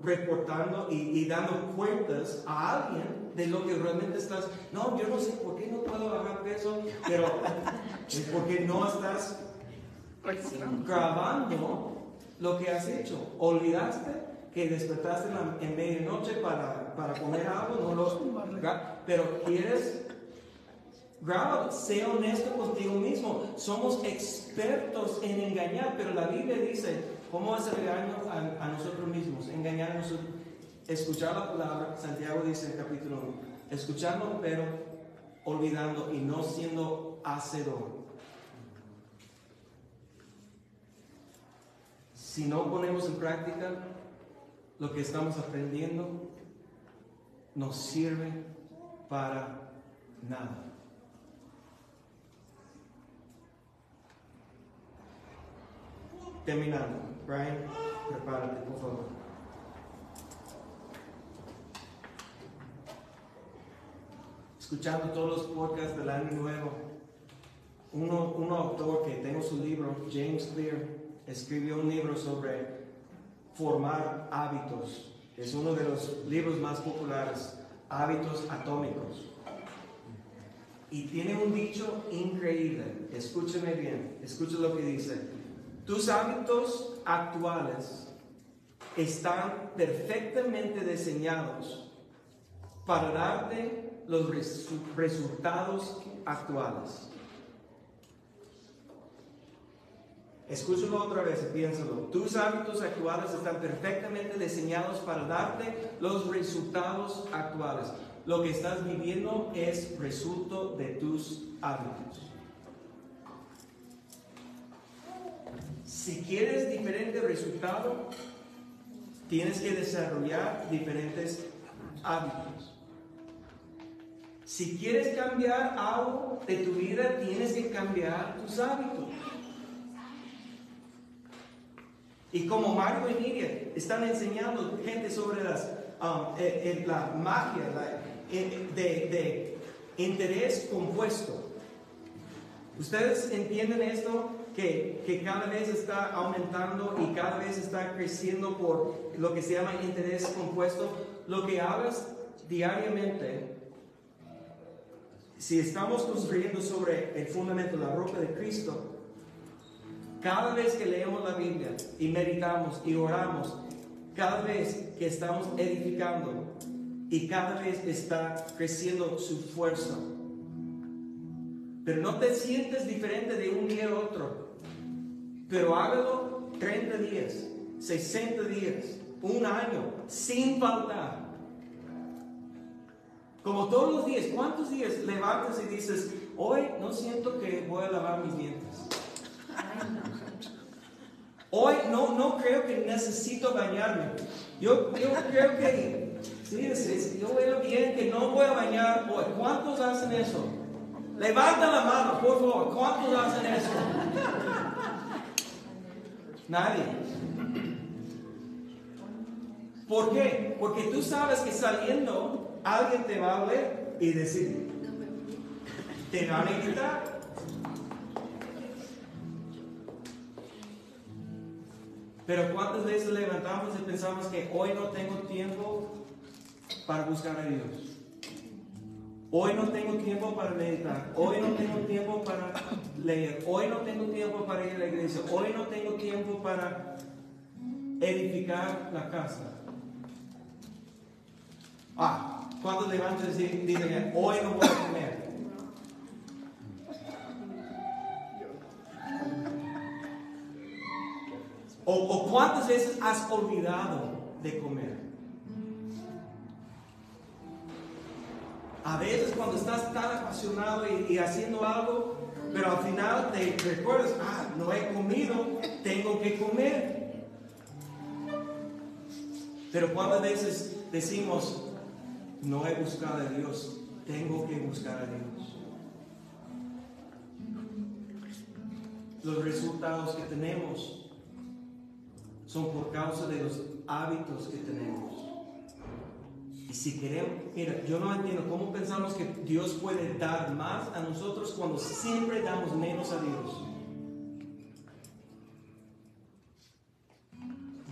reportando 0.00 0.88
y 0.90 1.26
dando 1.28 1.76
cuentas 1.76 2.42
a 2.46 2.86
alguien 2.86 3.21
de 3.34 3.46
lo 3.46 3.66
que 3.66 3.74
realmente 3.74 4.18
estás. 4.18 4.46
No, 4.72 4.98
yo 4.98 5.08
no 5.08 5.18
sé 5.18 5.32
por 5.32 5.56
qué 5.56 5.66
no 5.68 5.78
puedo 5.82 6.10
bajar 6.10 6.42
peso, 6.42 6.82
pero 7.06 7.26
es 8.08 8.20
porque 8.32 8.60
no 8.60 8.86
estás 8.88 9.38
grabando 10.86 11.96
lo 12.40 12.58
que 12.58 12.70
has 12.70 12.88
hecho. 12.88 13.34
Olvidaste 13.38 14.10
que 14.54 14.68
despertaste 14.68 15.28
en, 15.28 15.34
la- 15.34 15.56
en 15.60 15.76
medianoche 15.76 16.34
para, 16.34 16.94
para 16.94 17.14
comer 17.14 17.46
algo, 17.46 17.88
no 17.88 17.94
lo, 17.94 18.42
pero 19.06 19.42
quieres 19.44 19.98
Grábalo, 21.24 21.70
sé 21.70 22.04
honesto 22.04 22.50
contigo 22.56 22.94
mismo. 22.94 23.44
Somos 23.56 24.02
expertos 24.02 25.20
en 25.22 25.40
engañar, 25.40 25.94
pero 25.96 26.14
la 26.14 26.26
Biblia 26.26 26.56
dice, 26.56 26.96
¿cómo 27.30 27.54
es 27.56 27.62
engaño 27.68 28.16
a, 28.28 28.64
a 28.64 28.68
nosotros 28.72 29.06
mismos? 29.06 29.48
Engañar 29.48 29.92
a 29.92 29.94
nosotros. 29.94 30.26
Escuchar 30.88 31.36
la 31.36 31.52
palabra, 31.52 31.96
Santiago 31.96 32.42
dice 32.42 32.66
en 32.66 32.72
el 32.72 32.78
capítulo 32.78 33.16
1, 33.16 33.32
escuchando 33.70 34.38
pero 34.42 34.64
olvidando 35.44 36.12
y 36.12 36.18
no 36.18 36.42
siendo 36.42 37.20
hacedor. 37.24 38.02
Si 42.14 42.46
no 42.46 42.70
ponemos 42.70 43.06
en 43.06 43.16
práctica 43.16 43.74
lo 44.78 44.92
que 44.92 45.02
estamos 45.02 45.38
aprendiendo, 45.38 46.30
nos 47.54 47.76
sirve 47.76 48.32
para 49.08 49.70
nada. 50.28 50.64
Terminando. 56.44 56.98
Brian, 57.26 57.66
prepárate, 58.08 58.62
por 58.62 58.80
favor. 58.80 59.21
Escuchando 64.72 65.12
todos 65.12 65.36
los 65.36 65.46
podcasts 65.48 65.98
del 65.98 66.08
año 66.08 66.30
nuevo, 66.30 66.72
uno, 67.92 68.32
un 68.38 68.50
autor 68.50 69.04
que 69.04 69.16
tengo 69.16 69.42
su 69.42 69.62
libro, 69.62 69.94
James 70.10 70.50
Clear, 70.54 70.78
escribió 71.26 71.78
un 71.78 71.90
libro 71.90 72.16
sobre 72.16 72.86
formar 73.52 74.30
hábitos. 74.32 75.12
Es 75.36 75.52
uno 75.52 75.74
de 75.74 75.84
los 75.84 76.24
libros 76.26 76.58
más 76.58 76.80
populares, 76.80 77.58
Hábitos 77.90 78.46
Atómicos. 78.48 79.34
Y 80.90 81.02
tiene 81.02 81.34
un 81.34 81.52
dicho 81.52 82.06
increíble. 82.10 83.08
Escúcheme 83.12 83.74
bien, 83.74 84.20
escuche 84.22 84.54
lo 84.54 84.74
que 84.74 84.86
dice. 84.86 85.20
Tus 85.84 86.08
hábitos 86.08 87.02
actuales 87.04 88.10
están 88.96 89.72
perfectamente 89.76 90.80
diseñados 90.80 91.92
para 92.86 93.10
darte 93.12 93.91
los 94.08 94.28
resu- 94.30 94.80
resultados 94.96 95.98
actuales. 96.24 97.08
Escúchalo 100.48 101.04
otra 101.04 101.22
vez 101.22 101.38
piénsalo. 101.54 101.92
Tus 102.12 102.36
hábitos 102.36 102.82
actuales 102.82 103.30
están 103.32 103.56
perfectamente 103.60 104.38
diseñados 104.38 104.98
para 104.98 105.24
darte 105.26 105.90
los 106.00 106.26
resultados 106.28 107.24
actuales. 107.32 107.86
Lo 108.26 108.42
que 108.42 108.50
estás 108.50 108.84
viviendo 108.84 109.50
es 109.54 109.98
resultado 109.98 110.76
de 110.76 110.86
tus 110.96 111.42
hábitos. 111.62 112.20
Si 115.84 116.22
quieres 116.22 116.70
diferente 116.70 117.20
resultado, 117.20 118.10
tienes 119.28 119.60
que 119.60 119.72
desarrollar 119.72 120.68
diferentes 120.70 121.46
hábitos. 122.02 122.72
Si 124.52 124.76
quieres 124.76 125.16
cambiar 125.16 125.74
algo 125.78 126.40
de 126.46 126.56
tu 126.56 126.72
vida, 126.72 127.18
tienes 127.24 127.54
que 127.54 127.70
cambiar 127.70 128.36
tus 128.36 128.58
hábitos. 128.58 129.06
Y 132.32 132.46
como 132.46 132.74
Marco 132.74 133.08
y 133.08 133.14
Nidia 133.14 133.70
están 133.74 134.04
enseñando 134.04 134.78
gente 134.84 135.08
sobre 135.08 135.42
las, 135.42 135.70
um, 136.02 136.38
eh, 136.38 136.60
eh, 136.64 136.84
la 136.86 137.14
magia 137.16 137.62
eh, 138.30 138.68
de, 138.74 138.82
de 138.82 139.56
interés 139.96 140.68
compuesto. 140.70 141.32
¿Ustedes 142.78 143.30
entienden 143.32 143.80
esto? 143.80 144.32
Que, 144.54 145.02
que 145.06 145.22
cada 145.22 145.46
vez 145.46 145.70
está 145.70 146.12
aumentando 146.12 146.94
y 147.00 147.14
cada 147.14 147.38
vez 147.38 147.56
está 147.56 147.94
creciendo 147.94 148.58
por 148.58 149.12
lo 149.16 149.32
que 149.32 149.40
se 149.40 149.54
llama 149.54 149.72
interés 149.82 150.26
compuesto. 150.26 151.06
Lo 151.26 151.46
que 151.46 151.58
hagas 151.58 152.06
diariamente, 152.50 153.61
si 155.42 155.58
estamos 155.58 156.02
construyendo 156.04 156.62
sobre 156.62 157.20
el 157.20 157.26
fundamento, 157.26 157.76
la 157.76 157.92
roca 157.92 158.20
de 158.20 158.28
Cristo, 158.28 158.80
cada 160.20 160.54
vez 160.54 160.74
que 160.74 160.86
leemos 160.86 161.24
la 161.24 161.34
Biblia 161.34 161.76
y 161.98 162.06
meditamos 162.06 162.80
y 162.86 162.94
oramos, 162.94 163.52
cada 164.14 164.42
vez 164.42 164.92
que 164.96 165.08
estamos 165.08 165.48
edificando 165.58 166.44
y 167.10 167.26
cada 167.26 167.60
vez 167.60 167.84
está 167.84 168.46
creciendo 168.56 169.18
su 169.18 169.42
fuerza. 169.42 169.98
Pero 171.84 172.02
no 172.02 172.20
te 172.20 172.36
sientes 172.36 172.86
diferente 172.86 173.34
de 173.34 173.50
un 173.50 173.66
día 173.66 173.88
a 173.88 173.98
otro. 173.98 174.58
Pero 175.48 175.74
hágalo 175.74 176.52
30 176.60 176.98
días, 176.98 177.48
60 177.80 178.44
días, 178.44 178.84
un 179.20 179.44
año, 179.44 179.92
sin 180.06 180.60
faltar. 180.60 181.21
Como 183.42 183.66
todos 183.66 183.92
los 183.94 184.06
días, 184.06 184.26
¿cuántos 184.34 184.70
días 184.70 184.98
levantas 185.04 185.60
y 185.64 185.74
dices, 185.74 186.12
hoy 186.36 186.62
no 186.80 186.92
siento 186.92 187.40
que 187.40 187.66
voy 187.68 187.84
a 187.84 187.90
lavar 187.90 188.24
mis 188.24 188.36
dientes? 188.36 188.86
Hoy 191.50 191.74
no, 191.90 192.16
no 192.16 192.38
creo 192.38 192.66
que 192.66 192.78
necesito 192.86 193.52
bañarme. 193.52 194.12
Yo, 194.60 194.96
yo 194.96 195.08
creo 195.28 195.58
que, 195.58 196.20
sí, 196.44 197.18
yo 197.20 197.34
veo 197.34 197.60
bien 197.60 197.94
que 197.94 198.10
no 198.10 198.30
voy 198.30 198.46
a 198.46 198.52
bañar 198.52 199.10
hoy. 199.12 199.24
¿Cuántos 199.36 199.80
hacen 199.80 200.12
eso? 200.12 200.46
Levanta 201.18 201.70
la 201.70 201.84
mano, 201.84 202.20
por 202.20 202.38
favor. 202.38 202.74
¿Cuántos 202.74 203.14
hacen 203.14 203.52
eso? 203.52 203.70
Nadie. 206.48 206.84
¿Por 209.88 210.12
qué? 210.12 210.56
Porque 210.58 210.84
tú 210.84 211.02
sabes 211.02 211.40
que 211.40 211.52
saliendo 211.52 212.51
alguien 212.64 213.04
te 213.04 213.18
va 213.18 213.42
a 213.42 213.44
ver 213.44 213.96
y 214.00 214.12
decir, 214.12 214.70
te 216.10 216.26
van 216.26 216.48
a 216.48 216.58
gritar. 216.58 217.20
Pero 222.26 222.54
cuántas 222.54 222.84
veces 222.84 223.12
levantamos 223.12 223.74
y 223.78 223.82
pensamos 223.82 224.26
que 224.26 224.50
hoy 224.54 224.70
no 224.74 224.88
tengo 224.88 225.16
tiempo 225.28 226.06
para 226.86 227.04
buscar 227.04 227.38
a 227.38 227.44
Dios. 227.44 227.98
Hoy 229.30 229.54
no 229.54 229.68
tengo 229.68 229.94
tiempo 229.94 230.34
para 230.36 230.50
meditar. 230.50 231.12
Hoy 231.16 231.38
no 231.40 231.48
tengo 231.54 231.78
tiempo 231.86 232.22
para 232.22 232.52
leer. 233.02 233.42
Hoy 233.46 233.66
no 233.68 233.78
tengo 233.78 234.04
tiempo 234.04 234.44
para 234.44 234.66
ir 234.66 234.74
a 234.74 234.78
la 234.78 234.86
iglesia. 234.86 235.22
Hoy 235.32 235.52
no 235.56 235.66
tengo 235.66 235.94
tiempo 235.94 236.42
para 236.42 236.96
edificar 238.00 238.90
la 238.92 239.08
casa. 239.08 239.62
Ah, 241.96 242.31
cuando 242.62 242.86
levantas 242.86 243.38
y 243.38 243.42
dicen, 243.42 244.12
hoy 244.14 244.36
no 244.42 244.54
voy 244.54 244.66
a 244.66 244.86
comer. 244.86 245.22
O, 251.84 251.94
o 251.94 252.30
cuántas 252.30 252.68
veces 252.68 252.98
has 253.02 253.28
olvidado 253.30 254.12
de 254.42 254.58
comer. 254.60 254.96
A 258.84 258.96
veces 258.98 259.32
cuando 259.36 259.56
estás 259.56 259.92
tan 259.92 260.16
apasionado 260.18 260.86
y, 260.86 261.14
y 261.14 261.18
haciendo 261.18 261.64
algo, 261.66 262.16
pero 262.52 262.72
al 262.72 262.78
final 262.78 263.32
te 263.32 263.56
recuerdas, 263.64 264.12
ah, 264.20 264.46
no 264.56 264.72
he 264.72 264.92
comido, 264.92 265.34
tengo 265.82 266.20
que 266.20 266.38
comer. 266.38 267.02
Pero 269.72 269.94
cuántas 269.94 270.22
veces 270.22 270.76
decimos, 270.92 271.71
no 272.42 272.66
he 272.66 272.74
buscado 272.74 273.26
a 273.26 273.30
Dios, 273.30 273.78
tengo 274.06 274.46
que 274.48 274.58
buscar 274.60 274.98
a 274.98 275.06
Dios. 275.06 275.56
Los 279.22 279.44
resultados 279.44 280.16
que 280.16 280.22
tenemos 280.24 281.06
son 282.46 282.72
por 282.72 282.90
causa 282.90 283.28
de 283.28 283.44
los 283.44 283.60
hábitos 283.86 284.48
que 284.48 284.58
tenemos. 284.58 285.14
Y 286.68 286.74
si 286.74 286.98
queremos, 286.98 287.30
mira, 287.54 287.84
yo 287.84 288.00
no 288.00 288.12
entiendo 288.14 288.48
cómo 288.48 288.72
pensamos 288.72 289.14
que 289.14 289.24
Dios 289.44 289.74
puede 289.74 290.18
dar 290.18 290.52
más 290.54 290.88
a 290.94 291.00
nosotros 291.00 291.52
cuando 291.52 291.78
siempre 291.78 292.42
damos 292.42 292.74
menos 292.74 293.12
a 293.12 293.20
Dios. 293.20 293.71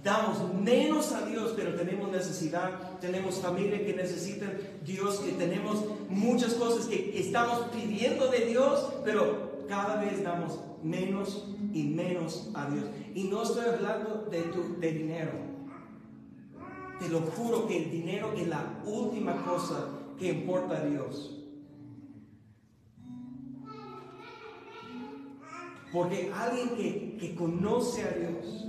Damos 0.03 0.55
menos 0.55 1.13
a 1.13 1.27
Dios, 1.27 1.53
pero 1.55 1.75
tenemos 1.75 2.11
necesidad, 2.11 2.99
tenemos 3.01 3.37
familia 3.37 3.85
que 3.85 3.93
necesitan 3.93 4.59
Dios, 4.83 5.19
que 5.21 5.33
tenemos 5.33 5.85
muchas 6.09 6.55
cosas 6.55 6.87
que 6.87 7.19
estamos 7.19 7.67
pidiendo 7.69 8.29
de 8.29 8.47
Dios, 8.47 8.93
pero 9.05 9.67
cada 9.69 10.01
vez 10.03 10.23
damos 10.25 10.59
menos 10.83 11.45
y 11.75 11.83
menos 11.85 12.51
a 12.55 12.71
Dios. 12.71 12.85
Y 13.15 13.25
no 13.25 13.43
estoy 13.43 13.67
hablando 13.67 14.27
de, 14.31 14.41
tu, 14.45 14.81
de 14.81 14.93
dinero. 14.93 15.33
Te 16.99 17.09
lo 17.09 17.21
juro 17.21 17.67
que 17.67 17.85
el 17.85 17.91
dinero 17.91 18.33
es 18.37 18.49
la 18.49 18.81
última 18.87 19.45
cosa 19.45 19.89
que 20.19 20.29
importa 20.29 20.79
a 20.79 20.85
Dios. 20.85 21.37
Porque 25.93 26.33
alguien 26.33 26.71
que, 26.71 27.17
que 27.19 27.35
conoce 27.35 28.03
a 28.03 28.11
Dios, 28.13 28.67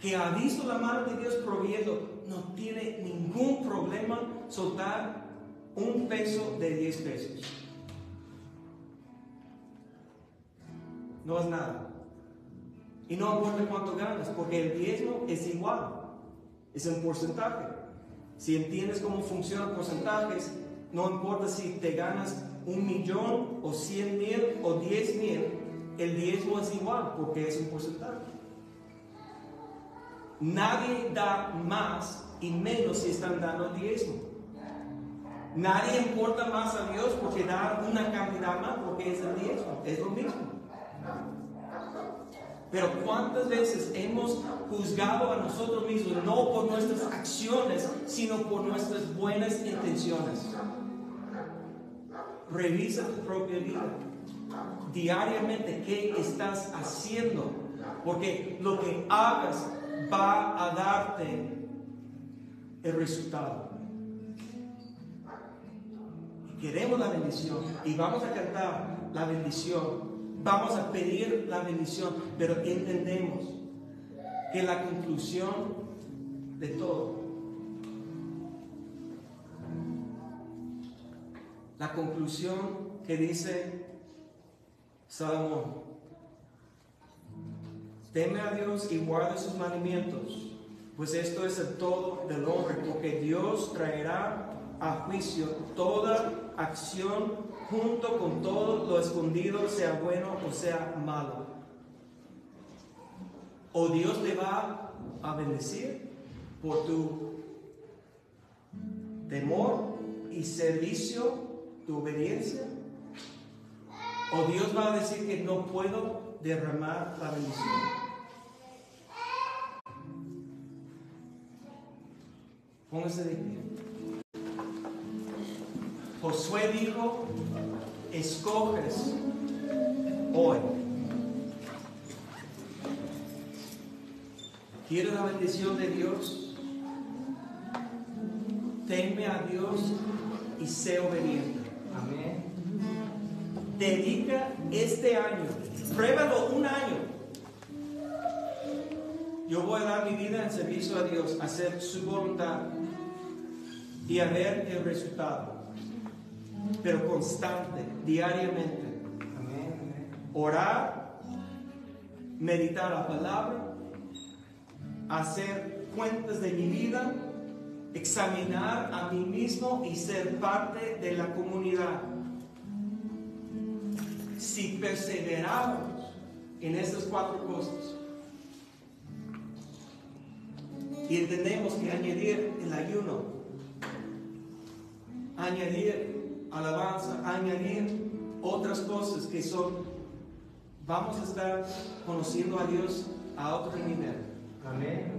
que 0.00 0.16
ha 0.16 0.30
visto 0.30 0.66
la 0.66 0.78
mano 0.78 1.06
de 1.06 1.16
Dios 1.16 1.34
proviendo, 1.36 2.22
no 2.28 2.54
tiene 2.54 3.00
ningún 3.02 3.64
problema 3.66 4.20
soltar 4.48 5.26
un 5.74 6.08
peso 6.08 6.56
de 6.58 6.70
10 6.70 6.96
pesos. 6.98 7.42
No 11.24 11.40
es 11.40 11.46
nada. 11.46 11.90
Y 13.08 13.16
no 13.16 13.36
importa 13.36 13.66
cuánto 13.68 13.96
ganas, 13.96 14.28
porque 14.28 14.62
el 14.62 14.78
diezmo 14.78 15.24
es 15.28 15.46
igual, 15.46 16.02
es 16.74 16.86
un 16.86 17.02
porcentaje. 17.02 17.66
Si 18.36 18.56
entiendes 18.56 19.00
cómo 19.00 19.22
funcionan 19.22 19.74
porcentajes, 19.74 20.52
no 20.92 21.10
importa 21.10 21.48
si 21.48 21.78
te 21.80 21.92
ganas 21.92 22.44
un 22.66 22.86
millón 22.86 23.60
o 23.62 23.72
cien 23.72 24.18
mil 24.18 24.58
o 24.62 24.74
diez 24.74 25.16
mil, 25.16 25.44
el 25.98 26.16
diezmo 26.16 26.60
es 26.60 26.74
igual 26.74 27.14
porque 27.16 27.48
es 27.48 27.58
un 27.60 27.68
porcentaje. 27.68 28.37
Nadie 30.40 31.10
da 31.12 31.52
más 31.64 32.24
y 32.40 32.50
menos 32.50 32.98
si 32.98 33.10
están 33.10 33.40
dando 33.40 33.66
el 33.66 33.80
diezmo. 33.80 34.14
Nadie 35.56 36.02
importa 36.02 36.46
más 36.46 36.74
a 36.76 36.92
Dios 36.92 37.16
porque 37.20 37.44
da 37.44 37.84
una 37.90 38.12
cantidad 38.12 38.60
más 38.60 38.76
porque 38.84 39.12
es 39.12 39.20
el 39.20 39.34
diezmo. 39.40 39.82
Es 39.84 39.98
lo 39.98 40.10
mismo. 40.10 40.58
Pero 42.70 42.88
cuántas 43.04 43.48
veces 43.48 43.90
hemos 43.94 44.44
juzgado 44.70 45.32
a 45.32 45.36
nosotros 45.38 45.86
mismos, 45.86 46.22
no 46.24 46.52
por 46.52 46.70
nuestras 46.70 47.02
acciones, 47.12 47.90
sino 48.06 48.36
por 48.42 48.62
nuestras 48.62 49.16
buenas 49.16 49.64
intenciones. 49.64 50.54
Revisa 52.50 53.06
tu 53.06 53.26
propia 53.26 53.58
vida. 53.58 53.82
Diariamente, 54.92 55.82
¿qué 55.84 56.14
estás 56.18 56.72
haciendo? 56.74 57.50
Porque 58.04 58.58
lo 58.60 58.78
que 58.80 59.06
hagas 59.08 59.66
va 60.12 60.64
a 60.64 60.74
darte 60.74 61.48
el 62.82 62.92
resultado. 62.94 63.70
Queremos 66.60 66.98
la 66.98 67.08
bendición 67.08 67.58
y 67.84 67.94
vamos 67.94 68.24
a 68.24 68.32
cantar 68.32 69.10
la 69.12 69.24
bendición. 69.26 70.08
Vamos 70.42 70.76
a 70.76 70.90
pedir 70.90 71.46
la 71.48 71.60
bendición, 71.60 72.14
pero 72.38 72.62
entendemos 72.62 73.58
que 74.52 74.62
la 74.62 74.84
conclusión 74.84 75.88
de 76.58 76.68
todo, 76.68 77.16
la 81.78 81.92
conclusión 81.92 82.98
que 83.06 83.16
dice 83.16 83.84
Salomón, 85.06 85.87
Teme 88.12 88.40
a 88.40 88.52
Dios 88.52 88.90
y 88.90 88.98
guarde 88.98 89.38
sus 89.38 89.54
mandamientos, 89.54 90.52
pues 90.96 91.14
esto 91.14 91.46
es 91.46 91.58
el 91.58 91.76
todo 91.76 92.24
del 92.28 92.44
hombre, 92.44 92.76
porque 92.88 93.20
Dios 93.20 93.72
traerá 93.72 94.54
a 94.80 95.06
juicio 95.06 95.46
toda 95.76 96.52
acción 96.56 97.34
junto 97.70 98.18
con 98.18 98.42
todo 98.42 98.86
lo 98.86 98.98
escondido, 98.98 99.68
sea 99.68 100.00
bueno 100.02 100.36
o 100.48 100.52
sea 100.52 100.94
malo. 101.04 101.46
O 103.72 103.88
Dios 103.88 104.22
te 104.22 104.34
va 104.34 104.92
a 105.22 105.36
bendecir 105.36 106.10
por 106.62 106.86
tu 106.86 107.42
temor 109.28 109.98
y 110.30 110.42
servicio, 110.42 111.34
tu 111.86 111.98
obediencia. 111.98 112.62
O 114.32 114.50
Dios 114.50 114.76
va 114.76 114.92
a 114.92 114.98
decir 114.98 115.26
que 115.26 115.42
no 115.44 115.66
puedo 115.66 116.38
derramar 116.42 117.16
la 117.20 117.30
bendición. 117.30 117.97
Póngase 122.90 123.24
de 123.24 123.34
pie. 123.34 123.58
Josué 126.22 126.72
dijo, 126.72 127.26
escoges 128.12 129.14
hoy. 130.34 130.58
¿Quieres 134.88 135.12
la 135.12 135.24
bendición 135.24 135.76
de 135.76 135.88
Dios? 135.88 136.56
Teme 138.86 139.26
a 139.26 139.46
Dios 139.50 139.80
y 140.58 140.66
sé 140.66 140.98
obediente. 140.98 141.60
Amén. 141.94 142.44
Dedica 143.78 144.48
este 144.72 145.14
año, 145.14 145.44
pruébalo 145.94 146.56
un 146.56 146.64
año. 146.64 147.07
Yo 149.48 149.62
voy 149.62 149.80
a 149.80 149.84
dar 149.84 150.10
mi 150.10 150.14
vida 150.14 150.44
en 150.44 150.50
servicio 150.50 150.98
a 150.98 151.04
Dios, 151.04 151.38
a 151.40 151.44
hacer 151.44 151.80
su 151.80 152.02
voluntad 152.02 152.60
y 154.06 154.20
a 154.20 154.26
ver 154.26 154.68
el 154.70 154.84
resultado. 154.84 155.54
Pero 156.82 157.08
constante, 157.08 157.80
diariamente. 158.04 158.84
Orar, 160.34 161.18
meditar 162.38 162.90
la 162.90 163.08
palabra, 163.08 163.74
hacer 165.08 165.88
cuentas 165.96 166.42
de 166.42 166.52
mi 166.52 166.68
vida, 166.68 167.14
examinar 167.94 168.90
a 168.92 169.10
mí 169.10 169.24
mismo 169.24 169.82
y 169.90 169.96
ser 169.96 170.36
parte 170.38 170.98
de 171.00 171.12
la 171.12 171.34
comunidad. 171.34 172.02
Si 174.38 174.76
perseveramos 174.78 175.88
en 176.60 176.74
estas 176.74 177.04
cuatro 177.04 177.46
cosas 177.46 177.97
y 181.08 181.16
entendemos 181.16 181.74
que 181.74 181.90
añadir 181.90 182.52
el 182.62 182.72
ayuno, 182.72 183.22
añadir 185.36 186.48
alabanza, 186.50 187.22
añadir 187.24 188.10
otras 188.42 188.80
cosas 188.80 189.26
que 189.26 189.42
son, 189.42 189.72
vamos 190.86 191.18
a 191.20 191.24
estar 191.24 191.66
conociendo 192.06 192.58
a 192.58 192.66
Dios 192.66 193.06
a 193.36 193.54
otro 193.54 193.78
nivel. 193.78 194.16
Amén. 194.66 195.17